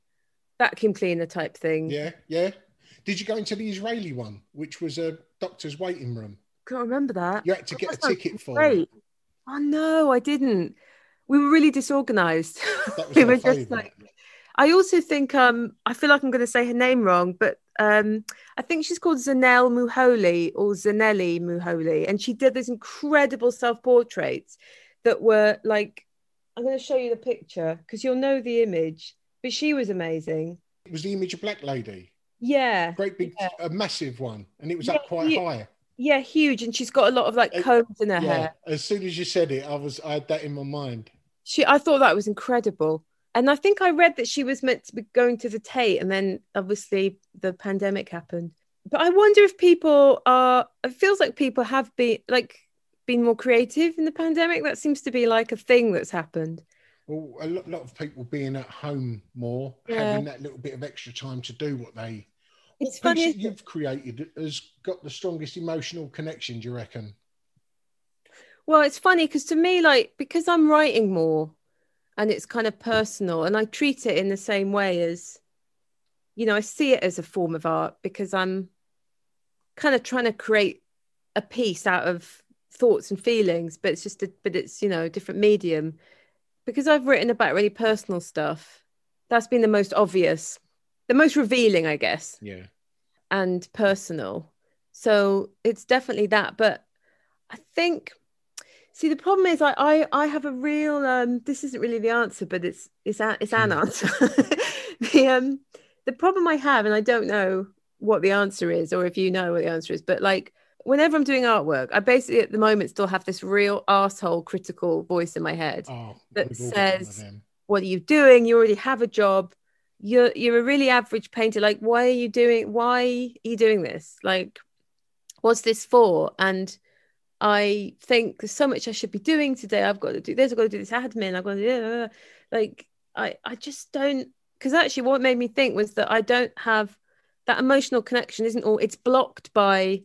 vacuum 0.59 0.95
cleaner 0.95 1.27
type 1.27 1.57
thing. 1.57 1.91
Yeah, 1.91 2.11
yeah. 2.29 2.51
Did 3.05 3.19
you 3.19 3.27
go 3.27 3.37
into 3.37 3.57
the 3.57 3.69
Israeli 3.69 4.13
one, 4.13 4.43
which 4.53 4.81
was 4.81 4.99
a 4.99 5.19
doctor's 5.41 5.79
waiting 5.79 6.15
room? 6.15 6.39
Can't 6.69 6.83
remember 6.83 7.15
that. 7.15 7.45
You 7.47 7.55
had 7.55 7.67
to 7.67 7.75
get 7.75 7.95
a 7.95 7.97
ticket 7.97 8.41
for 8.41 8.63
it. 8.63 8.89
Oh 9.49 9.59
no, 9.59 10.13
I 10.13 10.21
didn't. 10.21 10.77
We 11.27 11.39
were 11.39 11.51
really 11.51 11.71
disorganized. 11.71 12.61
We 13.15 13.25
were 13.25 13.37
just 13.37 13.71
like 13.71 13.95
I 14.57 14.73
also 14.73 15.01
think 15.01 15.35
um 15.35 15.73
I 15.85 15.95
feel 15.95 16.11
like 16.11 16.23
I'm 16.23 16.31
going 16.31 16.41
to 16.41 16.47
say 16.47 16.67
her 16.67 16.75
name 16.75 17.03
wrong, 17.03 17.33
but 17.33 17.59
um 17.79 18.25
I 18.57 18.63
think 18.63 18.85
she's 18.85 18.99
called 18.99 19.19
Zanelle 19.19 19.71
Muholi 19.71 20.53
or 20.55 20.73
Zanelli 20.75 21.41
Muholi, 21.41 22.09
and 22.09 22.21
she 22.21 22.33
did 22.35 22.55
these 22.55 22.69
incredible 22.69 23.53
self-portraits 23.53 24.57
that 25.05 25.21
were 25.23 25.59
like 25.65 26.05
I'm 26.57 26.65
going 26.65 26.77
to 26.79 26.85
show 26.85 26.97
you 26.97 27.09
the 27.11 27.17
picture 27.17 27.77
because 27.79 28.05
you'll 28.05 28.17
know 28.17 28.41
the 28.43 28.63
image. 28.63 29.17
But 29.43 29.53
she 29.55 29.73
was 29.75 29.89
amazing. 29.89 30.59
It 30.85 30.93
was 30.93 31.03
the 31.03 31.13
image 31.15 31.33
of 31.35 31.41
Black 31.41 31.63
Lady, 31.63 32.13
Yeah, 32.41 32.93
great 32.93 33.17
big, 33.19 33.33
Yeah. 33.41 33.49
a 33.59 33.71
massive 33.71 34.21
one, 34.21 34.47
and 34.61 34.71
it 34.71 34.77
was 34.77 34.87
Yeah, 34.87 34.95
up 34.97 35.07
quite 35.07 35.31
you- 35.31 35.41
high. 35.41 35.67
yeah, 35.97 36.21
huge, 36.21 36.63
and 36.63 36.77
she's 36.77 36.91
got 36.91 37.09
a 37.11 37.15
lot 37.17 37.27
of 37.27 37.35
like 37.37 37.53
combs 37.63 38.01
in 38.01 38.11
her 38.11 38.21
Yeah. 38.21 38.37
hair. 38.37 38.55
As 38.67 38.85
soon 38.85 39.03
as 39.03 39.17
you 39.19 39.25
said 39.25 39.51
it, 39.51 39.65
I 39.65 39.75
was 39.77 39.99
I 40.01 40.13
had 40.15 40.29
that 40.29 40.43
in 40.45 40.53
my 40.53 40.63
mind. 40.63 41.11
she 41.45 41.65
i 41.67 41.77
thought 41.79 41.99
that 41.99 42.15
was 42.15 42.29
incredible 42.29 43.03
and 43.35 43.51
i 43.51 43.57
think 43.57 43.81
i 43.83 43.91
read 43.91 44.17
that 44.17 44.29
she 44.29 44.45
was 44.45 44.63
meant 44.63 44.85
to 44.85 44.95
be 44.95 45.03
going 45.15 45.37
to 45.39 45.49
the 45.49 45.59
tate 45.59 46.01
and 46.01 46.11
then 46.11 46.41
obviously 46.55 47.19
the 47.41 47.53
pandemic 47.53 48.09
happened 48.09 48.51
but 48.91 49.01
i 49.01 49.11
wonder 49.11 49.43
if 49.43 49.57
people 49.59 50.21
are 50.27 50.67
it 50.85 50.93
feels 50.93 51.21
like 51.21 51.37
people 51.37 51.65
have 51.65 51.95
been 51.97 52.19
like 52.29 52.59
been 53.07 53.25
more 53.25 53.37
creative 53.37 53.95
in 53.99 54.05
the 54.05 54.13
pandemic 54.13 54.63
that 54.63 54.79
seems 54.79 55.03
to 55.03 55.11
be 55.11 55.27
like 55.27 55.51
a 55.53 55.57
thing 55.57 55.93
that's 55.93 56.11
happened 56.11 56.63
Well, 57.09 57.35
a 57.45 57.49
lot, 57.49 57.69
lot 57.69 57.83
of 57.83 57.95
people 57.97 58.23
being 58.25 58.55
at 58.55 58.69
home 58.71 59.23
more, 59.35 59.75
Yeah. 59.89 60.05
having 60.05 60.25
that 60.27 60.41
little 60.41 60.57
bit 60.59 60.73
of 60.75 60.85
extra 60.85 61.13
time 61.13 61.43
to 61.43 61.53
do 61.53 61.77
what 61.77 61.97
they. 61.97 62.29
It's 62.79 62.99
what 63.03 63.03
funny, 63.03 63.25
piece 63.25 63.35
that 63.35 63.39
isn't 63.39 63.41
it? 63.41 63.45
you've 63.45 63.65
created 63.65 64.31
has 64.37 64.61
got 64.85 65.03
the 65.03 65.11
strongest 65.11 65.57
emotional 65.57 66.09
connection. 66.09 66.61
Do 66.61 66.69
you 66.69 66.75
reckon? 66.75 67.15
well 68.67 68.83
it's 68.83 68.99
funny 69.01 69.27
because 69.27 69.45
to 69.47 69.57
me 69.57 69.81
like 69.83 70.13
because 70.17 70.47
i'm 70.47 70.71
writing 70.71 71.13
more 71.13 71.51
and 72.17 72.31
it's 72.31 72.47
kind 72.47 72.67
of 72.67 72.79
personal 72.79 73.45
and 73.45 73.57
i 73.57 73.65
treat 73.65 74.07
it 74.07 74.19
in 74.19 74.29
the 74.29 74.37
same 74.37 74.73
way 74.73 75.03
as 75.03 75.39
you 76.35 76.47
know 76.47 76.57
i 76.57 76.61
see 76.61 76.93
it 76.93 77.03
as 77.03 77.19
a 77.19 77.23
form 77.23 77.55
of 77.55 77.67
art 77.67 77.97
because 78.03 78.35
i'm 78.35 78.69
kind 79.77 79.95
of 79.95 80.03
trying 80.03 80.25
to 80.25 80.33
create 80.33 80.83
a 81.35 81.43
piece 81.43 81.87
out 81.87 82.07
of 82.07 82.43
thoughts 82.73 83.11
and 83.11 83.21
feelings 83.21 83.77
but 83.79 83.93
it's 83.93 84.03
just 84.03 84.23
a 84.23 84.33
but 84.43 84.57
it's 84.57 84.83
you 84.83 84.89
know 84.89 85.05
a 85.05 85.11
different 85.11 85.41
medium 85.41 85.95
because 86.67 86.87
i've 86.89 87.07
written 87.07 87.31
about 87.31 87.55
really 87.55 87.71
personal 87.71 88.21
stuff 88.21 88.85
that's 89.29 89.47
been 89.47 89.63
the 89.63 89.69
most 89.69 89.93
obvious 89.95 90.59
the 91.09 91.15
most 91.15 91.37
revealing 91.37 91.87
i 91.87 91.97
guess 91.97 92.39
Yeah. 92.41 92.67
and 93.31 93.67
personal. 93.73 94.53
So 94.93 95.51
it's 95.65 95.87
definitely 95.87 96.27
that. 96.29 96.57
But 96.57 96.85
I 97.51 97.57
think. 97.75 98.13
See, 98.93 99.09
the 99.09 99.17
problem 99.17 99.47
is, 99.47 99.63
I 99.63 99.75
I, 99.77 100.07
I 100.13 100.27
have 100.27 100.45
a 100.45 100.53
real. 100.53 100.97
Um, 100.97 101.41
this 101.41 101.65
isn't 101.65 101.81
really 101.81 101.99
the 101.99 102.11
answer, 102.11 102.47
but 102.47 102.65
it's 102.65 102.89
it's 103.05 103.21
a, 103.21 103.37
it's 103.41 103.53
an 103.53 103.73
answer. 103.73 104.07
the 105.01 105.29
um 105.29 105.61
the 106.07 106.13
problem 106.13 106.47
I 106.49 106.57
have, 106.57 106.87
and 106.87 106.95
I 106.95 107.01
don't 107.01 107.27
know 107.27 107.67
what 107.99 108.23
the 108.23 108.33
answer 108.33 108.71
is, 108.71 108.93
or 108.93 109.07
if 109.07 109.17
you 109.17 109.31
know 109.31 109.53
what 109.53 109.63
the 109.63 109.71
answer 109.71 109.93
is, 109.93 110.03
but 110.03 110.21
like 110.21 110.53
whenever 110.85 111.17
I'm 111.17 111.25
doing 111.25 111.45
artwork, 111.45 111.89
I 111.93 112.01
basically 112.01 112.41
at 112.41 112.51
the 112.53 112.59
moment 112.59 112.91
still 112.91 113.07
have 113.07 113.25
this 113.25 113.43
real 113.43 113.85
asshole 113.89 114.43
critical 114.43 115.05
voice 115.05 115.37
in 115.37 115.43
my 115.43 115.55
head 115.55 115.87
Oh, 115.89 116.17
that 116.33 116.49
we've 116.51 116.61
all 116.61 116.71
got 116.71 116.77
one 117.01 117.09
of 117.09 117.15
says, 117.15 117.25
"What 117.67 117.83
are 117.83 117.87
you 117.87 118.01
doing? 118.01 118.45
You 118.45 118.57
already 118.59 118.75
have 118.75 119.03
a 119.03 119.07
job. 119.07 119.55
You're 120.01 120.33
you're 120.35 120.59
a 120.59 120.63
really 120.63 120.91
average 120.91 121.31
painter. 121.31 121.61
Like, 121.61 121.79
why 121.79 122.05
are 122.07 122.09
you 122.09 122.29
doing? 122.29 122.73
Why 122.73 123.05
are 123.05 123.49
you 123.49 123.57
doing 123.57 123.83
this? 123.83 124.17
Like, 124.23 124.59
what's 125.41 125.63
this 125.63 125.85
for?" 125.87 126.33
And 126.39 126.77
I 127.45 127.95
think 128.01 128.39
there's 128.39 128.53
so 128.53 128.69
much 128.69 128.87
I 128.87 128.93
should 128.93 129.11
be 129.11 129.19
doing 129.19 129.57
today. 129.57 129.83
I've 129.83 129.99
got 129.99 130.13
to 130.13 130.21
do 130.21 130.37
this. 130.37 130.53
I've 130.53 130.57
got 130.57 130.63
to 130.63 130.69
do 130.69 130.79
this 130.79 130.93
admin. 130.93 131.35
I've 131.35 131.43
got 131.43 131.55
to 131.55 131.61
do 131.61 132.09
like 132.53 132.87
I 133.17 133.35
I 133.45 133.57
just 133.57 133.91
don't 133.91 134.29
because 134.57 134.73
actually 134.73 135.03
what 135.03 135.21
made 135.21 135.37
me 135.37 135.49
think 135.49 135.75
was 135.75 135.95
that 135.95 136.11
I 136.11 136.21
don't 136.21 136.53
have 136.57 136.97
that 137.49 137.59
emotional 137.59 138.01
connection. 138.01 138.47
Isn't 138.47 138.63
all? 138.63 138.79
It's 138.79 138.95
blocked 138.95 139.53
by 139.53 140.03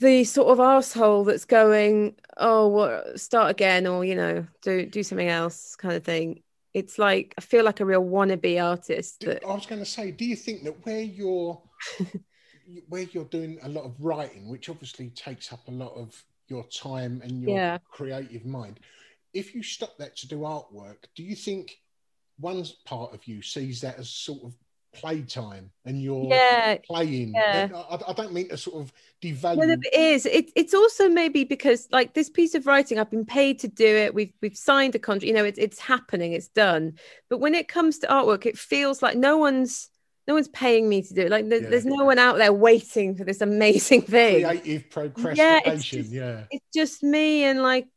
the 0.00 0.24
sort 0.24 0.48
of 0.48 0.60
asshole 0.60 1.24
that's 1.24 1.46
going, 1.46 2.16
oh, 2.36 2.68
what 2.68 3.18
start 3.18 3.50
again, 3.50 3.86
or 3.86 4.04
you 4.04 4.14
know, 4.14 4.46
do 4.60 4.84
do 4.84 5.02
something 5.02 5.28
else, 5.28 5.76
kind 5.76 5.94
of 5.94 6.04
thing. 6.04 6.42
It's 6.74 6.98
like 6.98 7.32
I 7.38 7.40
feel 7.40 7.64
like 7.64 7.80
a 7.80 7.86
real 7.86 8.04
wannabe 8.04 8.62
artist. 8.62 9.20
That 9.20 9.42
I 9.46 9.54
was 9.54 9.64
going 9.64 9.80
to 9.80 9.90
say, 9.90 10.10
do 10.10 10.26
you 10.26 10.36
think 10.36 10.64
that 10.64 10.84
where 10.84 11.00
you're 11.00 11.58
where 12.90 13.04
you're 13.04 13.24
doing 13.24 13.58
a 13.62 13.68
lot 13.70 13.86
of 13.86 13.94
writing, 13.98 14.50
which 14.50 14.68
obviously 14.68 15.08
takes 15.08 15.54
up 15.54 15.66
a 15.66 15.72
lot 15.72 15.94
of 15.94 16.22
your 16.50 16.64
time 16.68 17.20
and 17.24 17.40
your 17.40 17.56
Yeah. 17.56 17.78
creative 17.90 18.44
mind, 18.46 18.80
if 19.32 19.54
you 19.54 19.62
stop 19.62 19.96
that 19.98 20.16
to 20.18 20.28
do 20.28 20.40
artwork, 20.40 21.04
do 21.14 21.22
you 21.22 21.36
think 21.36 21.80
one 22.38 22.64
part 22.84 23.14
of 23.14 23.26
you 23.26 23.42
sees 23.42 23.80
that 23.82 23.98
as 23.98 24.10
sort 24.10 24.42
of 24.44 24.54
playtime 24.94 25.70
and 25.84 26.02
you're 26.02 26.26
yeah, 26.28 26.78
playing? 26.84 27.34
yeah. 27.34 27.68
I, 27.72 27.98
I 28.08 28.12
don't 28.12 28.32
mean 28.32 28.48
to 28.48 28.56
sort 28.56 28.82
of 28.82 28.92
Well, 29.52 29.68
devalue. 29.68 29.80
it 29.82 29.94
is. 29.94 30.26
It, 30.26 30.50
it's 30.54 30.74
also 30.74 31.08
maybe 31.08 31.42
because 31.44 31.88
like 31.90 32.14
this 32.14 32.30
piece 32.30 32.54
of 32.54 32.66
writing, 32.66 32.98
I've 32.98 33.10
been 33.10 33.26
paid 33.26 33.58
to 33.60 33.68
do 33.68 33.84
it. 33.84 34.14
We've 34.14 34.32
we've 34.40 34.56
signed 34.56 34.94
a 34.94 34.98
contract. 34.98 35.26
You 35.26 35.34
know, 35.34 35.44
it's 35.44 35.58
it's 35.58 35.80
happening. 35.80 36.32
It's 36.34 36.48
done. 36.48 36.94
But 37.28 37.38
when 37.40 37.54
it 37.54 37.66
comes 37.68 37.98
to 37.98 38.06
artwork, 38.06 38.46
it 38.46 38.56
feels 38.58 39.02
like 39.02 39.16
no 39.16 39.38
one's 39.38 39.90
no 40.28 40.34
one's 40.34 40.48
paying 40.48 40.88
me 40.88 41.02
to 41.02 41.14
do 41.14 41.22
it. 41.22 41.30
Like 41.30 41.48
there- 41.48 41.62
Yeah. 41.62 41.70
there's 41.70 41.86
no 41.86 42.04
one 42.04 42.18
out 42.18 42.36
there 42.38 42.52
waiting 42.52 43.16
for 43.16 43.24
this 43.24 43.40
amazing 43.40 44.02
thing. 44.02 44.44
creative 44.44 44.90
procrastination. 44.90 46.00
just- 46.02 46.12
yeah. 46.12 46.44
It's 46.50 46.66
just 46.74 47.02
me 47.02 47.44
and 47.44 47.62
like 47.62 47.88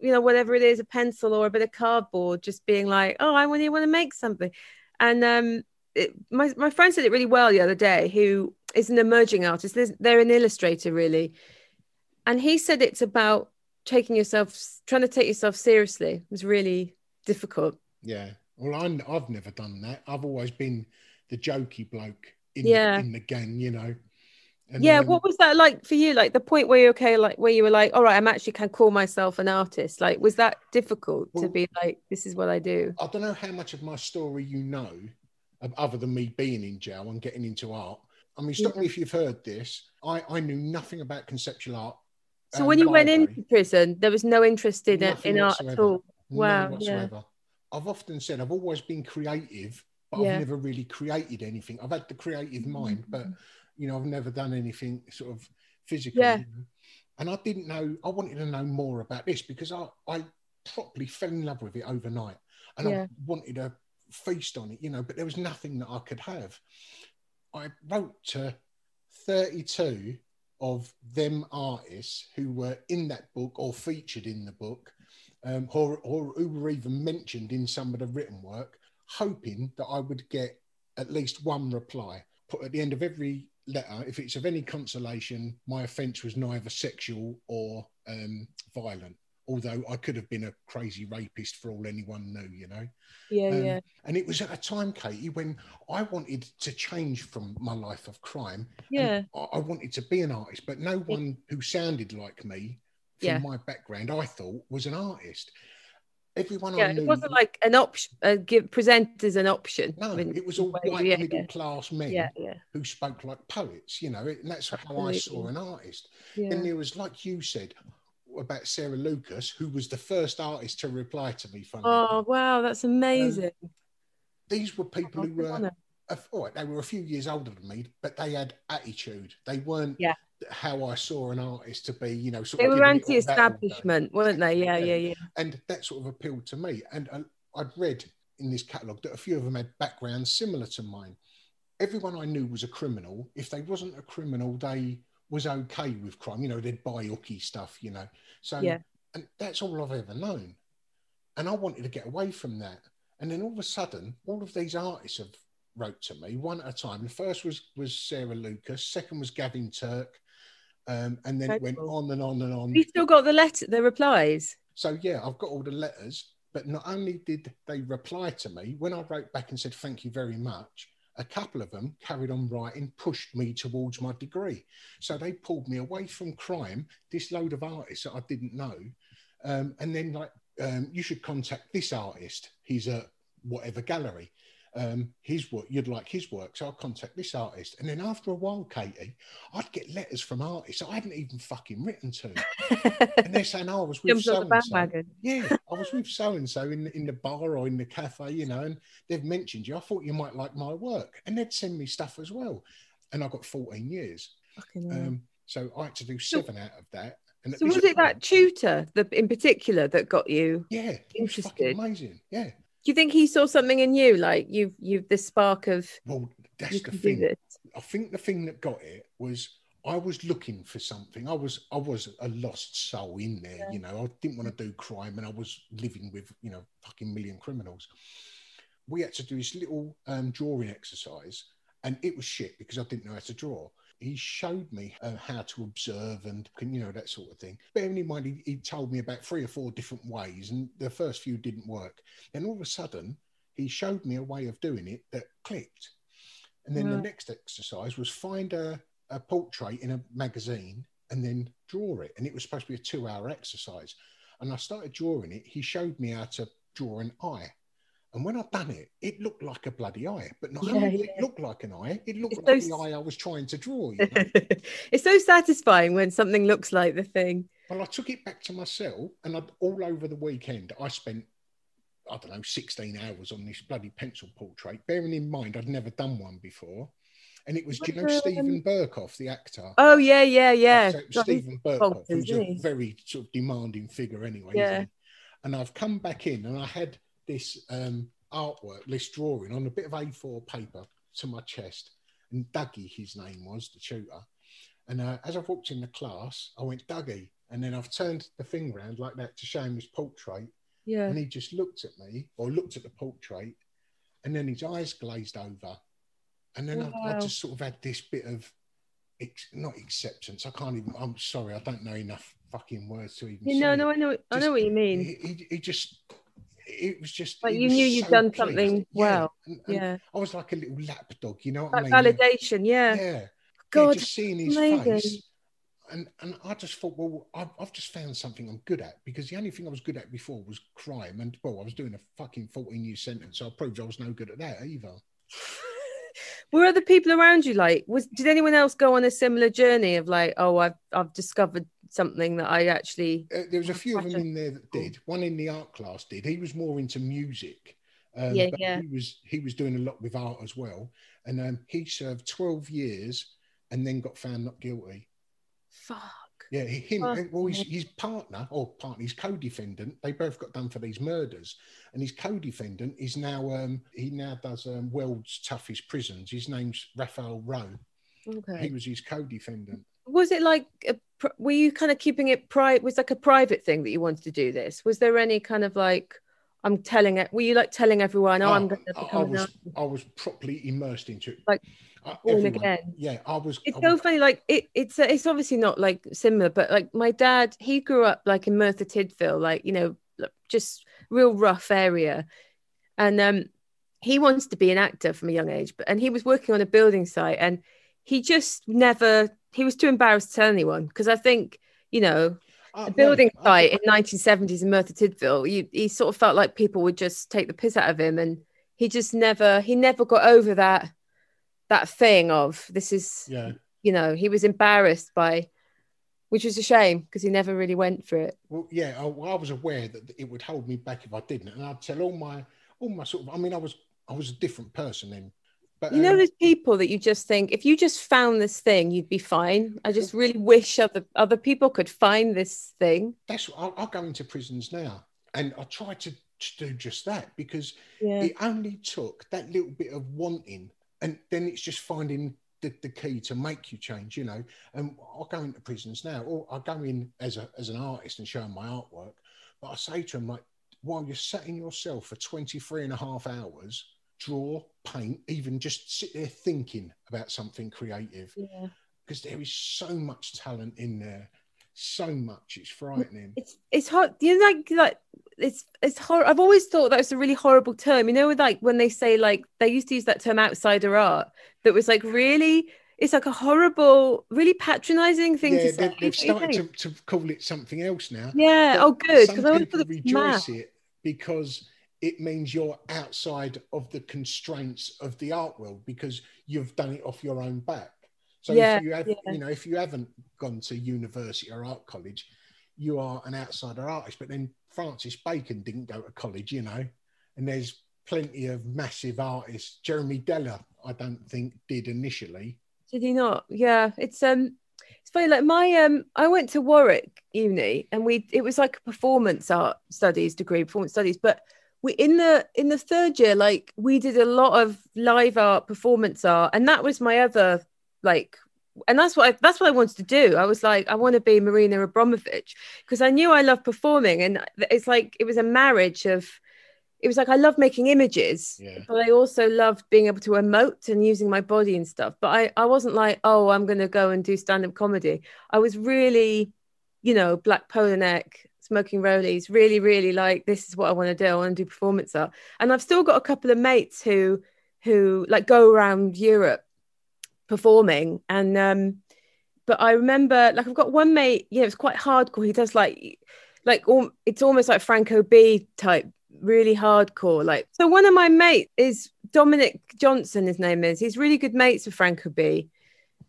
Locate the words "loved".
523.42-523.64, 529.48-529.82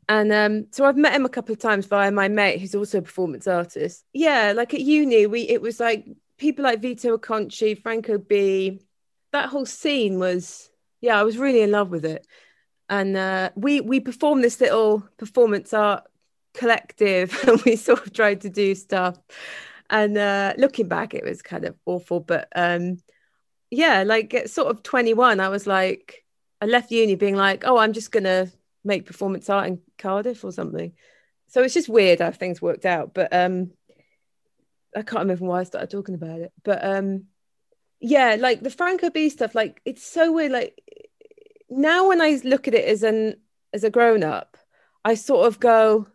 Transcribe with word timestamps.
and 0.09 0.31
um 0.31 0.65
so 0.71 0.85
i've 0.85 0.97
met 0.97 1.13
him 1.13 1.25
a 1.25 1.29
couple 1.29 1.53
of 1.53 1.59
times 1.59 1.85
via 1.85 2.11
my 2.11 2.27
mate 2.27 2.59
who's 2.59 2.75
also 2.75 2.99
a 2.99 3.01
performance 3.01 3.47
artist. 3.47 4.03
Yeah 4.13 4.53
like 4.55 4.73
at 4.73 4.81
uni 4.81 5.25
we 5.25 5.41
it 5.41 5.61
was 5.61 5.79
like 5.79 6.05
people 6.37 6.63
like 6.63 6.81
vito 6.81 7.17
Acconci, 7.17 7.81
franko 7.81 8.17
b 8.17 8.79
that 9.31 9.49
whole 9.49 9.65
scene 9.65 10.19
was 10.19 10.69
yeah 11.01 11.19
i 11.19 11.23
was 11.23 11.37
really 11.37 11.61
in 11.61 11.71
love 11.71 11.89
with 11.89 12.05
it. 12.05 12.25
And 12.89 13.15
uh, 13.17 13.49
we 13.55 13.81
we 13.81 14.01
performed 14.01 14.43
this 14.43 14.59
little 14.59 15.07
performance 15.17 15.73
art 15.73 16.03
collective 16.53 17.33
and 17.47 17.59
we 17.63 17.75
sort 17.75 18.05
of 18.05 18.13
tried 18.13 18.41
to 18.41 18.49
do 18.49 18.75
stuff. 18.75 19.17
And 19.89 20.17
uh, 20.17 20.53
looking 20.57 20.87
back 20.87 21.13
it 21.13 21.23
was 21.23 21.41
kind 21.41 21.65
of 21.65 21.75
awful 21.85 22.19
but 22.19 22.49
um, 22.55 22.97
yeah 23.73 24.03
like 24.03 24.33
at 24.33 24.49
sort 24.49 24.69
of 24.69 24.83
21 24.83 25.39
i 25.39 25.49
was 25.49 25.65
like 25.65 26.23
i 26.61 26.65
left 26.65 26.91
uni 26.91 27.15
being 27.15 27.35
like 27.35 27.63
oh 27.65 27.77
i'm 27.77 27.91
just 27.93 28.11
gonna 28.11 28.51
make 28.83 29.05
performance 29.05 29.49
art 29.49 29.67
in 29.67 29.81
cardiff 30.03 30.43
or 30.43 30.51
something 30.51 30.91
so 31.47 31.63
it's 31.63 31.73
just 31.73 31.89
weird 31.89 32.19
how 32.19 32.31
things 32.31 32.61
worked 32.61 32.85
out 32.85 33.13
but 33.13 33.33
um 33.33 33.71
i 34.95 35.01
can't 35.01 35.23
remember 35.25 35.45
why 35.45 35.59
i 35.61 35.63
started 35.63 35.89
talking 35.89 36.15
about 36.15 36.39
it 36.39 36.51
but 36.63 36.83
um 36.83 37.23
yeah 37.99 38.35
like 38.39 38.61
the 38.61 38.69
franko 38.69 39.09
b 39.09 39.29
stuff 39.29 39.55
like 39.55 39.81
it's 39.85 40.05
so 40.05 40.31
weird 40.31 40.51
like 40.51 40.79
now 41.75 42.07
when 42.07 42.21
I 42.21 42.39
look 42.43 42.67
at 42.67 42.75
it 42.75 42.85
as 42.85 43.03
an 43.03 43.35
as 43.73 43.83
a 43.83 43.89
grown 43.89 44.23
up, 44.23 44.57
I 45.03 45.15
sort 45.15 45.47
of 45.47 45.59
go, 45.59 46.07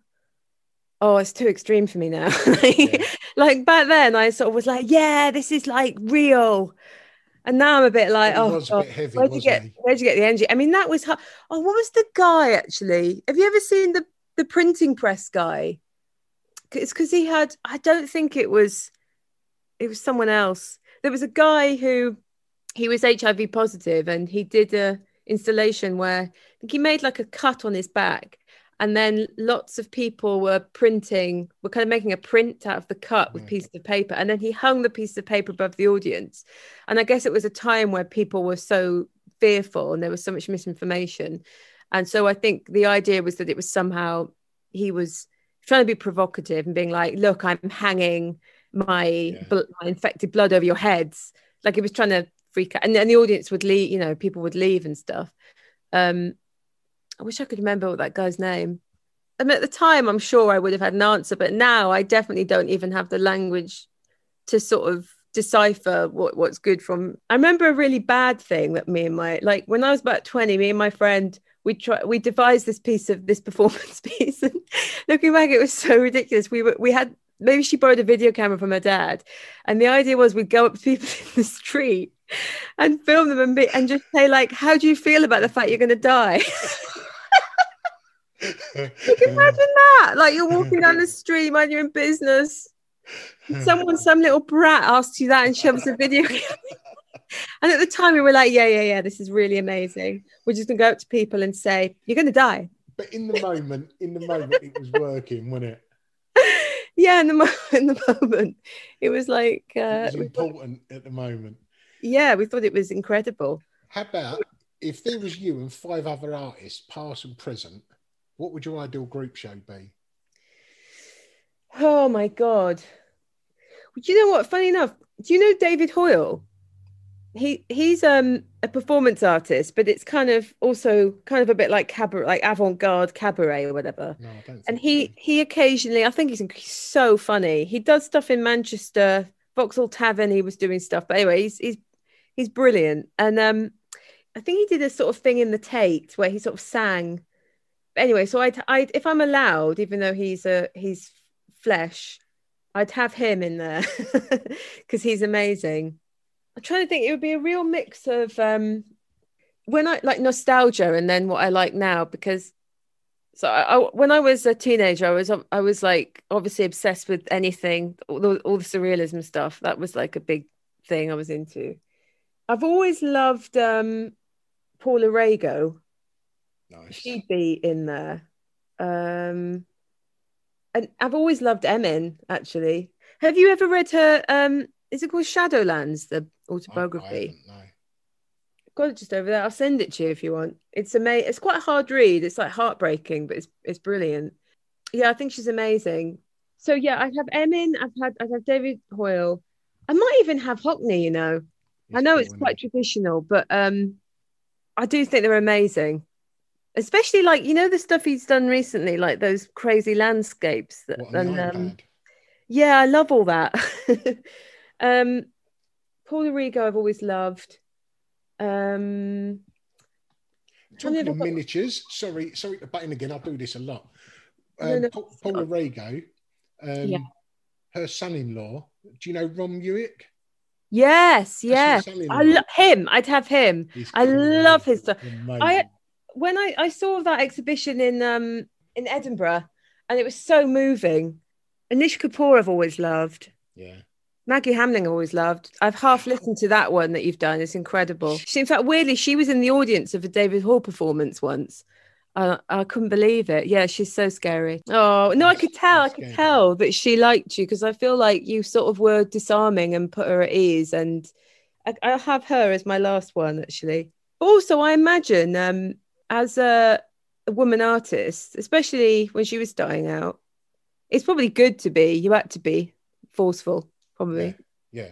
"Oh, 1.01 1.17
it's 1.17 1.33
too 1.33 1.49
extreme 1.49 1.87
for 1.87 1.99
me 1.99 2.09
now." 2.09 2.29
like, 2.47 2.79
Yeah. 2.79 3.05
like 3.37 3.65
back 3.65 3.89
then, 3.89 4.15
I 4.15 4.31
sort 4.31 4.49
of 4.49 4.55
was 4.55 4.67
like, 4.67 4.87
"Yeah, 4.89 5.31
this 5.31 5.51
is 5.51 5.67
like 5.67 5.97
real," 6.01 6.75
and 7.49 7.57
now 7.57 7.79
I'm 7.79 7.85
a 7.85 7.91
bit 7.91 8.11
like, 8.11 8.35
"Oh, 8.37 8.61
God, 8.61 8.85
bit 8.85 8.93
heavy, 8.93 9.17
where'd 9.17 9.33
you 9.33 9.41
get 9.41 9.63
he? 9.63 9.73
where'd 9.79 9.99
you 9.99 10.07
get 10.07 10.17
the 10.17 10.25
energy?" 10.25 10.51
I 10.51 10.55
mean, 10.55 10.73
that 10.73 10.91
was 10.91 11.03
hard. 11.03 11.19
Oh, 11.51 11.61
what 11.61 11.75
was 11.75 11.91
the 11.91 12.05
guy 12.15 12.53
actually? 12.53 13.25
Have 13.27 13.39
you 13.39 13.47
ever 13.47 13.59
seen 13.59 13.95
the 13.95 14.05
the 14.37 14.45
printing 14.45 14.95
press 14.95 15.31
guy? 15.31 15.79
It's 16.73 16.93
because 16.93 17.11
he 17.11 17.25
had. 17.25 17.57
I 17.65 17.79
don't 17.79 18.07
think 18.07 18.37
it 18.37 18.51
was. 18.51 18.91
It 19.79 19.89
was 19.89 19.99
someone 19.99 20.29
else. 20.29 20.79
There 21.03 21.11
was 21.11 21.23
a 21.23 21.29
guy 21.29 21.77
who 21.77 22.19
he 22.75 22.87
was 22.87 23.03
HIV 23.03 23.51
positive, 23.51 24.09
and 24.09 24.29
he 24.29 24.45
did 24.45 24.75
a 24.75 25.01
installation 25.27 25.97
where 25.97 26.21
I 26.21 26.57
think 26.61 26.73
he 26.73 26.79
made 26.79 27.03
like 27.03 27.19
a 27.19 27.25
cut 27.25 27.65
on 27.65 27.73
his 27.73 27.89
back 27.89 28.39
and 28.81 28.97
then 28.97 29.27
lots 29.37 29.79
of 29.79 29.91
people 29.91 30.41
were 30.41 30.61
printing 30.61 31.51
were 31.63 31.71
kind 31.71 31.83
of 31.83 31.89
making 31.89 32.13
a 32.13 32.17
print 32.17 32.67
out 32.67 32.77
of 32.77 32.89
the 32.89 32.95
cut 32.95 33.35
with 33.35 33.47
pieces 33.47 33.71
of 33.75 33.83
paper 33.85 34.15
and 34.15 34.31
then 34.31 34.39
he 34.39 34.53
hung 34.53 34.83
the 34.83 34.91
piece 34.91 35.17
of 35.17 35.27
paper 35.27 35.53
above 35.53 35.77
the 35.77 35.89
audience. 35.89 36.45
And 36.87 36.99
i 36.99 37.03
guess 37.03 37.27
it 37.27 37.33
was 37.33 37.45
a 37.45 37.51
time 37.51 37.91
where 37.91 38.05
people 38.05 38.45
were 38.45 38.57
so 38.57 39.09
fearful 39.41 39.95
and 39.95 40.03
there 40.03 40.11
was 40.11 40.25
so 40.25 40.33
much 40.33 40.49
misinformation. 40.49 41.43
And 41.91 42.09
so 42.09 42.27
i 42.27 42.35
think 42.35 42.67
the 42.71 42.87
idea 42.87 43.23
was 43.23 43.37
that 43.37 43.51
it 43.51 43.57
was 43.57 43.71
somehow 43.71 44.29
he 44.71 44.91
was 44.91 45.27
trying 45.67 45.83
to 45.83 45.87
be 45.87 45.95
provocative 45.95 46.67
and 46.67 46.75
being 46.75 46.91
like 46.91 47.15
look 47.15 47.45
i'm 47.45 47.71
hanging 47.71 48.39
my, 48.73 49.39
bl- 49.49 49.61
my 49.81 49.89
infected 49.89 50.31
blood 50.33 50.53
over 50.53 50.65
your 50.65 50.77
heads. 50.77 51.33
Like 51.65 51.75
he 51.75 51.81
was 51.81 51.91
trying 51.91 52.11
to 52.11 52.27
freak 52.53 52.77
out. 52.77 52.85
And 52.85 52.95
then 52.95 53.09
the 53.09 53.17
audience 53.17 53.51
would 53.51 53.65
leave 53.65 53.91
you 53.91 53.99
know 53.99 54.15
people 54.15 54.43
would 54.43 54.55
leave 54.55 54.85
and 54.85 54.97
stuff. 54.97 55.33
Um 55.93 56.35
i 57.21 57.23
wish 57.23 57.41
i 57.41 57.45
could 57.45 57.59
remember 57.59 57.89
what 57.89 57.99
that 57.99 58.15
guy's 58.15 58.39
name. 58.39 58.81
I 59.39 59.45
at 59.45 59.61
the 59.61 59.69
time 59.69 60.09
i'm 60.09 60.19
sure 60.19 60.53
i 60.53 60.59
would 60.59 60.73
have 60.73 60.81
had 60.81 60.95
an 60.95 61.03
answer 61.03 61.37
but 61.37 61.53
now 61.53 61.91
i 61.91 62.03
definitely 62.03 62.45
don't 62.45 62.71
even 62.71 62.93
have 62.93 63.09
the 63.09 63.19
language 63.19 63.87
to 64.49 64.59
sort 64.59 64.93
of 64.93 65.09
decipher 65.35 66.09
what, 66.09 66.37
what's 66.37 66.59
good 66.59 66.83
from. 66.83 67.17
I 67.29 67.35
remember 67.35 67.69
a 67.69 67.73
really 67.75 67.99
bad 67.99 68.41
thing 68.41 68.73
that 68.73 68.89
me 68.89 69.07
and 69.07 69.15
my 69.15 69.39
like 69.43 69.65
when 69.67 69.85
i 69.85 69.91
was 69.91 70.01
about 70.01 70.25
20 70.25 70.57
me 70.59 70.71
and 70.71 70.79
my 70.79 70.91
friend 70.91 71.39
we 71.65 71.75
try 71.75 72.03
we 72.05 72.19
devised 72.19 72.67
this 72.67 72.79
piece 72.79 73.11
of 73.11 73.27
this 73.27 73.41
performance 73.41 74.01
piece 74.05 74.43
and 74.43 74.57
looking 75.07 75.33
back 75.33 75.51
it 75.51 75.61
was 75.61 75.73
so 75.73 75.97
ridiculous. 75.97 76.51
We 76.51 76.63
were 76.63 76.77
we 76.79 76.93
had 76.93 77.15
maybe 77.39 77.63
she 77.63 77.77
borrowed 77.77 77.99
a 77.99 78.05
video 78.05 78.33
camera 78.33 78.59
from 78.59 78.71
her 78.71 78.81
dad 78.81 79.23
and 79.67 79.81
the 79.81 79.87
idea 79.87 80.17
was 80.17 80.35
we'd 80.35 80.51
go 80.51 80.67
up 80.67 80.75
to 80.75 80.81
people 80.81 81.07
in 81.21 81.33
the 81.37 81.45
street 81.45 82.13
and 82.77 83.01
film 83.05 83.29
them 83.29 83.39
and, 83.39 83.55
be, 83.55 83.69
and 83.69 83.89
just 83.89 84.05
say 84.15 84.29
like 84.29 84.51
how 84.51 84.77
do 84.77 84.87
you 84.87 84.97
feel 84.97 85.25
about 85.25 85.43
the 85.43 85.49
fact 85.49 85.69
you're 85.69 85.79
going 85.79 85.89
to 85.89 85.95
die 85.97 86.41
you 88.41 88.57
can 89.17 89.29
imagine 89.31 89.67
that? 89.77 90.15
Like 90.17 90.35
you're 90.35 90.49
walking 90.49 90.81
down 90.81 90.99
the 90.99 91.07
street 91.07 91.51
mind 91.51 91.71
your 91.73 91.81
own 91.81 91.91
business. 91.91 92.69
Someone 93.63 93.97
some 93.97 94.21
little 94.21 94.41
brat 94.41 94.85
asks 94.85 95.19
you 95.21 95.29
that 95.29 95.47
and 95.47 95.57
shoves 95.57 95.87
a 95.87 95.97
video 95.97 96.29
and 97.63 97.73
at 97.73 97.79
the 97.81 97.87
time 97.87 98.13
we 98.15 98.21
were 98.21 98.33
like 98.33 98.53
yeah 98.53 98.67
yeah 98.67 98.83
yeah 98.83 99.01
this 99.01 99.19
is 99.21 99.31
really 99.31 99.59
amazing. 99.59 100.25
We're 100.47 100.53
just 100.53 100.69
going 100.69 100.79
to 100.79 100.85
go 100.85 100.91
up 100.91 100.99
to 100.99 101.07
people 101.07 101.43
and 101.43 101.55
say 101.57 101.97
you're 102.05 102.15
going 102.17 102.27
to 102.27 102.33
die. 102.33 102.69
But 102.97 103.13
in 103.15 103.29
the 103.29 103.41
moment, 103.41 103.93
in 104.01 104.13
the 104.15 104.27
moment, 104.27 104.55
it 104.63 104.79
was 104.79 104.91
working, 104.93 105.51
wasn't 105.51 105.79
it? 106.37 106.65
yeah 106.97 107.21
in 107.21 107.29
the, 107.29 107.35
mo- 107.35 107.47
in 107.73 107.87
the 107.87 108.19
moment. 108.21 108.57
It 109.01 109.11
was 109.11 109.29
like 109.29 109.65
It 109.75 109.81
uh, 109.81 110.03
was 110.07 110.17
we 110.17 110.29
thought- 110.29 110.47
important 110.47 110.81
at 110.91 111.05
the 111.05 111.11
moment. 111.11 111.57
yeah 112.03 112.35
we 112.35 112.45
thought 112.47 112.65
it 112.65 112.73
was 112.75 112.91
incredible. 112.91 113.63
How 113.89 114.03
about 114.03 114.43
if 114.81 115.03
there 115.03 115.19
was 115.19 115.39
you 115.39 115.55
and 115.59 115.73
five 115.73 116.07
other 116.07 116.35
artists, 116.35 116.85
past 116.91 117.25
and 117.25 117.37
present, 117.39 117.83
what 118.39 118.53
would 118.53 118.65
your 118.65 118.79
ideal 118.79 119.05
group 119.05 119.37
show 119.37 119.55
be? 119.69 119.91
Oh 121.79 122.09
my 122.09 122.29
god. 122.29 122.83
Do 124.01 124.13
you 124.13 124.25
know 124.25 124.33
what? 124.33 124.47
Funny 124.47 124.69
enough, 124.69 124.95
do 125.23 125.35
you 125.35 125.41
know 125.41 125.59
David 125.59 125.91
Hoyle? 125.91 126.43
He 127.35 127.65
he's 127.69 128.03
um 128.03 128.45
a 128.63 128.69
performance 128.69 129.23
artist, 129.23 129.77
but 129.77 129.89
it's 129.89 130.03
kind 130.03 130.31
of 130.31 130.55
also 130.61 131.15
kind 131.27 131.43
of 131.43 131.51
a 131.51 131.55
bit 131.55 131.71
like 131.71 131.89
cabaret, 131.89 132.27
like 132.27 132.41
avant-garde 132.43 133.15
cabaret 133.15 133.65
or 133.65 133.75
whatever. 133.75 134.17
No, 134.19 134.29
I 134.29 134.33
don't. 134.33 134.45
Think 134.45 134.65
And 134.67 134.79
he 134.79 135.13
he 135.17 135.41
occasionally, 135.41 136.05
I 136.05 136.11
think 136.11 136.31
he's, 136.31 136.43
he's 136.55 136.73
so 136.73 137.17
funny. 137.17 137.65
He 137.65 137.81
does 137.81 138.07
stuff 138.07 138.31
in 138.31 138.43
Manchester, 138.43 139.29
Vauxhall 139.57 139.89
Tavern. 139.89 140.31
He 140.31 140.43
was 140.43 140.57
doing 140.57 140.79
stuff, 140.81 141.07
but 141.07 141.19
anyway, 141.19 141.43
he's 141.43 141.59
he's 141.59 141.77
he's 142.35 142.49
brilliant. 142.49 143.09
And 143.19 143.39
um, 143.39 143.71
I 144.37 144.41
think 144.41 144.61
he 144.61 144.77
did 144.77 144.87
a 144.87 144.91
sort 144.91 145.15
of 145.15 145.21
thing 145.21 145.39
in 145.39 145.51
the 145.51 145.59
Tate 145.59 146.17
where 146.17 146.31
he 146.31 146.39
sort 146.39 146.55
of 146.55 146.61
sang. 146.61 147.25
Anyway, 147.99 148.27
so 148.27 148.41
I 148.41 148.53
I 148.67 148.89
if 148.95 149.07
I'm 149.07 149.21
allowed, 149.21 149.79
even 149.79 150.01
though 150.01 150.15
he's 150.15 150.47
a 150.47 150.69
he's 150.75 151.11
flesh, 151.61 152.19
I'd 152.75 152.91
have 152.93 153.15
him 153.15 153.43
in 153.43 153.59
there 153.59 153.83
because 154.77 155.03
he's 155.03 155.23
amazing. 155.23 155.99
I'm 156.57 156.63
trying 156.63 156.85
to 156.85 156.89
think. 156.89 157.07
It 157.07 157.13
would 157.13 157.21
be 157.21 157.33
a 157.33 157.39
real 157.39 157.65
mix 157.65 158.07
of 158.07 158.39
um, 158.39 158.85
when 159.67 159.87
I 159.87 160.01
like 160.03 160.21
nostalgia 160.21 160.95
and 160.95 161.09
then 161.09 161.29
what 161.29 161.43
I 161.43 161.51
like 161.51 161.75
now 161.75 162.05
because 162.05 162.53
so 163.39 163.49
I, 163.49 163.77
I, 163.77 163.79
when 163.93 164.11
I 164.11 164.19
was 164.19 164.47
a 164.47 164.55
teenager, 164.55 165.07
I 165.07 165.11
was 165.11 165.31
I 165.53 165.61
was 165.61 165.81
like 165.81 166.25
obviously 166.29 166.65
obsessed 166.65 167.09
with 167.09 167.29
anything, 167.31 167.97
all 168.09 168.19
the, 168.19 168.39
all 168.41 168.59
the 168.59 168.65
surrealism 168.65 169.23
stuff. 169.23 169.61
That 169.61 169.79
was 169.79 169.95
like 169.95 170.17
a 170.17 170.21
big 170.21 170.47
thing 170.89 171.13
I 171.13 171.15
was 171.15 171.31
into. 171.31 171.77
I've 172.49 172.65
always 172.65 173.01
loved 173.01 173.57
um, 173.57 174.13
Paula 174.81 175.07
Rego. 175.07 175.79
Nice. 176.71 176.95
She'd 176.95 177.27
be 177.29 177.53
in 177.53 177.87
there. 177.87 178.23
Um, 178.79 179.65
and 180.75 180.89
I've 181.01 181.15
always 181.15 181.41
loved 181.43 181.65
Emin. 181.65 182.19
Actually, 182.29 182.91
have 183.21 183.37
you 183.39 183.51
ever 183.51 183.67
read 183.67 183.91
her? 183.91 184.23
Um, 184.29 184.67
is 184.91 185.03
it 185.03 185.11
called 185.11 185.25
Shadowlands? 185.25 186.09
The 186.09 186.17
I- 186.17 186.53
I 186.53 186.55
autobiography. 186.55 187.27
haven't, 187.47 187.73
got 188.75 188.91
it 188.91 188.97
just 188.97 189.13
over 189.13 189.29
there. 189.29 189.43
I'll 189.43 189.51
send 189.51 189.81
it 189.81 189.93
to 189.95 190.05
you 190.05 190.11
if 190.11 190.23
you 190.23 190.33
want. 190.33 190.57
It's 190.73 190.95
amazing. 190.95 191.29
It's 191.29 191.41
quite 191.41 191.57
a 191.59 191.61
hard 191.61 191.91
read. 191.91 192.23
It's 192.23 192.39
like 192.39 192.53
heartbreaking, 192.53 193.27
but 193.27 193.37
it's 193.39 193.49
it's 193.65 193.79
brilliant. 193.81 194.35
yeah, 194.93 195.11
I 195.11 195.15
think 195.15 195.33
she's 195.33 195.49
amazing. 195.49 196.19
So 196.59 196.75
yeah, 196.75 197.01
I'd 197.03 197.15
have 197.17 197.27
Emin. 197.33 197.75
I've 197.81 197.91
had 198.01 198.17
I'd 198.21 198.31
have 198.33 198.45
David 198.45 198.81
Hoyle. 198.95 199.43
I 199.89 199.95
might 199.95 200.19
even 200.21 200.39
have 200.39 200.61
Hockney. 200.61 201.03
You 201.03 201.11
know, 201.11 201.41
I 201.95 202.01
know 202.03 202.15
cool, 202.15 202.21
it's 202.25 202.35
quite 202.35 202.53
it? 202.63 202.71
traditional, 202.71 203.21
but 203.21 203.47
um, 203.51 203.95
I 204.77 204.87
do 204.87 205.05
think 205.05 205.23
they're 205.25 205.35
amazing. 205.35 206.05
Especially 206.79 207.23
like 207.23 207.45
you 207.45 207.55
know 207.55 207.69
the 207.69 207.79
stuff 207.79 208.05
he's 208.05 208.25
done 208.25 208.47
recently, 208.47 208.97
like 208.97 209.19
those 209.21 209.49
crazy 209.55 209.95
landscapes. 209.95 210.85
That, 210.87 211.01
and 211.13 211.39
um, 211.39 211.77
yeah, 212.49 212.79
I 212.79 212.87
love 212.87 213.11
all 213.13 213.25
that. 213.25 213.55
um, 214.81 215.25
Paul 216.07 216.25
Rego, 216.27 216.59
I've 216.59 216.77
always 216.77 217.03
loved. 217.03 217.59
Um, 218.39 219.41
Talking 220.79 221.09
of 221.09 221.19
got? 221.19 221.27
miniatures, 221.27 221.83
sorry, 221.91 222.35
sorry 222.37 222.59
to 222.59 222.67
butt 222.69 222.85
in 222.85 222.93
again. 222.93 223.11
I 223.11 223.19
do 223.19 223.37
this 223.37 223.57
a 223.57 223.59
lot. 223.59 223.89
Um, 224.61 224.83
no, 224.83 224.91
Paul, 224.91 225.09
it's 225.11 225.21
Paula. 225.21 225.45
Rego, 225.45 226.03
um, 226.63 226.89
Yeah. 226.89 226.99
her 227.75 227.89
son-in-law. 227.89 228.67
Do 228.85 229.11
you 229.11 229.15
know 229.15 229.27
Ron 229.27 229.61
Mueck? 229.61 230.03
yes, 230.71 231.43
yes. 231.43 231.89
I 231.89 232.23
love 232.23 232.45
him. 232.55 232.89
I'd 232.91 233.07
have 233.07 233.27
him. 233.27 233.69
He's 233.75 233.91
I 233.95 234.05
love 234.05 234.65
his 234.65 234.81
stuff. 234.81 235.03
Amazing. 235.03 235.43
I 235.43 235.69
when 236.15 236.37
I, 236.39 236.55
I 236.59 236.69
saw 236.69 237.03
that 237.03 237.21
exhibition 237.21 237.81
in 237.81 238.03
um 238.03 238.47
in 238.75 238.89
Edinburgh, 238.89 239.45
and 239.89 239.99
it 239.99 240.05
was 240.05 240.15
so 240.15 240.47
moving. 240.47 241.21
Anish 241.73 241.99
Kapoor, 241.99 242.39
I've 242.39 242.49
always 242.49 242.79
loved. 242.79 243.33
yeah. 243.55 243.77
Maggi 244.29 244.55
Hambling, 244.55 244.87
I've 244.87 244.93
always 244.93 245.15
loved. 245.15 245.51
I've 245.63 245.75
half 245.75 246.07
listened 246.07 246.37
to 246.39 246.49
that 246.49 246.71
one 246.71 246.93
that 246.93 247.03
you've 247.03 247.19
done. 247.19 247.41
It's 247.41 247.55
incredible. 247.55 248.19
She, 248.19 248.41
in 248.41 248.45
fact, 248.45 248.65
weirdly, 248.65 248.95
she 248.95 249.17
was 249.17 249.31
in 249.31 249.41
the 249.41 249.51
audience 249.51 249.95
of 249.95 250.05
a 250.05 250.09
David 250.09 250.43
Hall 250.43 250.61
performance 250.61 251.23
once. 251.23 251.65
Uh, 252.15 252.37
I 252.49 252.65
couldn't 252.65 252.91
believe 252.91 253.31
it. 253.31 253.47
Yeah, 253.47 253.65
she's 253.67 253.91
so 253.93 254.11
scary. 254.11 254.61
Oh 254.69 255.15
no, 255.17 255.27
I 255.27 255.35
could 255.35 255.55
tell. 255.55 255.81
I 255.83 255.89
could 255.89 256.15
tell 256.15 256.55
that 256.57 256.75
she 256.75 256.97
liked 256.97 257.39
you 257.39 257.45
because 257.47 257.63
I 257.63 257.73
feel 257.73 257.97
like 257.97 258.27
you 258.27 258.43
sort 258.43 258.69
of 258.69 258.79
were 258.79 259.05
disarming 259.05 259.75
and 259.75 259.91
put 259.91 260.09
her 260.09 260.21
at 260.23 260.33
ease. 260.33 260.75
And 260.75 261.11
I, 261.67 261.75
I'll 261.83 261.99
have 261.99 262.25
her 262.25 262.53
as 262.53 262.67
my 262.67 262.77
last 262.79 263.15
one 263.15 263.41
actually. 263.41 263.93
Also, 264.21 264.61
I 264.61 264.73
imagine 264.73 265.37
um, 265.37 265.75
as 266.11 266.39
a, 266.39 266.81
a 267.27 267.33
woman 267.33 267.61
artist, 267.61 268.37
especially 268.37 269.07
when 269.13 269.25
she 269.25 269.39
was 269.39 269.53
dying 269.53 269.87
out, 269.87 270.21
it's 270.91 271.05
probably 271.05 271.29
good 271.29 271.59
to 271.61 271.71
be. 271.71 271.93
You 271.95 272.13
had 272.13 272.31
to 272.31 272.39
be 272.39 272.75
forceful, 273.13 273.69
probably. 273.97 274.35
Yeah, 274.73 274.83
yeah. 274.85 274.89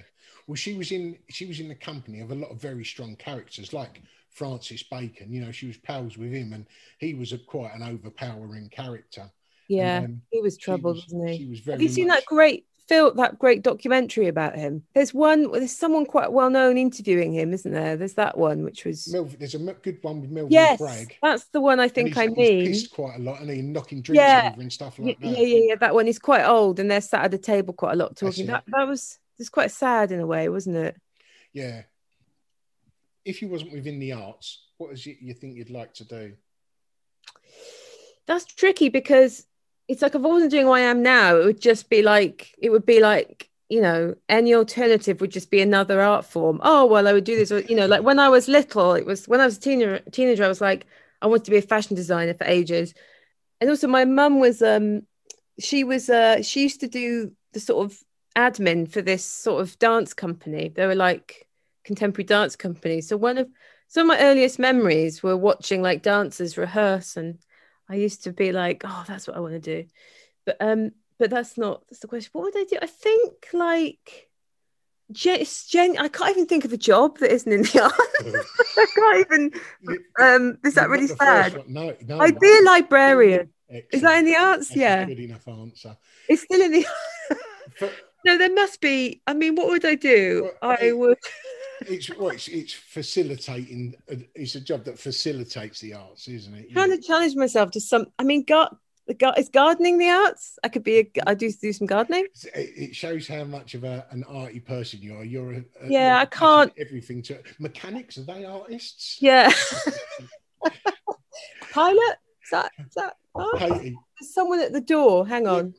Well, 0.47 0.57
she 0.57 0.75
was 0.75 0.93
in 0.93 1.19
she 1.29 1.47
was 1.47 1.59
in 1.61 1.69
the 1.69 1.75
company 1.75 2.21
of 2.21 2.31
a 2.31 2.35
lot 2.35 2.51
of 2.51 2.61
very 2.61 2.85
strong 2.85 3.17
characters, 3.17 3.73
like 3.73 4.01
Francis 4.31 4.83
Bacon. 4.83 5.33
You 5.33 5.41
know, 5.41 5.51
she 5.53 5.67
was 5.67 5.77
pals 5.79 6.17
with 6.17 6.33
him, 6.33 6.53
and 6.53 6.67
he 6.99 7.15
was 7.15 7.33
a 7.33 7.39
quite 7.39 7.75
an 7.75 7.83
overpowering 7.83 8.69
character. 8.69 9.31
Yeah, 9.69 10.03
um, 10.05 10.23
he 10.31 10.41
was 10.41 10.57
troubled, 10.57 10.97
was- 10.97 11.05
wasn't 11.07 11.31
he? 11.31 11.39
She 11.39 11.47
was 11.47 11.61
very. 11.61 11.75
Have 11.77 11.83
you 11.83 11.89
seen 11.89 12.07
much- 12.09 12.19
that 12.21 12.27
great 12.27 12.67
film, 12.89 13.17
that 13.17 13.39
great 13.39 13.63
documentary 13.63 14.29
about 14.29 14.57
him? 14.57 14.85
There's 14.95 15.13
one, 15.13 15.51
there's 15.53 15.77
someone 15.77 16.07
quite 16.07 16.33
well 16.33 16.51
known 16.51 16.79
interviewing 16.79 17.33
him, 17.33 17.53
isn't 17.53 17.73
there? 17.73 17.97
There's 17.97 18.15
that 18.15 18.37
one, 18.39 18.63
which 18.65 18.85
was 18.85 19.05
there's 19.39 19.55
a 19.55 19.59
good 19.59 19.99
one 20.03 20.21
with 20.21 20.31
Melvyn 20.31 20.49
yes, 20.51 20.79
Bragg. 20.79 21.17
that's 21.23 21.45
the 21.47 21.61
one 21.61 21.81
I 21.81 21.89
think 21.89 22.09
he's- 22.09 22.19
I 22.19 22.29
he's 22.29 22.37
mean. 22.37 22.67
pissed 22.67 22.93
quite 22.93 23.17
a 23.17 23.23
lot, 23.23 23.41
and 23.41 23.51
he 23.51 23.63
knocking 23.63 24.03
drinks 24.03 24.19
Yeah. 24.21 24.51
over 24.53 24.61
and 24.63 24.73
stuff 24.73 24.99
Yeah, 24.99 25.05
like 25.07 25.17
yeah, 25.21 25.31
that. 25.31 25.39
yeah, 25.39 25.47
yeah, 25.47 25.65
yeah. 25.69 25.75
that 25.77 25.95
one. 25.95 26.09
is 26.09 26.19
quite 26.19 26.45
old, 26.45 26.79
and 26.81 26.91
they're 26.91 27.01
sat 27.01 27.25
at 27.25 27.31
the 27.31 27.39
table 27.39 27.75
quite 27.75 27.93
a 27.93 27.97
lot 27.97 28.17
talking. 28.17 28.47
That 28.47 28.65
that 28.69 28.87
was 28.87 29.19
it's 29.39 29.49
quite 29.49 29.71
sad 29.71 30.13
in 30.13 30.21
a 30.21 30.27
way, 30.27 30.49
wasn't 30.49 30.77
it? 30.77 30.97
Yeah. 31.53 31.83
If 33.25 33.43
you 33.43 33.49
wasn't 33.49 33.73
within 33.73 33.99
the 33.99 34.13
arts, 34.13 34.67
what 34.79 34.93
is 34.93 35.07
it 35.07 35.17
you 35.21 35.35
think 35.35 35.57
you'd 35.57 35.69
like 35.71 35.93
to 35.95 36.05
do? 36.05 36.35
That's 38.27 38.45
tricky 38.45 38.89
because 38.89 39.47
it's 39.89 40.03
like 40.03 40.15
if 40.15 40.25
I 40.25 40.27
wasn't 40.27 40.51
doing 40.51 40.67
what 40.67 40.81
I 40.81 40.85
am 40.85 41.03
now, 41.03 41.37
it 41.37 41.45
would 41.45 41.61
just 41.61 41.89
be 41.89 42.03
like 42.03 42.55
it 42.59 42.71
would 42.71 42.87
be 42.87 43.01
like 43.01 43.49
you 43.69 43.81
know 43.81 44.15
any 44.29 44.55
alternative 44.55 45.21
would 45.21 45.31
just 45.31 45.51
be 45.51 45.61
another 45.61 46.01
art 46.01 46.25
form. 46.25 46.61
Oh 46.63 46.87
well, 46.87 47.09
I 47.09 47.13
would 47.13 47.25
do 47.25 47.37
this. 47.37 47.53
Or, 47.53 47.61
you 47.61 47.77
know, 47.77 47.87
like 47.87 48.03
when 48.03 48.19
I 48.19 48.29
was 48.29 48.49
little, 48.49 48.95
it 48.95 49.07
was 49.07 49.27
when 49.29 49.41
I 49.41 49.45
was 49.45 49.59
a 49.59 49.61
teenager. 49.61 50.01
Teenager, 50.11 50.45
I 50.45 50.49
was 50.49 50.61
like 50.61 50.87
I 51.23 51.27
wanted 51.27 51.45
to 51.45 51.51
be 51.51 51.59
a 51.59 51.63
fashion 51.63 51.97
designer 51.97 52.35
for 52.35 52.45
ages, 52.45 52.95
and 53.61 53.71
also 53.71 53.89
my 53.89 54.05
mum 54.05 54.41
was 54.41 54.63
um 54.63 55.03
she 55.59 55.85
was 55.85 56.11
uh 56.11 56.43
she 56.43 56.63
used 56.63 56.81
to 56.81 56.89
do 56.89 57.33
the 57.53 57.61
sort 57.61 57.87
of 57.87 57.99
admin 58.37 58.91
for 58.91 59.03
this 59.03 59.25
sort 59.25 59.63
of 59.63 59.79
dance 59.79 60.13
company. 60.15 60.69
They 60.69 60.87
were 60.87 60.95
like 60.95 61.47
contemporary 61.85 62.27
dance 62.27 62.57
company. 62.57 63.01
So 63.01 63.17
one 63.17 63.39
of 63.39 63.49
some 63.89 64.11
of 64.11 64.19
my 64.19 64.25
earliest 64.25 64.59
memories 64.59 65.23
were 65.23 65.37
watching 65.37 65.81
like 65.81 66.03
dancers 66.03 66.59
rehearse 66.59 67.17
and 67.17 67.39
I 67.89 67.97
used 67.97 68.25
to 68.25 68.33
be 68.33 68.53
like, 68.53 68.83
oh, 68.85 69.05
that's 69.07 69.27
what 69.27 69.37
I 69.37 69.41
want 69.41 69.55
to 69.55 69.61
do. 69.61 69.89
But 70.45 70.57
um, 70.61 70.93
but 71.19 71.31
that's 71.31 71.57
not 71.57 71.87
that's 71.89 72.01
the 72.01 72.09
question. 72.09 72.31
What 72.33 72.45
would 72.45 72.57
I 72.57 72.65
do? 72.65 72.79
I 72.81 72.87
think 72.87 73.49
like 73.53 74.29
gen, 75.13 75.45
gen 75.69 75.99
I 75.99 76.09
can't 76.09 76.31
even 76.31 76.47
think 76.47 76.65
of 76.65 76.73
a 76.73 76.77
job 76.77 77.19
that 77.19 77.33
isn't 77.33 77.53
in 77.53 77.63
the 77.63 77.83
arts. 77.85 78.47
I 78.79 78.87
can't 78.95 79.27
even 79.27 79.61
um 80.21 80.59
is 80.65 80.75
that 80.75 80.89
really 80.89 81.07
not 81.07 81.19
the 81.19 81.25
first 81.25 81.55
sad? 81.55 81.69
No, 81.69 81.95
no. 82.07 82.21
I'd 82.21 82.39
be 82.39 82.59
a 82.61 82.65
librarian. 82.65 83.51
Excellent. 83.69 83.95
Is 83.95 84.03
that 84.03 84.19
in 84.19 84.25
the 84.25 84.37
arts? 84.37 84.69
That's 84.69 84.81
yeah. 84.81 85.05
good 85.05 85.19
enough 85.19 85.49
answer. 85.49 85.97
It's 86.29 86.43
still 86.43 86.61
in 86.61 86.73
the 86.73 86.87
For- 87.77 87.91
No, 88.25 88.39
there 88.39 88.53
must 88.53 88.81
be. 88.81 89.23
I 89.27 89.35
mean, 89.35 89.57
what 89.57 89.69
would 89.69 89.85
I 89.85 89.97
do? 89.97 90.51
Well, 90.63 90.77
I 90.81 90.93
would 90.93 91.19
it's 91.83 92.15
well, 92.17 92.31
it's, 92.31 92.49
it's 92.49 92.73
facilitating. 92.73 93.95
Uh, 94.11 94.17
it's 94.35 94.55
a 94.55 94.61
job 94.61 94.85
that 94.85 94.99
facilitates 94.99 95.81
the 95.81 95.95
arts, 95.95 96.29
isn't 96.29 96.55
it? 96.55 96.73
trying 96.73 96.91
to 96.91 97.01
challenge 97.01 97.35
myself 97.37 97.71
to 97.73 97.81
some 97.81 98.07
I 98.19 98.25
mean, 98.25 98.45
gar- 98.45 98.71
the 99.07 99.15
gar- 99.15 99.35
is 99.39 99.49
gardening 99.49 99.99
the 99.99 100.09
arts? 100.11 100.59
I 100.65 100.69
could 100.69 100.83
be 100.83 100.99
a 100.99 101.11
I 101.27 101.35
do 101.35 101.51
do 101.53 101.73
some 101.73 101.87
gardening. 101.87 102.27
It 102.55 102.71
it 102.77 102.97
shows 102.97 103.29
how 103.29 103.45
much 103.45 103.75
of 103.75 103.85
a, 103.85 104.07
an 104.11 104.25
arty 104.25 104.61
person 104.61 105.01
you 105.03 105.15
are. 105.17 105.25
You're 105.25 105.53
a, 105.53 105.57
a- 105.83 105.89
Yeah, 105.89 106.09
you're 106.09 106.23
I 106.23 106.25
can't- 106.27 106.73
everything 106.79 107.23
to 107.23 107.39
mechanics. 107.59 108.19
Are 108.19 108.23
they 108.25 108.45
artists? 108.45 109.19
Yeah. 109.21 109.51
Pilot? 111.73 112.17
Is 112.45 112.51
that 112.53 112.71
is 112.79 112.95
that 112.95 113.17
oh, 113.35 113.59
there's 113.59 113.95
someone 114.35 114.61
at 114.61 114.73
the 114.73 114.81
door. 114.81 115.27
Hang 115.27 115.47
on. 115.47 115.75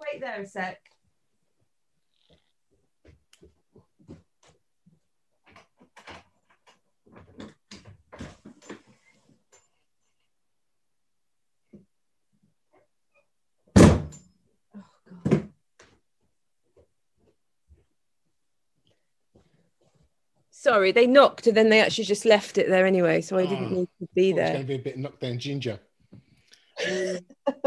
Wait 0.00 0.20
there 0.20 0.40
a 0.42 0.46
sec. 0.46 0.80
Sorry, 20.66 20.90
they 20.90 21.06
knocked 21.06 21.46
and 21.46 21.56
then 21.56 21.68
they 21.68 21.80
actually 21.80 22.04
just 22.04 22.24
left 22.24 22.58
it 22.58 22.68
there 22.68 22.86
anyway, 22.86 23.20
so 23.20 23.38
I 23.38 23.46
didn't 23.46 23.66
Oh, 23.66 23.76
need 23.76 23.88
to 24.00 24.08
be 24.16 24.32
thought 24.32 24.38
it 24.38 24.42
was 24.42 24.44
there. 24.44 24.52
going 24.54 24.66
to 24.66 24.66
be 24.66 24.74
a 24.74 24.78
bit 24.78 24.98
knockdown 24.98 25.38
ginger. 25.38 25.78
Um, 26.90 27.18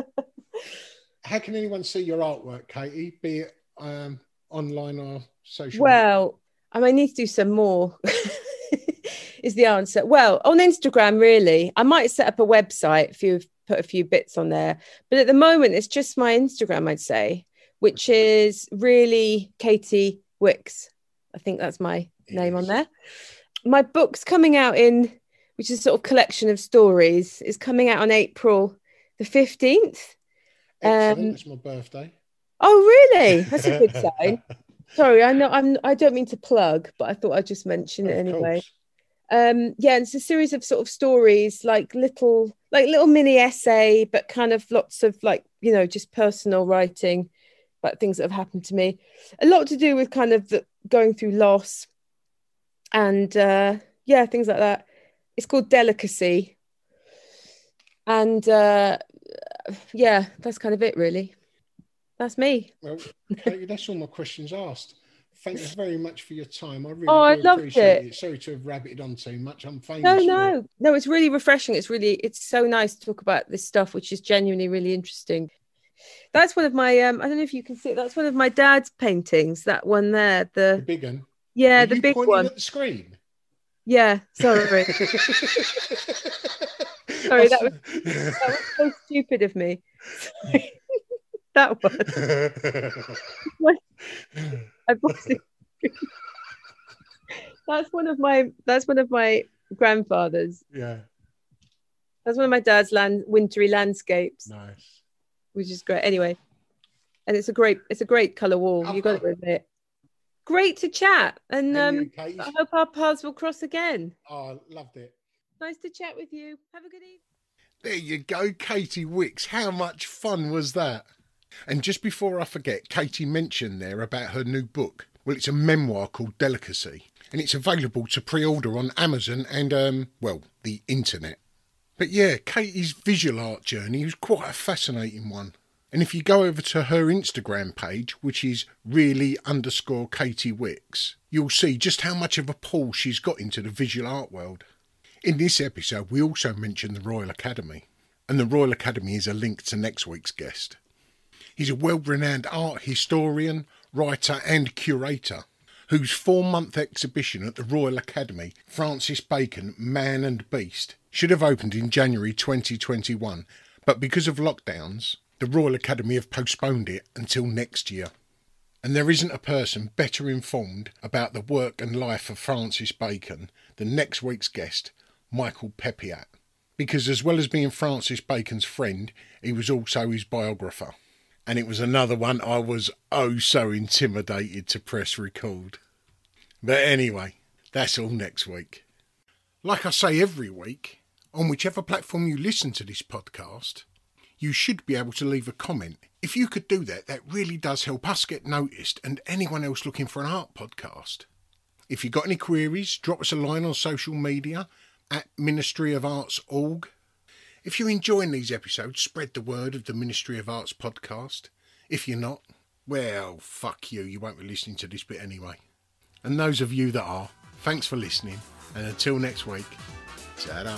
how 1.24 1.40
can 1.40 1.56
anyone 1.56 1.86
see 1.86 2.02
your 2.02 2.20
artwork, 2.20 2.68
Katy? 2.68 3.18
Be 3.22 3.40
it 3.40 3.56
um, 3.78 4.20
online 4.50 5.00
or 5.00 5.24
social? 5.46 5.82
Well, 5.82 6.42
I 6.74 6.80
might 6.80 6.94
need 6.94 7.08
to 7.08 7.16
do 7.16 7.26
some 7.26 7.52
more. 7.52 7.98
is 9.44 9.56
the 9.56 9.66
answer. 9.66 10.06
Well, 10.06 10.42
on 10.44 10.60
Instagram, 10.60 11.22
really, 11.22 11.72
I 11.78 11.84
might 11.84 12.12
set 12.12 12.28
up 12.28 12.42
a 12.42 12.46
website 12.46 13.12
if 13.12 13.24
you've 13.24 13.48
put 13.66 13.80
a 13.80 13.84
few 13.84 14.04
bits 14.04 14.38
on 14.38 14.50
there. 14.50 14.80
But 15.10 15.20
at 15.20 15.28
the 15.28 15.34
moment, 15.34 15.74
it's 15.74 15.88
just 15.88 16.18
my 16.18 16.38
Instagram, 16.38 16.90
I'd 16.90 17.00
say, 17.00 17.46
which 17.80 18.10
is 18.10 18.68
really 18.74 19.54
Katy 19.58 20.20
Wix. 20.42 20.90
I 21.34 21.38
think 21.38 21.60
that's 21.60 21.80
my 21.80 22.10
name 22.32 22.56
on 22.56 22.66
there. 22.66 22.88
My 23.66 23.82
book's 23.82 24.24
coming 24.24 24.56
out 24.56 24.78
in, 24.78 25.12
which 25.58 25.70
is 25.70 25.82
sort 25.82 26.00
of 26.00 26.04
collection 26.04 26.50
of 26.50 26.60
stories, 26.60 27.42
is 27.42 27.58
coming 27.58 27.90
out 27.90 28.02
on 28.02 28.12
April 28.12 28.76
the 29.18 29.26
15th. 29.26 30.16
Excellent. 30.82 31.20
um, 31.20 31.32
That's 31.32 31.46
my 31.46 31.56
birthday. 31.56 32.14
Oh, 32.62 33.10
really? 33.14 33.42
That's 33.42 33.66
a 33.66 33.80
good 33.80 33.96
sign. 34.20 34.42
Sorry, 34.94 35.24
I 35.24 35.34
know 35.34 35.50
I'm 35.50 35.78
I 35.84 35.94
don't 35.94 36.16
mean 36.16 36.26
to 36.28 36.38
plug, 36.38 36.90
but 36.98 37.10
I 37.10 37.14
thought 37.14 37.34
I'd 37.34 37.46
just 37.46 37.66
mention 37.66 38.08
it 38.08 38.14
Of 38.14 38.18
anyway. 38.18 38.62
Um, 39.32 39.76
yeah, 39.78 39.98
it's 39.98 40.16
a 40.16 40.20
series 40.20 40.54
of 40.54 40.64
sort 40.64 40.82
of 40.82 40.90
stories, 40.90 41.64
like 41.64 41.94
little 41.94 42.58
like 42.72 42.88
little 42.88 43.06
mini 43.06 43.38
essay, 43.38 44.06
but 44.06 44.28
kind 44.28 44.52
of 44.52 44.70
lots 44.72 45.04
of 45.04 45.18
like, 45.22 45.46
you 45.62 45.72
know, 45.72 45.86
just 45.86 46.12
personal 46.12 46.66
writing 46.66 47.30
about 47.84 48.00
things 48.00 48.18
that 48.18 48.24
have 48.24 48.32
happened 48.32 48.66
to 48.66 48.76
me. 48.76 49.00
A 49.42 49.46
lot 49.46 49.68
to 49.68 49.78
do 49.78 49.96
with 49.96 50.10
kind 50.10 50.34
of 50.34 50.50
the, 50.50 50.66
going 50.88 51.14
through 51.14 51.32
loss 51.32 51.88
and 52.92 53.36
uh 53.38 53.78
yeah, 54.06 54.26
things 54.26 54.48
like 54.48 54.58
that. 54.58 54.86
It's 55.38 55.46
called 55.46 55.70
Delicacy. 55.70 56.58
And 58.08 58.48
uh 58.48 58.98
yeah, 59.94 60.26
that's 60.40 60.58
kind 60.58 60.74
of 60.74 60.82
it 60.82 60.98
really. 60.98 61.36
That's 62.18 62.38
me. 62.38 62.74
Well, 62.82 62.98
that's 63.46 63.88
all 63.88 63.96
my 63.96 64.08
questions 64.08 64.52
asked. 64.52 64.96
Thank 65.42 65.60
you 65.60 65.68
very 65.68 65.98
much 65.98 66.24
for 66.24 66.34
your 66.34 66.46
time. 66.46 66.86
I 66.86 66.90
really 66.90 67.08
Oh, 67.08 67.22
I 67.22 67.36
loved 67.36 67.62
appreciate 67.62 67.86
it. 67.86 68.06
it. 68.08 68.16
Sorry 68.16 68.38
to 68.40 68.52
have 68.52 68.62
rabbited 68.62 69.00
on 69.00 69.16
too 69.16 69.40
much. 69.40 69.64
I'm 69.64 69.80
famous. 69.80 70.04
No, 70.04 70.18
no, 70.18 70.66
no. 70.82 70.94
It's 70.96 71.08
really 71.08 71.30
refreshing. 71.30 71.76
It's 71.76 71.90
really, 71.90 72.16
it's 72.16 72.44
so 72.44 72.64
nice 72.64 72.96
to 72.96 73.06
talk 73.06 73.22
about 73.22 73.50
this 73.50 73.66
stuff, 73.66 73.94
which 73.94 74.12
is 74.12 74.20
genuinely 74.20 74.68
really 74.68 74.94
interesting. 74.94 75.50
That's 76.34 76.58
one 76.58 76.66
of 76.66 76.74
my. 76.74 77.00
Um, 77.02 77.22
I 77.22 77.30
don't 77.30 77.38
know 77.38 77.44
if 77.44 77.54
you 77.54 77.64
can 77.64 77.78
see. 77.78 77.92
it, 77.92 77.96
That's 77.96 78.18
one 78.18 78.26
of 78.26 78.36
my 78.36 78.50
dad's 78.50 78.90
paintings. 78.90 79.64
That 79.64 79.88
one 79.88 80.12
there. 80.12 80.50
The 80.54 80.76
The 80.78 80.84
big 80.86 81.04
one. 81.04 81.26
Yeah, 81.60 81.84
Are 81.84 81.86
the 81.88 82.00
big 82.00 82.16
one. 82.16 82.46
at 82.46 82.56
the 82.56 82.62
screen. 82.62 83.18
Yeah. 83.86 84.20
Sorry. 84.34 84.84
Sorry, 87.28 87.48
that 87.50 87.62
was, 87.62 87.74
that 88.04 88.46
was 88.48 88.60
so 88.78 88.92
stupid 89.06 89.42
of 89.42 89.56
me. 89.56 89.82
That 91.56 91.84
one. 91.84 91.98
I 94.88 94.94
bought. 94.94 95.18
That's 97.68 97.92
one 97.92 98.08
of 98.08 98.20
my. 98.20 98.52
That's 98.66 98.88
one 98.88 99.00
of 99.00 99.10
my 99.12 99.44
grandfather's. 99.76 100.64
yeah, 100.74 101.00
That's 102.24 102.38
one 102.38 102.46
of 102.46 102.52
my 102.52 102.60
dad's 102.62 102.92
land 102.92 103.24
wintry 103.28 103.68
landscapes, 103.68 104.48
nice. 104.48 105.02
which 105.54 105.72
is 105.72 105.82
great. 105.82 106.02
Anyway, 106.02 106.38
and 107.28 107.36
it's 107.36 107.50
a 107.50 107.54
great. 107.54 107.80
It's 107.90 108.02
a 108.02 108.06
great 108.06 108.36
color 108.36 108.58
wall. 108.60 108.86
You 108.96 109.02
got 109.02 109.20
to 109.20 109.28
admit. 109.28 109.68
Great 110.50 110.78
to 110.78 110.90
chat, 110.90 111.40
and 111.52 111.78
um, 111.78 112.10
I 112.18 112.34
hope 112.58 112.74
our 112.74 112.88
paths 112.88 113.22
will 113.22 113.34
cross 113.34 113.62
again. 113.62 114.16
Oh, 114.32 114.60
loved 114.72 114.98
it. 114.98 115.14
Nice 115.62 115.78
to 115.78 115.92
chat 115.92 116.16
with 116.16 116.34
you. 116.34 116.58
Have 116.74 116.84
a 116.86 116.90
good 116.90 117.04
evening. 117.04 117.20
There 117.84 117.94
you 117.94 118.18
go, 118.18 118.52
Katy 118.54 119.06
Wix. 119.06 119.46
How 119.46 119.70
much 119.70 120.08
fun 120.08 120.50
was 120.50 120.74
that? 120.74 121.06
And 121.68 121.84
just 121.84 122.02
before 122.02 122.42
I 122.42 122.46
forget, 122.46 122.90
Katy 122.90 123.26
mentioned 123.26 123.80
there 123.80 124.02
about 124.02 124.32
her 124.32 124.44
new 124.44 124.64
book. 124.64 125.08
Well, 125.24 125.38
it's 125.38 125.48
a 125.48 125.52
memoir 125.52 126.08
called 126.08 126.36
Delicacy, 126.40 127.04
and 127.32 127.40
it's 127.40 127.54
available 127.54 128.08
to 128.08 128.20
pre 128.20 128.44
order 128.44 128.76
on 128.76 128.90
Amazon 128.98 129.46
and, 129.52 129.72
um, 129.72 130.08
well, 130.20 130.42
the 130.64 130.82
internet. 130.88 131.38
But 132.00 132.10
yeah, 132.10 132.38
Katy's 132.44 132.94
visual 132.94 133.40
art 133.40 133.66
journey 133.66 134.04
was 134.04 134.16
quite 134.16 134.50
a 134.50 134.54
fascinating 134.54 135.30
one. 135.30 135.54
And 135.92 136.02
if 136.02 136.14
you 136.14 136.22
go 136.22 136.44
over 136.44 136.62
to 136.62 136.84
her 136.84 137.06
Instagram 137.06 137.76
page, 137.76 138.12
which 138.22 138.44
is 138.44 138.66
really 138.86 139.38
underscore 139.46 140.08
Katy 140.08 140.52
Wix, 140.52 141.16
you'll 141.32 141.50
see 141.50 141.78
just 141.78 142.02
how 142.02 142.14
much 142.14 142.38
of 142.38 142.50
a 142.50 142.54
pull 142.54 142.94
she's 142.94 143.20
got 143.20 143.40
into 143.40 143.62
the 143.62 143.70
visual 143.70 144.08
art 144.08 144.32
world. 144.32 144.64
In 145.24 145.38
this 145.38 145.60
episode, 145.60 146.12
we 146.12 146.22
also 146.22 146.54
mention 146.54 146.94
the 146.94 147.02
Royal 147.02 147.30
Academy, 147.30 147.86
and 148.28 148.40
the 148.40 148.46
Royal 148.46 148.72
Academy 148.72 149.16
is 149.16 149.28
a 149.28 149.34
link 149.34 149.64
to 149.64 149.76
next 149.76 150.06
week's 150.06 150.32
guest. 150.32 150.78
He's 151.56 151.72
a 151.72 151.76
well 151.76 152.00
renowned 152.00 152.48
art 152.52 152.84
historian, 152.84 153.66
writer, 153.92 154.42
and 154.46 154.76
curator 154.76 155.46
whose 155.90 156.12
four 156.12 156.44
month 156.44 156.78
exhibition 156.78 157.46
at 157.46 157.56
the 157.56 157.64
Royal 157.64 157.98
Academy, 157.98 158.54
Francis 158.68 159.22
Bacon, 159.22 159.74
Man 159.78 160.24
and 160.24 160.48
Beast, 160.52 160.96
should 161.10 161.32
have 161.32 161.42
opened 161.42 161.74
in 161.74 161.90
January 161.90 162.32
2021, 162.32 163.46
but 163.86 164.00
because 164.00 164.28
of 164.28 164.38
lockdowns, 164.38 165.16
the 165.40 165.46
Royal 165.46 165.74
Academy 165.74 166.16
have 166.16 166.30
postponed 166.30 166.90
it 166.90 167.08
until 167.16 167.46
next 167.46 167.90
year. 167.90 168.08
And 168.84 168.96
there 168.96 169.10
isn't 169.10 169.32
a 169.32 169.40
person 169.40 169.92
better 169.96 170.30
informed 170.30 170.92
about 171.02 171.34
the 171.34 171.42
work 171.42 171.82
and 171.82 171.96
life 171.96 172.30
of 172.30 172.38
Francis 172.38 172.92
Bacon 172.92 173.50
than 173.78 173.96
next 173.96 174.22
week's 174.22 174.48
guest, 174.48 174.92
Michael 175.32 175.72
Peppiatt. 175.78 176.28
Because 176.78 177.10
as 177.10 177.24
well 177.24 177.38
as 177.38 177.48
being 177.48 177.70
Francis 177.70 178.22
Bacon's 178.22 178.64
friend, 178.64 179.12
he 179.42 179.52
was 179.52 179.70
also 179.70 180.12
his 180.12 180.24
biographer. 180.24 180.96
And 181.46 181.58
it 181.58 181.68
was 181.68 181.80
another 181.80 182.16
one 182.16 182.42
I 182.42 182.60
was 182.60 182.92
oh 183.12 183.38
so 183.40 183.72
intimidated 183.72 184.68
to 184.68 184.80
press 184.80 185.18
record. 185.18 185.78
But 186.62 186.80
anyway, 186.80 187.36
that's 187.72 187.98
all 187.98 188.10
next 188.10 188.48
week. 188.48 188.86
Like 189.64 189.86
I 189.86 189.90
say 189.90 190.22
every 190.22 190.50
week, 190.50 191.02
on 191.34 191.50
whichever 191.50 191.82
platform 191.82 192.28
you 192.28 192.38
listen 192.38 192.72
to 192.72 192.84
this 192.84 193.02
podcast, 193.02 193.84
you 194.40 194.54
should 194.54 194.86
be 194.86 194.96
able 194.96 195.12
to 195.14 195.26
leave 195.26 195.48
a 195.48 195.52
comment. 195.52 195.98
If 196.22 196.36
you 196.36 196.48
could 196.48 196.68
do 196.68 196.84
that, 196.86 197.08
that 197.08 197.22
really 197.30 197.58
does 197.58 197.84
help 197.84 198.08
us 198.08 198.26
get 198.26 198.46
noticed 198.46 199.00
and 199.04 199.22
anyone 199.28 199.64
else 199.64 199.86
looking 199.86 200.08
for 200.08 200.22
an 200.24 200.30
art 200.30 200.54
podcast. 200.54 201.26
If 201.90 202.04
you've 202.04 202.14
got 202.14 202.26
any 202.26 202.36
queries, 202.36 202.98
drop 202.98 203.22
us 203.22 203.32
a 203.32 203.36
line 203.36 203.66
on 203.66 203.74
social 203.74 204.14
media 204.14 204.68
at 205.12 205.28
Ministry 205.38 205.94
of 205.94 206.06
Arts 206.06 206.40
org. 206.48 206.88
If 207.64 207.80
you're 207.80 207.90
enjoying 207.90 208.32
these 208.32 208.52
episodes, 208.52 209.02
spread 209.02 209.34
the 209.34 209.42
word 209.42 209.76
of 209.76 209.86
the 209.86 209.94
Ministry 209.94 210.40
of 210.40 210.48
Arts 210.48 210.72
podcast. 210.72 211.50
If 211.90 212.08
you're 212.08 212.18
not, 212.18 212.42
well, 212.88 213.38
fuck 213.40 213.92
you, 213.92 214.04
you 214.04 214.20
won't 214.20 214.40
be 214.40 214.48
listening 214.48 214.76
to 214.78 214.88
this 214.88 215.04
bit 215.04 215.22
anyway. 215.22 215.56
And 216.24 216.40
those 216.40 216.62
of 216.62 216.72
you 216.72 216.92
that 216.92 217.04
are, 217.04 217.30
thanks 217.62 217.88
for 217.88 217.98
listening, 217.98 218.40
and 218.76 218.88
until 218.88 219.20
next 219.20 219.48
week, 219.48 219.66
ta-da. 220.38 220.78